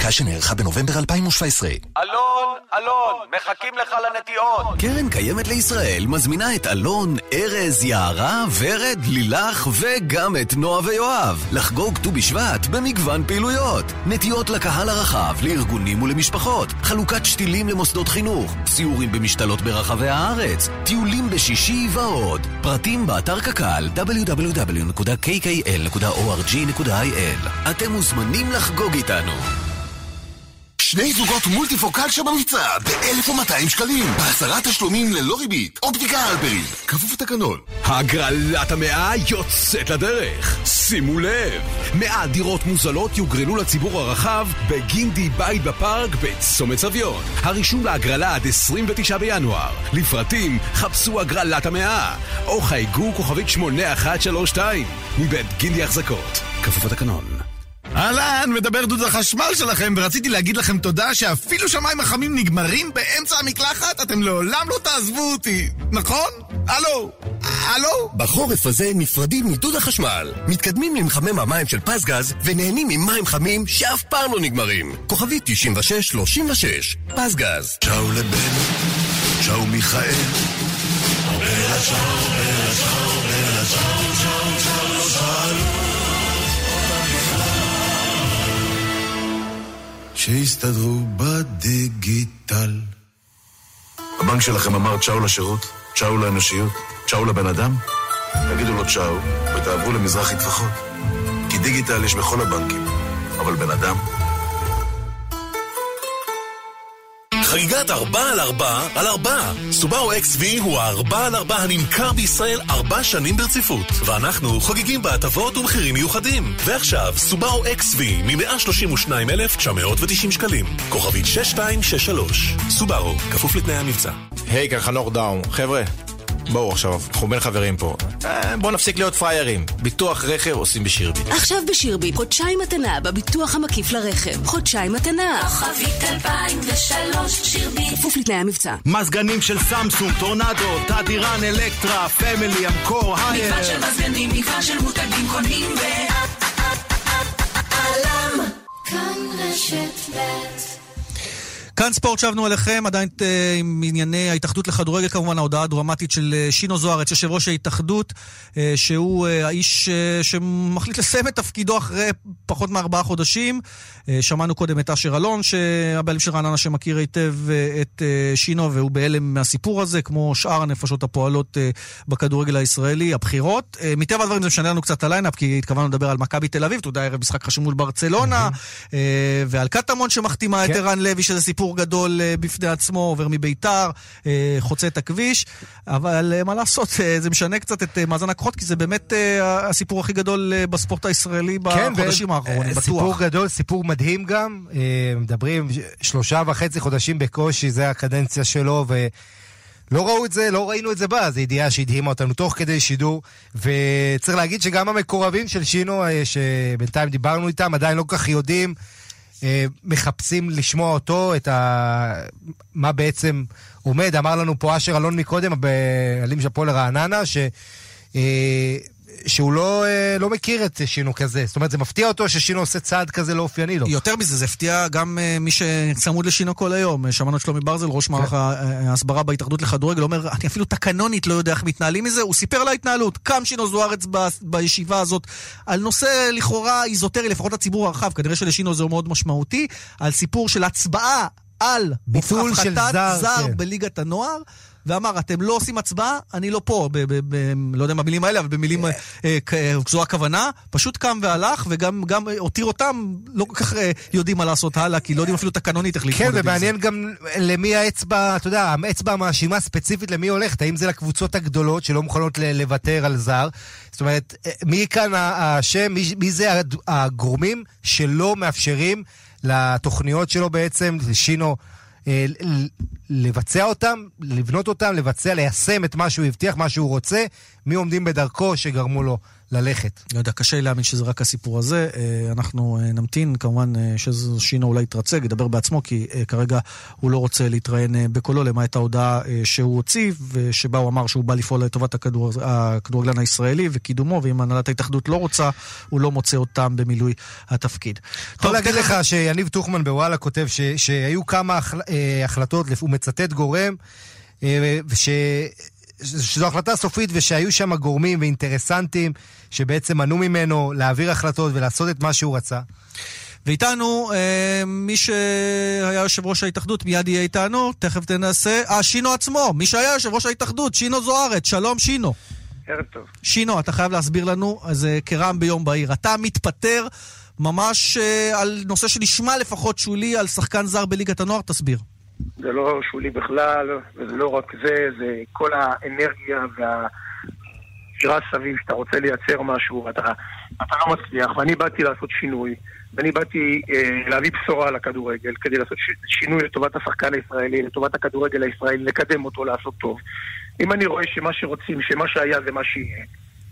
בדיקה 0.00 0.12
שנערכה 0.12 0.54
בנובמבר 0.54 0.98
2017. 0.98 1.70
אלון, 1.70 2.56
אלון, 2.74 3.16
מחכים 3.36 3.74
לך 3.82 3.94
לנטיעות. 4.06 4.66
קרן 4.78 5.08
קיימת 5.08 5.48
לישראל 5.48 6.04
מזמינה 6.06 6.54
את 6.54 6.66
אלון, 6.66 7.16
ארז, 7.32 7.84
יערה, 7.84 8.44
ורד, 8.58 8.98
לילך 9.08 9.68
וגם 9.80 10.36
את 10.36 10.54
נועה 10.56 10.80
ויואב 10.84 11.46
לחגוג 11.52 11.98
ט"ו 11.98 12.10
בשבט 12.10 12.66
במגוון 12.66 13.24
פעילויות. 13.26 13.84
נטיעות 14.06 14.50
לקהל 14.50 14.88
הרחב, 14.88 15.34
לארגונים 15.42 16.02
ולמשפחות, 16.02 16.68
חלוקת 16.82 17.24
שתילים 17.24 17.68
למוסדות 17.68 18.08
חינוך, 18.08 18.54
סיורים 18.66 19.12
במשתלות 19.12 19.60
ברחבי 19.60 20.08
הארץ, 20.08 20.68
טיולים 20.84 21.30
בשישי 21.30 21.88
ועוד. 21.92 22.46
פרטים 22.62 23.06
באתר 23.06 23.40
קק"ל 23.40 23.88
www.kkl.org.il 23.96 25.10
אתם 27.70 27.92
מוזמנים 27.92 28.50
לחגוג 28.50 28.94
איתנו. 28.94 29.69
שני 30.90 31.12
זוגות 31.12 31.46
מולטיפוקל 31.46 32.08
שבמבצע 32.08 32.78
ב-1,200 32.78 33.68
שקלים 33.68 34.06
בעשרה 34.16 34.60
תשלומים 34.60 35.12
ללא 35.12 35.36
ריבית 35.38 35.78
אופטיקה 35.82 36.18
הלפרין 36.18 36.62
כפוף 36.86 37.12
לתקנון 37.12 37.58
הגרלת 37.84 38.72
המאה 38.72 39.12
יוצאת 39.28 39.90
לדרך. 39.90 40.58
שימו 40.66 41.20
לב, 41.20 41.62
100 41.94 42.26
דירות 42.26 42.66
מוזלות 42.66 43.18
יוגרלו 43.18 43.56
לציבור 43.56 44.00
הרחב 44.00 44.48
בגינדי 44.70 45.28
בית 45.28 45.62
בפארק 45.62 46.10
בצומת 46.22 46.78
סביון. 46.78 47.22
הרישום 47.42 47.84
להגרלה 47.84 48.34
עד 48.34 48.46
29 48.46 49.18
בינואר. 49.18 49.70
לפרטים 49.92 50.58
חפשו 50.74 51.20
הגרלת 51.20 51.66
המאה 51.66 52.16
או 52.46 52.60
חייגו 52.60 53.12
כוכבית 53.16 53.48
8132 53.48 54.86
מבית 55.18 55.46
גינדי 55.58 55.82
החזקות. 55.82 56.40
כפוף 56.62 56.84
לתקנון. 56.84 57.29
אהלן, 57.96 58.50
מדבר 58.54 58.86
דוד 58.86 59.02
החשמל 59.02 59.54
שלכם, 59.54 59.94
ורציתי 59.96 60.28
להגיד 60.28 60.56
לכם 60.56 60.78
תודה 60.78 61.14
שאפילו 61.14 61.68
שהמים 61.68 62.00
החמים 62.00 62.38
נגמרים 62.38 62.90
באמצע 62.94 63.36
המקלחת, 63.38 64.00
אתם 64.02 64.22
לעולם 64.22 64.66
לא 64.68 64.76
תעזבו 64.82 65.32
אותי, 65.32 65.68
נכון? 65.92 66.30
הלו? 66.68 67.10
הלו? 67.42 68.10
בחורף 68.16 68.66
הזה 68.66 68.92
נפרדים 68.94 69.52
מדוד 69.52 69.76
החשמל, 69.76 70.32
מתקדמים 70.48 70.96
למחמם 70.96 71.38
המים 71.38 71.66
של 71.66 71.80
פזגז 71.80 72.34
ונהנים 72.44 72.88
ממים 72.88 73.26
חמים 73.26 73.66
שאף 73.66 74.02
פעם 74.02 74.32
לא 74.32 74.40
נגמרים. 74.40 74.92
כוכבי 75.06 75.38
9636, 75.44 76.96
פזגז. 77.16 77.76
צ'או 77.84 78.12
לבן, 78.12 78.54
צ'או 79.46 79.66
מיכאל. 79.66 80.14
בלה 81.38 81.80
צ'או, 81.80 81.96
בלה 82.30 82.74
צ'או, 82.74 83.20
בלה 83.22 83.64
צ'או, 83.64 84.09
שיסתדרו 90.20 91.00
בדיגיטל. 91.16 92.80
הבנק 94.20 94.40
שלכם 94.40 94.74
אמר 94.74 94.98
צ'או 94.98 95.20
לשירות, 95.20 95.66
צ'או 95.94 96.16
לאנושיות, 96.16 96.72
צ'או 97.06 97.24
לבן 97.24 97.46
אדם? 97.46 97.74
תגידו 98.32 98.72
לו 98.72 98.86
צ'או 98.94 99.16
ותעברו 99.56 99.92
למזרחי 99.92 100.34
טפחות. 100.36 100.70
כי 101.50 101.58
דיגיטל 101.58 102.04
יש 102.04 102.14
בכל 102.14 102.40
הבנקים, 102.40 102.84
אבל 103.38 103.56
בן 103.56 103.70
אדם... 103.70 103.96
חגיגת 107.42 107.90
4 107.90 108.20
על 108.32 108.40
4 108.40 108.88
על 108.94 109.06
4. 109.06 109.52
סובארו 109.72 110.12
XV 110.12 110.60
הוא 110.60 110.78
ה-4 110.78 111.16
על 111.16 111.36
4 111.36 111.56
הנמכר 111.56 112.12
בישראל 112.12 112.60
4 112.70 113.04
שנים 113.04 113.36
ברציפות. 113.36 113.86
ואנחנו 114.04 114.60
חוגגים 114.60 115.02
בהטבות 115.02 115.56
ומחירים 115.56 115.94
מיוחדים. 115.94 116.54
ועכשיו, 116.64 117.14
סובארו 117.16 117.64
XV 117.64 118.02
מ-132,990 118.24 120.30
שקלים. 120.30 120.66
כוכבית 120.88 121.26
6263. 121.26 122.54
סובארו, 122.70 123.14
כפוף 123.32 123.54
לתנאי 123.54 123.76
המבצע. 123.76 124.10
היי, 124.48 124.68
כאן 124.68 124.80
חנוך 124.80 125.12
דאום. 125.12 125.42
חבר'ה, 125.50 125.82
בואו 126.52 126.72
עכשיו, 126.72 127.00
אנחנו 127.08 127.28
בין 127.28 127.40
חברים 127.40 127.76
פה. 127.76 127.96
אה, 128.24 128.56
בואו 128.56 128.72
נפסיק 128.72 128.98
להיות 128.98 129.14
פריירים. 129.14 129.66
ביטוח 129.82 130.24
רכב 130.24 130.52
עושים 130.52 130.84
בשירביט. 130.84 131.28
עכשיו 131.28 131.58
בשירביט, 131.68 132.16
חודשיים 132.16 132.58
מתנה 132.58 133.00
בביטוח 133.00 133.54
המקיף 133.54 133.92
לרכב. 133.92 134.46
חודשיים 134.46 134.92
מתנה. 134.92 135.40
כוכבית 135.42 136.04
2003 136.04 137.40
שירביט. 137.42 137.98
כפוף 137.98 138.16
לתנאי 138.16 138.36
המבצע. 138.36 138.74
מזגנים 138.86 139.42
של 139.42 139.58
סמסונג, 139.58 140.12
טורנדו, 140.18 140.78
תדיראן, 140.88 141.44
אלקטרה, 141.44 142.08
פמילי, 142.08 142.66
אמקור, 142.66 143.16
הייר. 143.16 143.46
מגוון 143.46 143.64
של 143.64 143.78
מזגנים, 143.86 144.30
מגוון 144.32 144.62
של 144.62 144.78
מותגים 144.78 145.28
קונים 145.32 145.74
ב... 145.74 145.80
א.ל.מ. 147.72 148.46
כאן 148.84 149.16
רשת 149.38 150.16
ב' 150.16 150.79
כאן 151.80 151.92
ספורט 151.92 152.18
שבנו 152.18 152.46
אליכם, 152.46 152.82
עדיין 152.86 153.08
אה, 153.08 153.22
עם 153.58 153.82
ענייני 153.84 154.30
ההתאחדות 154.30 154.68
לכדורגל 154.68 155.08
כמובן, 155.08 155.38
ההודעה 155.38 155.62
הדרמטית 155.62 156.10
של 156.10 156.34
אה, 156.48 156.52
שינו 156.52 156.78
זוארץ, 156.78 157.10
יושב 157.10 157.30
ראש 157.30 157.48
ההתאחדות, 157.48 158.12
אה, 158.12 158.54
שהוא 158.76 159.26
האיש 159.26 159.88
שמחליט 160.22 160.98
לסיים 160.98 161.28
את 161.28 161.36
תפקידו 161.36 161.78
אחרי 161.78 162.08
פחות 162.46 162.70
מארבעה 162.70 163.02
חודשים. 163.02 163.60
שמענו 164.20 164.54
קודם 164.54 164.78
את 164.78 164.90
אשר 164.90 165.16
אלון, 165.16 165.42
שהבעלים 165.42 166.20
של 166.20 166.30
רעננה 166.30 166.56
שמכיר 166.56 166.96
היטב 166.96 167.34
את 167.80 168.02
שינו, 168.34 168.72
והוא 168.72 168.90
בהלם 168.90 169.34
מהסיפור 169.34 169.82
הזה, 169.82 170.02
כמו 170.02 170.34
שאר 170.34 170.62
הנפשות 170.62 171.02
הפועלות 171.02 171.56
בכדורגל 172.08 172.56
הישראלי, 172.56 173.14
הבחירות. 173.14 173.76
מטבע 173.96 174.22
הדברים 174.22 174.42
זה 174.42 174.46
משנה 174.46 174.70
לנו 174.70 174.80
קצת 174.80 175.04
ה 175.04 175.08
lineup, 175.08 175.34
כי 175.34 175.58
התכוונו 175.58 175.88
לדבר 175.88 176.10
על 176.10 176.16
מכבי 176.16 176.48
תל 176.48 176.64
אביב, 176.64 176.78
אתה 176.78 176.88
יודע, 176.88 177.04
ערב 177.04 177.20
משחק 177.20 177.44
חשוב 177.44 177.64
מול 177.64 177.74
ברצלונה, 177.74 178.48
אה, 178.84 178.90
ועל 179.46 179.68
קטמון 179.68 180.10
שמחתימה 180.10 180.64
את 180.64 180.70
כן. 180.70 180.76
ערן 180.76 180.98
לוי, 180.98 181.22
שזה 181.22 181.40
סיפור 181.40 181.69
גדול 181.74 182.20
אה, 182.20 182.34
בפני 182.40 182.68
עצמו, 182.68 183.00
עובר 183.00 183.28
מביתר, 183.28 183.90
אה, 184.26 184.56
חוצה 184.60 184.86
את 184.86 184.98
הכביש, 184.98 185.46
אבל 185.86 186.32
אה, 186.36 186.44
מה 186.44 186.54
לעשות, 186.54 186.88
זה 187.18 187.30
משנה 187.30 187.58
קצת 187.58 187.82
את 187.82 187.98
מאזן 187.98 188.30
הכוחות, 188.30 188.56
כי 188.56 188.64
זה 188.64 188.76
באמת 188.76 189.12
הסיפור 189.42 190.00
הכי 190.00 190.12
גדול 190.12 190.52
בספורט 190.70 191.06
הישראלי 191.06 191.58
בחודשים 191.58 192.30
ו- 192.30 192.34
האחרונים, 192.34 192.70
בטוח. 192.70 192.84
סיפור 192.84 193.18
גדול, 193.18 193.48
סיפור 193.48 193.84
מדהים 193.84 194.24
גם. 194.24 194.66
מדברים 195.16 195.68
שלושה 196.02 196.42
וחצי 196.46 196.80
חודשים 196.80 197.18
בקושי, 197.18 197.70
זה 197.70 197.90
הקדנציה 197.90 198.44
שלו, 198.44 198.84
ו... 198.88 199.06
לא 199.92 200.06
ראו 200.08 200.24
את 200.24 200.32
זה, 200.32 200.50
לא 200.50 200.70
ראינו 200.70 200.92
את 200.92 200.98
זה 200.98 201.08
בא, 201.08 201.30
זו 201.30 201.40
ידיעה 201.40 201.70
שהדהימה 201.70 202.10
אותנו 202.10 202.34
תוך 202.34 202.54
כדי 202.58 202.80
שידור, 202.80 203.22
וצריך 203.54 204.36
להגיד 204.36 204.62
שגם 204.62 204.88
המקורבים 204.88 205.48
של 205.48 205.64
שינו, 205.64 206.04
שבינתיים 206.24 207.08
דיברנו 207.08 207.48
איתם, 207.48 207.74
עדיין 207.74 207.96
לא 207.96 208.02
כל 208.02 208.16
כך 208.16 208.28
יודעים, 208.28 208.74
מחפשים 209.84 210.50
לשמוע 210.50 210.92
אותו, 210.92 211.36
את 211.36 211.48
ה... 211.48 212.22
מה 212.74 212.92
בעצם 212.92 213.44
עומד. 213.82 214.16
אמר 214.16 214.36
לנו 214.36 214.58
פה 214.58 214.76
אשר 214.76 214.96
אלון 214.96 215.16
מקודם, 215.16 215.52
הבעלים 215.52 216.40
של 216.40 216.46
הפועל 216.46 216.70
רעננה, 216.70 217.26
ש... 217.26 217.36
שהוא 219.26 219.52
לא, 219.52 219.84
אה, 219.84 220.16
לא 220.18 220.30
מכיר 220.30 220.64
את 220.64 220.80
שינו 220.86 221.14
כזה. 221.14 221.44
זאת 221.46 221.56
אומרת, 221.56 221.70
זה 221.70 221.78
מפתיע 221.78 222.08
אותו 222.08 222.28
ששינו 222.28 222.60
עושה 222.60 222.80
צעד 222.80 223.10
כזה 223.10 223.34
לא 223.34 223.42
אופייני 223.42 223.78
לו. 223.78 223.88
יותר 223.88 224.16
מזה, 224.16 224.36
זה 224.36 224.44
הפתיע 224.44 224.88
גם 224.88 225.18
אה, 225.18 225.38
מי 225.40 225.50
שצמוד 225.50 226.26
לשינו 226.26 226.54
כל 226.54 226.72
היום. 226.72 227.06
אה, 227.06 227.12
שמענו 227.12 227.36
את 227.36 227.42
שלומי 227.42 227.60
ברזל, 227.60 227.86
ראש 227.86 228.06
כן. 228.06 228.12
מערך 228.12 228.32
ההסברה 228.32 229.22
בהתאחדות 229.22 229.62
לכדורגל, 229.62 230.02
אומר, 230.02 230.28
אני 230.28 230.46
אפילו 230.46 230.64
תקנונית 230.64 231.26
לא 231.26 231.34
יודע 231.34 231.52
איך 231.52 231.64
מתנהלים 231.64 232.04
מזה. 232.04 232.20
הוא 232.20 232.34
סיפר 232.34 232.56
על 232.56 232.68
ההתנהלות. 232.68 233.18
קם 233.18 233.44
שינו 233.44 233.66
זוארץ 233.66 234.06
ב- 234.10 234.28
בישיבה 234.42 235.00
הזאת 235.00 235.26
על 235.66 235.80
נושא 235.80 236.30
לכאורה 236.32 236.84
איזוטרי, 236.84 237.28
לפחות 237.28 237.52
לציבור 237.52 237.86
הרחב, 237.86 238.12
כנראה 238.12 238.36
שלשינו 238.36 238.74
זה 238.74 238.84
מאוד 238.84 239.08
משמעותי, 239.08 239.66
על 240.00 240.10
סיפור 240.10 240.48
של 240.48 240.64
הצבעה 240.64 241.26
על 241.60 241.92
ביטול 242.06 242.54
של 242.54 242.74
זר, 242.74 243.18
זר 243.20 243.46
כן. 243.46 243.56
בליגת 243.56 243.98
הנוער. 243.98 244.38
ואמר, 244.86 245.18
אתם 245.18 245.40
לא 245.42 245.52
עושים 245.52 245.78
הצבעה, 245.78 246.18
אני 246.34 246.50
לא 246.50 246.60
פה. 246.64 246.88
ב- 246.92 246.98
ב- 246.98 247.20
ב- 247.28 247.52
לא 247.76 247.82
יודע 247.84 247.94
מה 247.94 248.02
המילים 248.02 248.24
האלה, 248.24 248.40
אבל 248.40 248.48
במילים, 248.48 248.84
אה, 248.86 248.90
אה, 249.24 249.38
כ- 249.46 249.54
אה, 249.54 249.74
זו 249.88 250.02
הכוונה. 250.02 250.50
פשוט 250.70 250.96
קם 250.96 251.18
והלך, 251.22 251.66
וגם 251.68 252.02
גם 252.06 252.28
אה, 252.28 252.34
הותיר 252.38 252.64
אותם, 252.64 253.14
לא 253.34 253.44
כל 253.44 253.54
כך 253.54 253.74
אה, 253.76 253.90
יודעים 254.12 254.36
מה 254.36 254.44
לעשות 254.44 254.76
הלאה, 254.76 255.00
כי 255.00 255.14
לא 255.14 255.20
יודעים 255.20 255.34
אפילו 255.34 255.50
תקנונית 255.50 255.94
איך 255.96 256.02
כן, 256.04 256.08
להתמודד 256.08 256.28
עם 256.28 256.34
זה. 256.34 256.40
ומעניין 256.40 256.78
גם 256.78 257.14
למי 257.38 257.76
האצבע, 257.76 258.36
אתה 258.36 258.48
יודע, 258.48 258.74
האצבע 258.84 259.12
המאשימה 259.12 259.60
ספציפית 259.60 260.10
למי 260.10 260.28
הולכת, 260.28 260.62
האם 260.62 260.76
זה 260.76 260.86
לקבוצות 260.86 261.34
הגדולות 261.34 261.84
שלא 261.84 262.02
מוכנות 262.02 262.38
ל- 262.38 262.52
לוותר 262.52 263.04
על 263.06 263.16
זר? 263.16 263.48
זאת 263.92 264.00
אומרת, 264.00 264.34
מי 264.64 264.86
כאן 264.90 265.14
האשם, 265.14 265.92
מי, 265.92 266.14
מי 266.18 266.30
זה 266.30 266.60
הגורמים 266.88 267.64
שלא 267.82 268.36
מאפשרים 268.36 269.02
לתוכניות 269.44 270.30
שלו 270.30 270.50
בעצם, 270.50 270.98
שינו, 271.12 271.56
לבצע 273.10 273.64
אותם, 273.64 274.04
לבנות 274.20 274.68
אותם, 274.68 274.94
לבצע, 274.94 275.34
ליישם 275.34 275.84
את 275.84 275.94
מה 275.94 276.10
שהוא 276.10 276.26
הבטיח, 276.26 276.56
מה 276.56 276.68
שהוא 276.68 276.88
רוצה, 276.88 277.24
מי 277.66 277.74
עומדים 277.74 278.04
בדרכו 278.04 278.56
שגרמו 278.56 279.02
לו 279.02 279.18
ללכת. 279.52 280.00
לא 280.14 280.18
יודע, 280.18 280.32
קשה 280.32 280.56
לי 280.56 280.62
להאמין 280.62 280.84
שזה 280.84 281.04
רק 281.04 281.20
הסיפור 281.20 281.58
הזה. 281.58 281.90
אה, 281.96 282.32
אנחנו 282.32 282.78
אה, 282.80 282.92
נמתין, 282.92 283.36
כמובן 283.36 283.72
אה, 283.76 283.94
ששינו 283.96 284.66
אולי 284.66 284.82
יתרצה, 284.82 285.16
ידבר 285.16 285.48
בעצמו, 285.48 285.82
כי 285.82 286.06
כרגע 286.28 286.58
הוא 287.00 287.10
לא 287.10 287.18
רוצה 287.18 287.48
להתראיין 287.48 288.12
בקולו, 288.12 288.44
למעט 288.44 288.76
ההודעה 288.76 289.20
שהוא 289.44 289.76
הוציא, 289.76 290.12
ושבה 290.32 290.78
הוא 290.78 290.88
אמר 290.88 291.06
שהוא 291.06 291.24
בא 291.24 291.34
לפעול 291.34 291.64
לטובת 291.64 291.94
הכדור- 291.94 292.32
הכדורגלן 292.42 293.18
הישראלי 293.18 293.68
וקידומו, 293.72 294.20
ואם 294.24 294.40
הנהלת 294.40 294.68
ההתאחדות 294.68 295.08
לא 295.08 295.16
רוצה, 295.16 295.50
הוא 295.88 296.00
לא 296.00 296.10
מוצא 296.10 296.36
אותם 296.36 296.76
במילוי 296.76 297.12
התפקיד. 297.48 298.00
יכול 298.38 298.52
להגיד 298.52 298.74
לך 298.74 298.94
שיניב 299.02 299.48
טוחמן 299.48 299.84
בוואלה 299.84 300.16
כותב 300.16 300.46
ש, 300.46 300.60
שהיו 300.60 301.26
כמה 301.26 301.56
החל, 301.58 301.80
החלטות, 302.24 302.66
הוא 302.80 302.90
מצטט 302.90 303.32
גורם, 303.32 303.74
וש, 304.88 305.08
שזו 306.02 306.46
החלטה 306.46 306.76
סופית 306.76 307.10
ושהיו 307.12 307.52
שם 307.52 307.74
גורמים 307.74 308.20
ואינטרסנטים 308.20 309.12
שבעצם 309.50 309.98
מנעו 309.98 310.18
ממנו 310.18 310.72
להעביר 310.72 311.10
החלטות 311.10 311.52
ולעשות 311.54 311.88
את 311.88 312.02
מה 312.02 312.12
שהוא 312.12 312.36
רצה. 312.36 312.60
ואיתנו 313.46 314.10
אה, 314.14 314.62
מי 314.66 314.96
שהיה 314.96 316.02
יושב 316.02 316.26
ראש 316.26 316.42
ההתאחדות, 316.42 316.84
מיד 316.84 317.08
יהיה 317.08 317.22
איתנו, 317.22 317.72
תכף 317.78 318.04
תנסה. 318.04 318.62
אה, 318.70 318.82
שינו 318.82 319.12
עצמו, 319.12 319.52
מי 319.54 319.66
שהיה 319.66 319.92
יושב 319.94 320.14
ראש 320.14 320.26
ההתאחדות, 320.26 320.74
שינו 320.74 321.02
זוארץ, 321.02 321.46
שלום 321.46 321.78
שינו. 321.78 322.14
ערב 322.68 322.84
טוב. 322.92 323.02
שינו, 323.22 323.60
אתה 323.60 323.72
חייב 323.72 323.92
להסביר 323.92 324.24
לנו, 324.24 324.60
זה 324.72 324.98
כרעם 325.06 325.40
ביום 325.40 325.64
בהיר. 325.64 325.92
אתה 325.92 326.16
מתפטר 326.18 326.86
ממש 327.38 327.96
אה, 327.96 328.40
על 328.40 328.62
נושא 328.66 328.88
שנשמע 328.88 329.38
לפחות 329.38 329.78
שולי, 329.78 330.16
על 330.16 330.26
שחקן 330.26 330.66
זר 330.66 330.86
בליגת 330.86 331.20
הנוער, 331.20 331.40
תסביר. 331.40 331.78
זה 332.36 332.52
לא 332.52 332.80
שולי 332.90 333.10
בכלל, 333.10 333.78
וזה 333.96 334.16
לא 334.16 334.28
רק 334.28 334.52
זה, 334.64 334.88
זה 334.98 335.22
כל 335.32 335.50
האנרגיה 335.52 336.44
והשירה 336.56 338.18
סביב 338.32 338.56
שאתה 338.60 338.74
רוצה 338.74 339.00
לייצר 339.00 339.42
משהו, 339.42 339.84
ואתה 339.84 340.12
אתה 340.62 340.76
לא 340.80 340.96
מצליח, 340.96 341.36
ואני 341.36 341.54
באתי 341.54 341.82
לעשות 341.82 342.10
שינוי, 342.20 342.54
ואני 342.94 343.12
באתי 343.12 343.62
אה, 343.74 344.08
להביא 344.08 344.30
בשורה 344.30 344.70
לכדורגל, 344.70 345.32
כדי 345.40 345.56
לעשות 345.56 345.78
שינוי 346.06 346.40
לטובת 346.44 346.76
השחקן 346.76 347.14
הישראלי, 347.14 347.62
לטובת 347.62 347.94
הכדורגל 347.94 348.42
הישראלי, 348.42 348.84
לקדם 348.84 349.24
אותו, 349.24 349.44
לעשות 349.44 349.74
טוב. 349.80 349.98
אם 350.60 350.72
אני 350.72 350.86
רואה 350.86 351.02
שמה 351.06 351.32
שרוצים, 351.32 351.82
שמה 351.82 352.04
שהיה 352.08 352.40
זה 352.40 352.52
מה 352.52 352.64
שיהיה, 352.64 353.04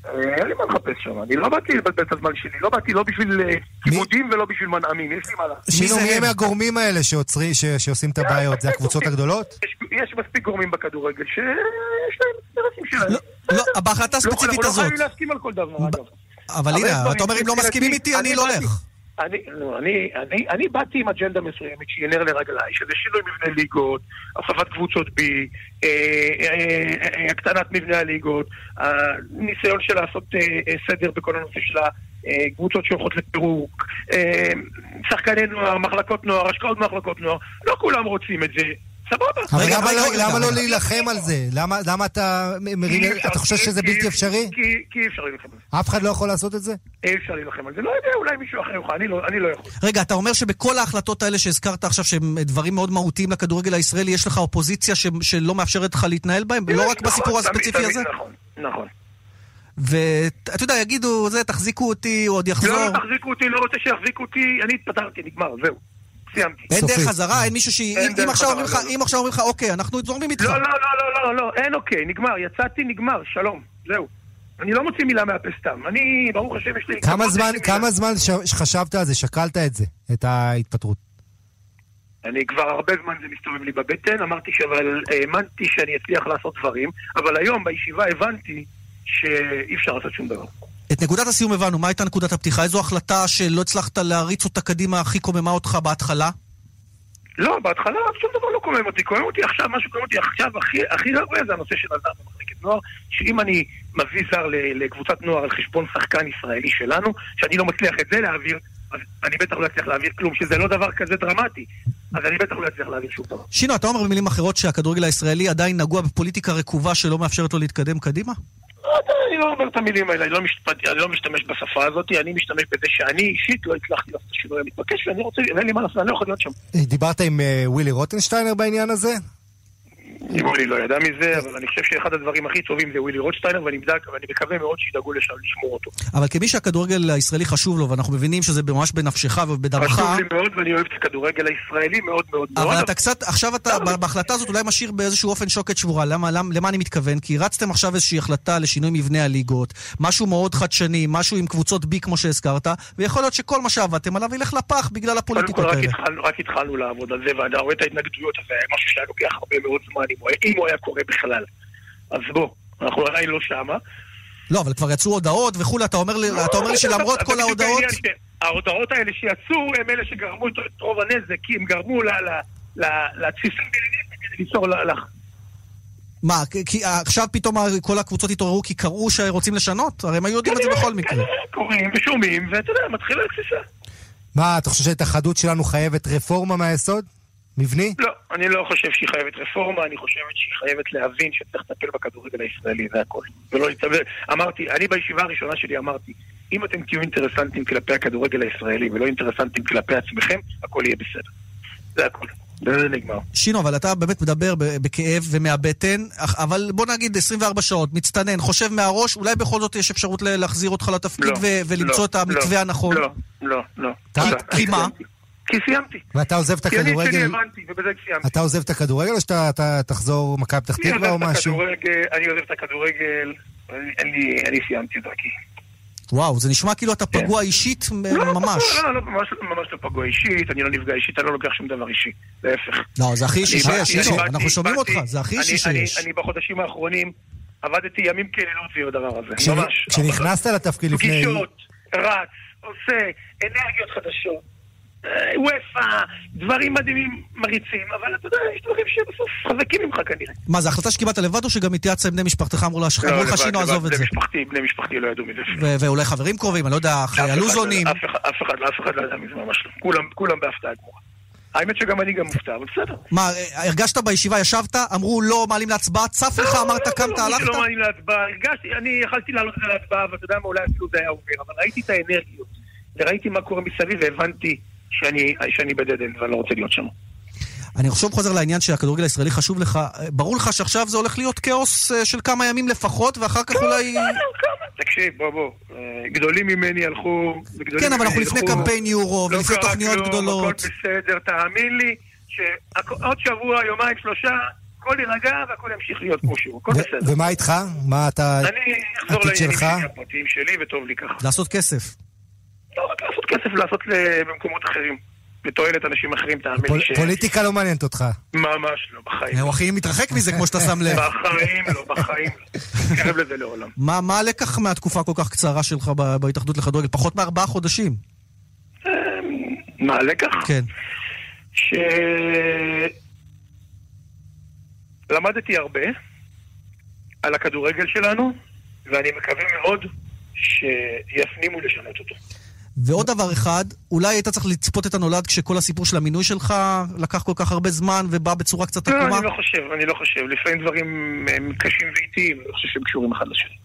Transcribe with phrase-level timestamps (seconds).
[0.05, 3.03] אין לי מה לחפש שם, אני לא באתי לבלבל את הזמן שלי, לא באתי לא
[3.03, 5.71] בשביל אה, כיבודים ולא בשביל מנעמים, יש לי מה לעשות.
[5.71, 8.61] שינו, מי הם הגורמים האלה שעוצרי, ש, שעושים את הבעיות?
[8.61, 9.59] זה הקבוצות הגדולות?
[9.65, 13.13] יש, יש מספיק גורמים בכדורגל שיש להם אינטרסים שלהם.
[13.53, 14.81] לא, בהחלטה הספציפית אנחנו לא הזאת.
[14.81, 16.05] חייבים להסכים על כל דבר, אגב.
[16.51, 18.88] אבל הנה, אתה אומר אם לא מסכימים איתי, אני לא הולך.
[19.21, 23.55] אני, לא, אני, אני, אני באתי עם אג'נדה מסוימת שהיא נר לרגליי, שזה שינוי מבנה
[23.57, 24.01] ליגות,
[24.37, 25.23] הוספת קבוצות B,
[25.85, 25.89] אה,
[26.41, 26.55] אה,
[27.03, 28.47] אה, הקטנת מבנה הליגות,
[28.77, 31.79] הניסיון של לעשות אה, אה, סדר בכל הנושא של
[32.47, 34.51] הקבוצות שהולכות לפירוק, אה,
[35.11, 38.65] שחקני נוער, מחלקות נוער, השקעות במחלקות נוער, לא כולם רוצים את זה.
[39.11, 39.27] סבבה.
[39.53, 40.47] אבל רגע, למה רגע, לא- רגע, למה רגע.
[40.47, 41.49] לא להילחם על זה?
[41.53, 43.13] למה- למה אתה מרים...
[43.13, 44.49] אפשר, אתה חושב שזה בלתי אפשרי?
[44.53, 45.79] כי- אי אפשר להילחם על זה.
[45.81, 46.75] אף אחד לא יכול לעשות את זה?
[47.05, 47.83] אי אפשר להילחם על זה.
[47.83, 49.73] לא יודע, אולי מישהו אחר יוכל, אני לא- אני לא יכול.
[49.83, 54.27] רגע, אתה אומר שבכל ההחלטות האלה שהזכרת עכשיו, שהם דברים מאוד מהותיים לכדורגל הישראלי, יש
[54.27, 56.65] לך אופוזיציה ש- שלא מאפשרת לך להתנהל בהם?
[56.67, 58.03] ולא רק בסיפור נכון, הספציפי תמיד, הזה?
[58.15, 58.33] נכון,
[58.71, 58.87] נכון.
[59.79, 62.77] ואתה יודע, יגידו, זה, תחזיקו אותי, הוא עוד יחזור.
[62.77, 65.77] לא, תחזיקו אותי, לא רוצה שיחזיקו אותי, אני התפטרתי, נגמר, זהו.
[66.35, 66.63] סיימתי.
[66.71, 67.81] אין דרך חזרה, אין מישהו ש...
[67.81, 70.45] אם- עכשיו אומרים לך, לא, אם עכשיו אומרים לך, אוקיי, אנחנו זורמים איתך.
[70.45, 70.69] לא, לא, לא,
[71.25, 74.09] לא, לא, לא, אין אוקיי, נגמר, יצאתי, נגמר, שלום, זהו.
[74.61, 75.87] אני לא מוציא מילה מהפה סתם.
[75.89, 77.01] אני, ברוך השם, יש לי...
[77.01, 78.13] כמה זמן, כמה זמן
[78.45, 80.97] שחשבת על זה, שקלת את זה, את ההתפטרות?
[82.25, 86.91] אני כבר הרבה זמן זה מסתובב לי בבטן, אמרתי שאבל האמנתי שאני אצליח לעשות דברים,
[87.17, 88.65] אבל היום בישיבה הבנתי
[89.05, 90.45] שאי אפשר לעשות שום דבר.
[90.93, 92.63] את נקודת הסיום הבנו, מה הייתה נקודת הפתיחה?
[92.63, 96.31] איזו החלטה שלא הצלחת להריץ אותה קדימה הכי קוממה אותך בהתחלה?
[97.39, 99.03] לא, בהתחלה שום דבר לא קומם אותי.
[99.03, 102.63] קומם אותי עכשיו, מה שקומם אותי עכשיו הכי, הכי הרבה זה הנושא של הזר במחלקת
[102.63, 102.79] נוער,
[103.11, 103.65] שאם אני
[103.95, 108.59] מביא זר לקבוצת נוער על חשבון שחקן ישראלי שלנו, שאני לא מצליח את זה להעביר,
[108.93, 111.65] אז אני בטח לא אצליח להעביר כלום, שזה לא דבר כזה דרמטי.
[112.15, 113.45] אז אני בטח לא אצליח להעביר שום דבר.
[113.51, 117.99] שינו, אתה אומר במילים אחרות שהכדורגל הישראלי עדיין נגוע בפוליטיקה רקובה שלא מאפשרת לו להתקדם
[117.99, 118.33] קדימה?
[119.29, 120.69] אני לא אומר את המילים האלה, אני לא, משתפ...
[120.69, 124.61] אני לא משתמש בשפה הזאת, אני משתמש בזה שאני אישית לא הצלחתי לעשות את השינוי
[124.61, 126.51] המתבקש, ואני רוצה, ואין לי מה לעשות, אני לא יכול להיות שם.
[126.75, 129.15] דיברת עם אה, ווילי רוטנשטיינר בעניין הזה?
[130.31, 133.77] ווילי לא ידע מזה, אבל אני חושב שאחד הדברים הכי טובים זה ווילי רוטשטיינר, ואני
[134.31, 135.91] מקווה מאוד שידאגו לשם לשמור אותו.
[136.15, 140.53] אבל כמי שהכדורגל הישראלי חשוב לו, ואנחנו מבינים שזה ממש בנפשך ובדמך, חשוב לי מאוד,
[140.57, 142.69] ואני אוהב את הכדורגל הישראלי מאוד מאוד מאוד.
[142.69, 146.05] אבל אתה קצת, עכשיו אתה, בהחלטה הזאת אולי משאיר באיזשהו אופן שוקת שבורה.
[146.05, 147.19] למה, למה, למה אני מתכוון?
[147.21, 152.01] כי רצתם עכשיו איזושהי החלטה לשינוי מבנה הליגות, משהו מאוד חדשני, משהו עם קבוצות בי
[152.01, 152.67] כמו שהזכרת,
[152.99, 155.89] ויכול להיות שכל מה שעבדתם עליו ילך לפח בגלל הפוליטיקות האלה.
[156.25, 159.81] רק התחלנו לעבוד על זה, ואתה רואה את ההתנגדויות, הזה, משהו שהיה לוקח הרבה מאוד
[159.93, 161.45] זמן, אם הוא היה- אם הוא היה קורה בכלל.
[162.11, 162.49] אז בוא,
[162.83, 163.75] אנחנו עדיין לא שמה.
[164.51, 167.61] לא, אבל כבר יצאו הודעות וכולי, אתה אומר לי, אתה אומר לי שלמרות כל ההודעות...
[167.83, 167.91] העניין,
[168.43, 172.41] שההודעות האלה שיצאו הם אלה שגרמו את רוב הנזק, כי הם גרמו ל- ל-
[172.77, 174.95] ל- לתסיסה המדינית כדי ליצור ל- ל-
[176.23, 180.05] מה, כי- עכשיו פתאום כל הקבוצות התעוררו כי קראו שרוצים לשנות?
[180.05, 181.25] הרי הם היו יודעים את זה בכל מקרה.
[181.55, 183.57] קוראים ושומעים, ואתה יודע, מתחילה תסיסה.
[184.35, 187.05] מה, אתה חושב שההתאחדות שלנו חייבת רפורמה מהיסוד?
[187.59, 187.95] מבני?
[187.99, 192.41] לא, אני לא חושב שהיא חייבת רפורמה, אני חושבת שהיא חייבת להבין שצריך לטפל בכדורגל
[192.41, 193.23] הישראלי, זה הכל.
[193.53, 194.01] ולא להתאבל.
[194.33, 196.13] אמרתי, אני בישיבה הראשונה שלי אמרתי,
[196.53, 201.31] אם אתם תהיו אינטרסנטים כלפי הכדורגל הישראלי ולא אינטרסנטים כלפי עצמכם, הכל יהיה בסדר.
[201.95, 202.27] זה הכל.
[202.67, 203.19] וזה נגמר.
[203.35, 209.17] שינו, אבל אתה באמת מדבר בכאב ומהבטן, אבל בוא נגיד 24 שעות, מצטנן, חושב מהראש,
[209.17, 212.97] אולי בכל זאת יש אפשרות להחזיר אותך לתפקיד לא, ולמצוא לא, את המתווה לא, הנכון.
[212.97, 213.09] לא,
[213.43, 213.91] לא, לא.
[214.51, 214.87] כי- מה?
[215.49, 215.99] כי סיימתי.
[216.15, 217.25] ואתה עוזב את כי אני הכדורגל?
[217.25, 218.29] הבנתי, ובזה סיימתי.
[218.29, 221.53] אתה עוזב את הכדורגל או שאתה אתה תחזור מכבי פתח תקווה או משהו?
[221.53, 223.33] הכדורגל, אני עוזב את הכדורגל,
[223.71, 225.29] אני- סיימתי את דרכי.
[226.13, 228.63] וואו, זה נשמע כאילו אתה פגוע אישית ממש.
[228.77, 231.49] לא, לא, לא, ממש, ממש לא פגוע אישית, אני לא נפגע אישית, אני לא לוקח
[231.53, 232.11] שום דבר אישי,
[232.45, 232.77] להפך.
[232.99, 235.99] לא, זה הכי אישי שיש, אנחנו שומעים אותך, זה הכי אישי שיש.
[236.05, 237.13] אני בחודשים האחרונים
[237.63, 239.87] עבדתי ימים כלילות סביב הדבר הזה, ממש.
[239.91, 241.09] כשנכנסת לתפקיד לפני...
[241.11, 241.57] פגישות,
[241.95, 242.29] רץ,
[242.61, 242.99] עושה,
[243.45, 244.58] אנרגיות חדשות.
[245.05, 246.03] אה, וופא,
[246.35, 250.33] דברים מדהימים מריצים, אבל אתה יודע, יש דברים שבסוף חזקים ממך כנראה.
[250.49, 253.39] מה, זו החלטה שקיבלת לבד או שגם התייעצת עם בני משפחתך, אמרו לך לא, לך
[253.39, 254.05] שינו, עזוב את זה.
[254.05, 255.41] משפחתי, בני משפחתי לא ידעו מזה.
[255.81, 257.87] ואולי חברים קרובים, אני לא יודע, אחד- הלוזונים.
[257.87, 259.71] אף אחד- אף אחד אף אחד לא ידע מזה ממש לא.
[260.15, 261.01] כולם- בהפתעה גמורה.
[261.55, 262.97] האמת שגם אני גם מופתע, אבל בסדר.
[263.11, 267.45] מה, הרגשת בישיבה, ישבת, אמרו לא מעלים להצבעה, צף לך, אמרת, קמת, לא, הלכת?
[267.47, 270.89] לא מעלים להצבעה, הרגשתי, אני יכלתי לעלות את זה להצבעה, ואתה יודע מה, אולי אפילו
[270.93, 272.47] זה היה עובר, אבל ראיתי את האנרגיות,
[272.97, 274.61] וראיתי מה קורה מסביב, והבנתי
[274.91, 276.85] שאני שאני בדד אנד ואני לא רוצה להיות שם.
[277.79, 279.79] אני עכשיו חוזר לעניין שהכדורגל הישראלי חשוב לך.
[280.13, 283.95] ברור לך שעכשיו זה הולך להיות כאוס אה, של כמה ימים לפחות, ואחר כך אולי...
[284.77, 288.41] תקשיב, בוא בוא, אה, גדולים ממני הלכו, וגדולים כן, אבל אנחנו לפני.
[288.43, 290.61] קמפיין יורו, לא ולפני קרה תוכניות כלום, גדולות.
[290.61, 291.95] הכל בסדר, תאמין לי,
[292.29, 294.31] שעוד שבוע, יומיים, שלושה,
[294.81, 297.13] הכל יירגע והכל ימשיך להיות כמו שהוא, הכל בסדר.
[297.13, 297.53] ומה איתך?
[297.89, 298.41] מה אתה...
[298.41, 298.75] אני
[299.05, 299.59] אחזור לעניינים?
[299.59, 301.15] שלי, הפרטיים שלי, וטוב לי ככה.
[301.25, 302.08] לעשות כסף.
[302.79, 303.81] לא רק לעשות כסף, לעשות
[304.29, 304.97] במקומות אחרים.
[305.45, 306.93] לתועלת אנשים אחרים, תאמין לי ש...
[306.97, 308.05] פוליטיקה לא מעניינת אותך.
[308.35, 309.39] ממש לא, בחיים.
[309.39, 310.97] הוא הכי מתרחק מזה, כמו שאתה שם לב.
[310.97, 312.61] בחיים לא, בחיים לא.
[312.93, 313.69] מתקרב לזה לעולם.
[313.77, 315.89] מה מה הלקח מהתקופה הכל כך קצרה שלך
[316.21, 316.89] בהתאחדות לכדורגל?
[316.89, 317.95] פחות מארבעה חודשים.
[319.79, 320.47] מה הלקח?
[320.47, 320.65] כן.
[321.53, 321.75] ש...
[325.11, 325.81] למדתי הרבה
[327.23, 328.33] על הכדורגל שלנו,
[328.87, 329.85] ואני מקווה מאוד
[330.35, 332.15] שיפנימו לשנות אותו.
[332.85, 336.55] ועוד דבר אחד, אולי היית צריך לצפות את הנולד כשכל הסיפור של המינוי שלך
[336.99, 339.19] לקח כל כך הרבה זמן ובא בצורה קצת לא, עקומה?
[339.19, 340.21] אני לא חושב, אני לא חושב.
[340.21, 340.87] לפעמים דברים
[341.37, 343.57] הם קשים ואיטיים, אני לא חושב שהם קשורים אחד לשני.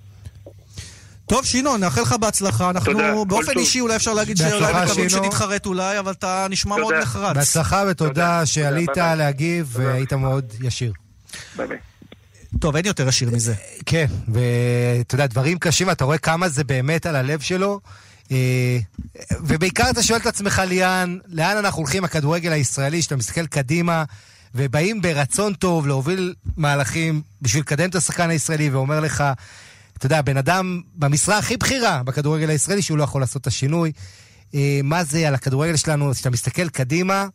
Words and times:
טוב, 1.26 1.45
שינו, 1.45 1.78
נאחל 1.78 2.01
לך 2.01 2.14
בהצלחה. 2.14 2.70
אנחנו 2.70 2.91
תודה, 2.93 3.14
באופן 3.28 3.53
טוב. 3.53 3.57
אישי 3.57 3.80
אולי 3.80 3.95
אפשר 3.95 4.14
להגיד 4.14 4.38
שאולי 4.38 4.74
מקווים 4.74 5.09
שינו. 5.09 5.24
שתתחרט 5.24 5.65
אולי, 5.66 5.99
אבל 5.99 6.11
אתה 6.11 6.47
נשמע 6.49 6.78
מאוד 6.78 6.93
נחרץ. 6.93 7.36
בהצלחה 7.36 7.84
ותודה 7.89 8.45
שעלית 8.45 8.89
ביי 8.95 9.03
ביי. 9.03 9.16
להגיב 9.16 9.70
והיית 9.72 10.14
מאוד 10.14 10.53
ישיר. 10.61 10.93
ביי 11.55 11.68
ביי. 11.68 11.78
טוב, 12.59 12.76
אין 12.76 12.86
יותר 12.86 13.07
ישיר 13.07 13.30
מזה. 13.30 13.53
כן, 13.86 14.05
ואתה 14.28 15.16
יודע, 15.16 15.28
דברים 15.28 15.57
קשים, 15.59 15.89
אתה 15.89 16.05
רואה 16.05 16.18
כמה 16.18 16.49
זה 16.49 16.64
באמת 16.64 17.05
על 17.05 17.16
הלב 17.16 17.39
שלו. 17.39 17.80
אה, 18.34 18.77
ובעיקר 19.41 19.89
אתה 19.89 20.03
שואל 20.03 20.19
את 20.19 20.25
עצמך, 20.25 20.61
ליאן, 20.67 21.17
לאן 21.27 21.57
אנחנו 21.57 21.79
הולכים, 21.79 22.03
הכדורגל 22.03 22.51
הישראלי, 22.51 23.01
שאתה 23.01 23.15
מסתכל 23.15 23.47
קדימה, 23.47 24.03
ובאים 24.55 25.01
ברצון 25.01 25.53
טוב 25.53 25.88
להוביל 25.88 26.34
מהלכים 26.57 27.21
בשביל 27.41 27.61
לקדם 27.61 27.89
את 27.89 27.95
השחקן 27.95 28.29
הישראלי, 28.29 28.69
ואומר 28.69 28.99
לך, 28.99 29.23
אתה 29.97 30.05
יודע, 30.05 30.21
בן 30.21 30.38
אדם 30.38 30.81
במשרה 30.95 31.38
הכי 31.38 31.57
בכירה 31.57 32.03
בכדורגל 32.03 32.49
הישראלי, 32.49 32.81
שהוא 32.81 32.97
לא 32.97 33.03
יכול 33.03 33.21
לעשות 33.21 33.41
את 33.41 33.47
השינוי. 33.47 33.91
אה, 34.55 34.79
מה 34.84 35.03
זה 35.03 35.27
על 35.27 35.36
הכדורגל 35.36 35.75
שלנו, 35.75 36.11
כשאתה 36.13 36.29
מסתכל 36.29 36.69
קדימה, 36.69 37.27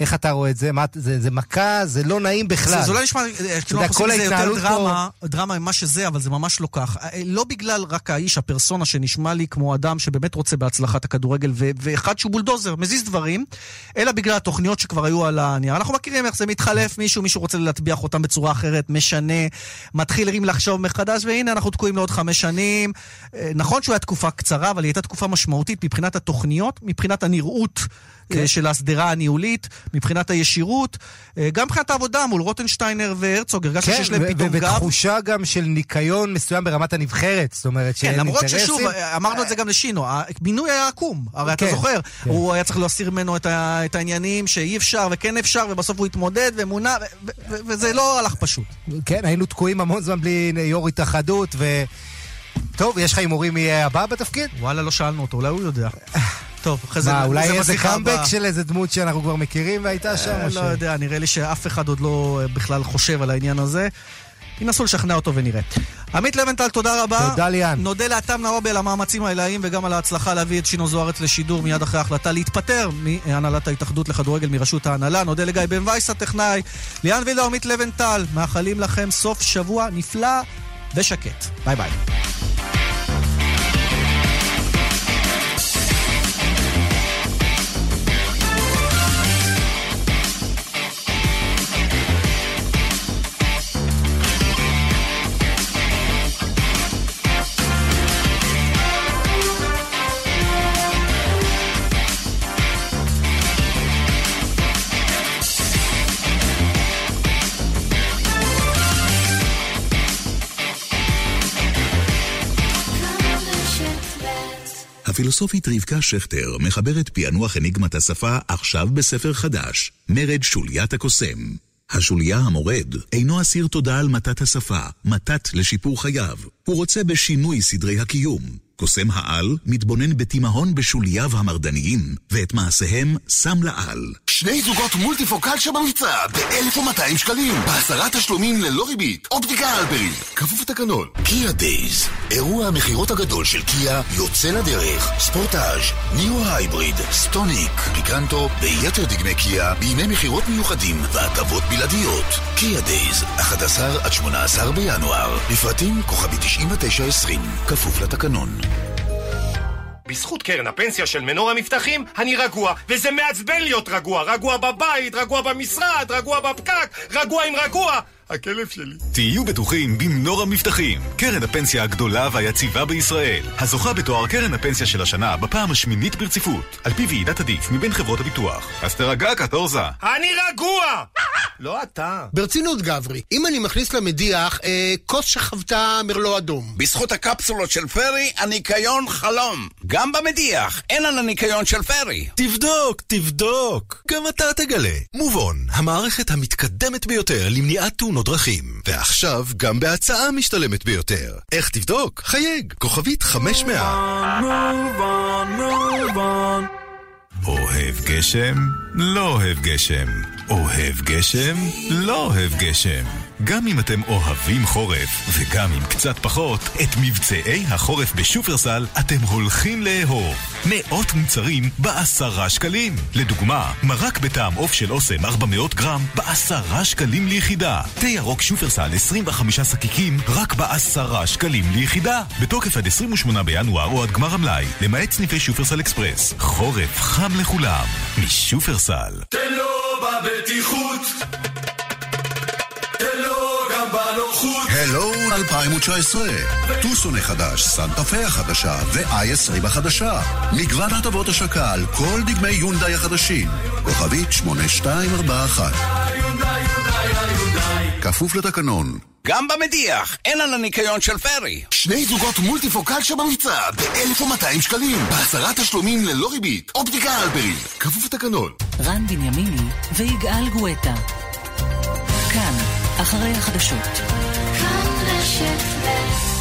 איך 0.00 0.14
אתה 0.14 0.30
רואה 0.30 0.50
את 0.50 0.56
זה? 0.56 0.72
מה, 0.72 0.84
זה, 0.94 1.20
זה 1.20 1.30
מכה, 1.30 1.86
זה 1.86 2.02
לא 2.04 2.20
נעים 2.20 2.48
בכלל. 2.48 2.78
זה, 2.78 2.82
זה 2.82 2.90
אולי 2.90 3.02
נשמע, 3.02 3.20
אה, 3.20 3.60
כאילו 3.60 3.82
אנחנו 3.82 4.04
עושים 4.04 4.06
מזה 4.06 4.24
יותר 4.24 4.36
ההתנהלות 4.36 4.58
דרמה, 4.58 5.08
דרמה 5.24 5.58
ממה 5.58 5.72
שזה, 5.72 6.06
אבל 6.06 6.20
זה 6.20 6.30
ממש 6.30 6.60
לא 6.60 6.68
כך. 6.72 6.96
אה, 7.02 7.22
לא 7.24 7.44
בגלל 7.44 7.84
רק 7.88 8.10
האיש, 8.10 8.38
הפרסונה, 8.38 8.84
שנשמע 8.84 9.34
לי 9.34 9.46
כמו 9.46 9.74
אדם 9.74 9.98
שבאמת 9.98 10.34
רוצה 10.34 10.56
בהצלחת 10.56 11.04
הכדורגל, 11.04 11.50
ו- 11.54 11.70
ואחד 11.80 12.18
שהוא 12.18 12.32
בולדוזר, 12.32 12.76
מזיז 12.76 13.04
דברים, 13.04 13.44
אלא 13.96 14.12
בגלל 14.12 14.36
התוכניות 14.36 14.78
שכבר 14.78 15.04
היו 15.04 15.24
על 15.24 15.38
הנייר. 15.38 15.76
אנחנו 15.76 15.94
מכירים 15.94 16.26
איך 16.26 16.36
זה 16.36 16.46
מתחלף, 16.46 16.98
מישהו, 16.98 17.22
מישהו 17.22 17.40
רוצה 17.40 17.58
להטביח 17.58 18.02
אותם 18.02 18.22
בצורה 18.22 18.52
אחרת, 18.52 18.90
משנה, 18.90 19.46
מתחילים 19.94 20.44
לחשוב 20.44 20.80
מחדש, 20.80 21.24
והנה 21.24 21.52
אנחנו 21.52 21.70
תקועים 21.70 21.96
לעוד 21.96 22.10
חמש 22.10 22.40
שנים. 22.40 22.92
אה, 23.34 23.50
נכון 23.54 23.82
שהוא 23.82 23.92
היה 23.92 23.98
תקופה 23.98 24.30
קצרה, 24.30 24.70
אבל 24.70 24.84
היא 24.84 24.88
הייתה 24.88 25.02
תקופה 25.02 25.26
משמעותית 25.26 25.84
מבחינת 25.84 26.16
התוכניות, 26.16 26.80
מבחינת 26.82 27.22
הנראות. 27.22 27.80
כן. 28.28 28.46
של 28.46 28.66
ההסדרה 28.66 29.10
הניהולית, 29.10 29.68
מבחינת 29.94 30.30
הישירות, 30.30 30.98
אה, 31.38 31.48
גם 31.52 31.64
מבחינת 31.66 31.90
העבודה 31.90 32.26
מול 32.26 32.42
רוטנשטיינר 32.42 33.14
והרצוג, 33.18 33.66
הרגשתי 33.66 33.90
כן, 33.90 33.96
שיש 33.96 34.10
להם 34.10 34.22
פתאום 34.34 34.48
גב. 34.48 34.72
ותחושה 34.72 35.20
גם 35.20 35.44
של 35.44 35.60
ניקיון 35.60 36.32
מסוים 36.32 36.64
ברמת 36.64 36.92
הנבחרת, 36.92 37.52
זאת 37.52 37.66
אומרת 37.66 37.94
כן, 37.94 38.00
שאין 38.00 38.20
למרות 38.20 38.42
אינטרסים. 38.42 38.66
ששוב, 38.66 38.80
אמרנו 39.16 39.42
את 39.42 39.48
זה 39.48 39.54
גם 39.54 39.68
לשינו, 39.68 40.04
המינוי 40.08 40.70
היה 40.70 40.88
עקום, 40.88 41.24
הרי 41.34 41.52
אתה 41.52 41.66
כן, 41.66 41.70
זוכר, 41.70 42.00
כן. 42.24 42.30
הוא 42.30 42.52
היה 42.52 42.64
צריך 42.64 42.78
להסיר 42.78 43.10
ממנו 43.10 43.36
את 43.36 43.46
ה- 43.46 43.84
את 43.84 43.94
העניינים 43.94 44.46
שאי 44.46 44.76
אפשר 44.76 45.08
וכן 45.10 45.36
אפשר, 45.36 45.66
ובסוף 45.70 45.98
הוא 45.98 46.06
התמודד 46.06 46.52
ומונה, 46.56 46.96
ו- 47.00 47.30
ו- 47.50 47.56
וזה 47.66 47.92
לא 47.92 48.18
הלך 48.18 48.34
פשוט. 48.34 48.64
כן, 49.06 49.20
היינו 49.24 49.46
תקועים 49.46 49.80
המון 49.80 50.02
זמן 50.02 50.20
בלי 50.20 50.52
יו"ר 50.56 50.88
התאחדות, 50.88 51.54
ו... 51.58 51.82
טוב, 52.76 52.98
יש 52.98 53.12
לך 53.12 53.18
הימורים 53.18 53.54
מי 53.54 53.72
הבא 53.72 54.06
בתפקיד? 54.06 54.50
וואלה, 54.60 54.82
לא 54.82 54.90
שאלנו 54.90 55.22
אותו, 55.22 55.36
אולי 55.36 55.48
הוא 55.48 55.60
יודע. 55.62 55.88
טוב, 56.64 56.80
אחרי 56.84 57.02
זה... 57.02 57.12
מה, 57.12 57.24
אולי 57.24 57.48
זה 57.48 57.54
איזה 57.54 57.76
קאמבק. 57.76 58.20
של 58.24 58.44
איזה 58.44 58.64
דמות 58.64 58.92
שאנחנו 58.92 59.22
כבר 59.22 59.36
מכירים 59.36 59.84
והייתה 59.84 60.16
שם? 60.16 60.30
אה, 60.30 60.46
או 60.46 60.54
לא 60.54 60.60
יודע, 60.60 60.96
נראה 60.96 61.18
לי 61.18 61.26
שאף 61.26 61.66
אחד 61.66 61.88
עוד 61.88 62.00
לא 62.00 62.40
אה, 62.42 62.48
בכלל 62.48 62.84
חושב 62.84 63.22
על 63.22 63.30
העניין 63.30 63.58
הזה. 63.58 63.88
ינסו 64.60 64.84
לשכנע 64.84 65.14
אותו 65.14 65.34
ונראה. 65.34 65.60
עמית 66.14 66.36
לבנטל, 66.36 66.68
תודה 66.68 67.02
רבה. 67.02 67.28
תודה, 67.30 67.48
ליאן. 67.48 67.80
נודה 67.82 68.08
לאתם 68.08 68.42
נאובי 68.42 68.70
על 68.70 68.76
המאמצים 68.76 69.24
העילאיים 69.24 69.60
וגם 69.64 69.84
על 69.84 69.92
ההצלחה 69.92 70.34
להביא 70.34 70.58
את 70.60 70.66
שינו 70.66 70.86
זוארץ 70.86 71.20
לשידור 71.20 71.62
מיד 71.62 71.82
אחרי 71.82 71.98
ההחלטה 71.98 72.32
להתפטר 72.32 72.90
מהנהלת 73.02 73.68
ההתאחדות 73.68 74.08
לכדורגל 74.08 74.48
מראשות 74.48 74.86
ההנהלה. 74.86 75.24
נודה 75.24 75.44
לגיא 75.44 75.62
בן 75.68 75.88
וייס 75.88 76.10
הטכנאי, 76.10 76.62
ליאן 77.04 77.22
וילדה 77.26 77.44
עמית 77.44 77.66
לבנטל. 77.66 78.24
מאחלים 78.34 78.80
לכם 78.80 79.10
סוף 79.10 79.42
שבוע 79.42 79.88
נפלא 79.92 80.40
ושקט. 80.94 81.44
ביי 81.64 81.76
ביי. 81.76 81.90
הפילוסופית 115.24 115.68
רבקה 115.68 116.02
שכטר 116.02 116.56
מחברת 116.60 117.08
פענוח 117.08 117.56
אניגמת 117.56 117.94
השפה 117.94 118.38
עכשיו 118.48 118.88
בספר 118.94 119.32
חדש, 119.32 119.92
מרד 120.08 120.42
שוליית 120.42 120.92
הקוסם. 120.92 121.38
השוליה 121.90 122.38
המורד 122.38 122.94
אינו 123.12 123.40
אסיר 123.40 123.66
תודה 123.66 123.98
על 123.98 124.08
מתת 124.08 124.42
השפה, 124.42 124.80
מתת 125.04 125.48
לשיפור 125.54 126.02
חייו. 126.02 126.38
הוא 126.64 126.76
רוצה 126.76 127.04
בשינוי 127.04 127.62
סדרי 127.62 128.00
הקיום. 128.00 128.42
קוסם 128.76 129.10
העל 129.10 129.56
מתבונן 129.66 130.16
בתימהון 130.16 130.74
בשולייו 130.74 131.30
המרדניים, 131.36 132.14
ואת 132.30 132.54
מעשיהם 132.54 133.16
שם 133.28 133.62
לעל. 133.62 134.12
שני 134.34 134.62
זוגות 134.62 134.94
מולטיפוקל 134.94 135.58
שבמבצע 135.58 136.26
ב-1200 136.26 137.18
שקלים. 137.18 137.54
בעשרה 137.66 138.10
תשלומים 138.10 138.62
ללא 138.62 138.84
ריבית. 138.88 139.28
אופטיקה 139.30 139.78
אלפרין. 139.78 140.12
כפוף 140.36 140.60
לתקנון. 140.60 141.08
קיה 141.24 141.52
דייז. 141.52 142.08
אירוע 142.30 142.66
המכירות 142.66 143.10
הגדול 143.10 143.44
של 143.44 143.62
קיה 143.62 144.02
יוצא 144.16 144.50
לדרך. 144.50 145.10
ספורטאז', 145.18 145.82
נירו 146.16 146.54
Hybrid, 146.54 146.94
סטוניק, 147.12 147.80
פיקנטו 147.94 148.48
ויתר 148.60 149.04
דגמי 149.04 149.34
קיה 149.34 149.74
בימי 149.74 150.06
מכירות 150.06 150.48
מיוחדים 150.48 151.02
והטבות 151.12 151.62
בלעדיות. 151.70 152.26
קיה 152.56 152.80
Days, 152.80 153.24
11 153.36 154.04
עד 154.04 154.12
18 154.12 154.72
בינואר. 154.72 155.38
לפרטים 155.50 156.02
כוכבית 156.02 156.36
9920. 156.36 157.40
כפוף 157.66 158.00
לתקנון. 158.00 158.60
בזכות 160.06 160.42
קרן 160.42 160.66
הפנסיה 160.66 161.06
של 161.06 161.20
מנור 161.20 161.50
המבטחים, 161.50 162.04
אני 162.18 162.36
רגוע, 162.36 162.74
וזה 162.88 163.10
מעצבן 163.10 163.60
להיות 163.62 163.88
רגוע. 163.88 164.22
רגוע 164.22 164.56
בבית, 164.56 165.14
רגוע 165.14 165.40
במשרד, 165.40 166.06
רגוע 166.10 166.40
בפקק, 166.40 166.98
רגוע 167.10 167.44
עם 167.44 167.54
רגוע. 167.56 168.00
הכלב 168.30 168.68
שלי. 168.68 168.94
תהיו 169.12 169.44
בטוחים 169.44 169.98
במנור 169.98 170.42
המבטחים, 170.42 171.00
קרן 171.16 171.42
הפנסיה 171.42 171.82
הגדולה 171.82 172.28
והיציבה 172.32 172.84
בישראל. 172.84 173.42
הזוכה 173.58 173.92
בתואר 173.92 174.26
קרן 174.26 174.54
הפנסיה 174.54 174.86
של 174.86 175.02
השנה 175.02 175.36
בפעם 175.36 175.70
השמינית 175.70 176.16
ברציפות, 176.16 176.78
על 176.84 176.92
פי 176.92 177.06
ועידת 177.06 177.40
עדיף 177.40 177.70
מבין 177.70 177.92
חברות 177.92 178.20
הביטוח. 178.20 178.68
אז 178.82 178.94
תרגע 178.94 179.34
קטורזה. 179.34 179.80
אני 180.02 180.28
רגוע! 180.50 181.04
לא 181.60 181.82
אתה. 181.82 182.26
ברצינות, 182.32 182.82
גברי, 182.82 183.20
אם 183.32 183.46
אני 183.46 183.58
מכניס 183.58 183.92
למדיח 183.92 184.60
אה, 184.64 184.94
כוס 185.06 185.26
שחוותה 185.26 186.00
מרלו 186.04 186.38
אדום. 186.38 186.74
בזכות 186.76 187.12
הקפסולות 187.12 187.70
של 187.70 187.86
פרי, 187.88 188.32
הניקיון 188.36 189.08
חלום. 189.08 189.68
גם 189.86 190.12
במדיח, 190.12 190.82
אין 190.90 191.04
על 191.04 191.18
הניקיון 191.18 191.66
של 191.66 191.82
פרי. 191.82 192.28
תבדוק, 192.34 193.02
תבדוק. 193.06 194.02
גם 194.08 194.22
אתה 194.28 194.44
תגלה. 194.56 194.94
מובון, 195.14 195.66
המערכת 195.70 196.30
המתקדמת 196.30 197.06
ביותר 197.06 197.48
למניעת 197.50 197.92
תאונות 197.98 198.13
דרכים. 198.22 198.80
ועכשיו 198.86 199.46
גם 199.56 199.80
בהצעה 199.80 200.30
משתלמת 200.30 200.84
ביותר. 200.84 201.38
איך 201.52 201.68
תבדוק? 201.68 202.22
חייג, 202.24 202.72
כוכבית 202.78 203.22
500. 203.22 203.76
אוהב 207.46 207.94
גשם? 208.04 208.54
לא 208.94 209.28
אוהב 209.28 209.58
גשם. 209.58 210.06
אוהב 210.50 211.00
גשם? 211.00 211.56
לא 211.90 212.26
אוהב 212.26 212.52
גשם. 212.58 213.04
גם 213.44 213.66
אם 213.66 213.78
אתם 213.78 214.00
אוהבים 214.08 214.66
חורף, 214.66 215.28
וגם 215.32 215.72
אם 215.72 215.84
קצת 215.88 216.18
פחות, 216.18 216.60
את 216.60 216.88
מבצעי 217.02 217.64
החורף 217.68 218.14
בשופרסל 218.14 218.86
אתם 219.00 219.16
הולכים 219.30 219.82
לאהוב. 219.82 220.36
מאות 220.66 221.14
מוצרים 221.14 221.70
בעשרה 221.78 222.48
שקלים. 222.48 222.96
לדוגמה, 223.14 223.72
מרק 223.82 224.18
בטעם 224.18 224.54
עוף 224.54 224.72
של 224.72 224.92
אוסם 224.92 225.24
400 225.24 225.74
גרם 225.74 226.00
בעשרה 226.14 226.84
שקלים 226.84 227.28
ליחידה. 227.28 227.82
תה 228.00 228.08
ירוק 228.08 228.42
שופרסל 228.42 228.90
25 228.94 229.60
שקיקים 229.60 230.16
רק 230.28 230.54
בעשרה 230.54 231.26
שקלים 231.26 231.64
ליחידה. 231.72 232.22
בתוקף 232.42 232.76
עד 232.76 232.86
28 232.86 233.42
בינואר 233.42 233.92
או 233.92 234.02
עד 234.02 234.10
גמר 234.10 234.34
המלאי, 234.34 234.64
למעט 234.80 235.12
סניפי 235.12 235.40
שופרסל 235.40 235.80
אקספרס. 235.80 236.34
חורף 236.38 237.00
חם 237.00 237.40
לכולם, 237.40 237.84
משופרסל. 238.24 239.20
תן 239.28 239.52
לו 239.56 239.64
בבטיחות, 240.02 241.00
גם 244.14 244.20
בנוחות. 244.20 244.68
הלו 244.70 245.12
2019, 245.32 246.22
טוסון 246.82 247.16
החדש, 247.16 247.62
סנטה 247.62 248.04
פה 248.04 248.16
החדשה 248.16 248.76
ו-i20 248.92 249.66
החדשה. 249.66 250.20
מגוון 250.52 250.94
הטבות 250.94 251.28
השקה 251.28 251.72
על 251.72 251.86
כל 251.86 252.20
דגמי 252.26 252.50
יונדאי 252.50 252.94
החדשים. 252.94 253.48
כוכבית 253.84 254.32
8241. 254.32 255.72
כפוף 258.02 258.34
לתקנון. 258.34 258.98
גם 259.26 259.48
במדיח, 259.48 260.16
אין 260.24 260.40
על 260.40 260.54
הניקיון 260.54 261.00
של 261.00 261.18
פרי. 261.18 261.62
שני 261.70 262.04
זוגות 262.04 262.38
מולטיפוקל 262.38 263.02
שבמבצע 263.02 263.70
ב-1200 263.70 264.62
שקלים. 264.62 264.98
בעשרה 265.10 265.52
תשלומים 265.56 266.04
ללא 266.04 266.28
ריבית. 266.32 266.72
אופטיקה 266.74 267.10
הלפרין. 267.10 267.56
כפוף 267.80 268.04
לתקנון. 268.04 268.52
רן 268.84 269.06
בנימיני 269.06 269.70
ויגאל 269.96 270.48
גואטה. 270.48 270.94
כאן, 272.32 272.73
אחרי 273.04 273.32
החדשות. 273.32 274.02
כאן 274.58 274.92
רשת 275.06 275.62
ב' 275.84 276.33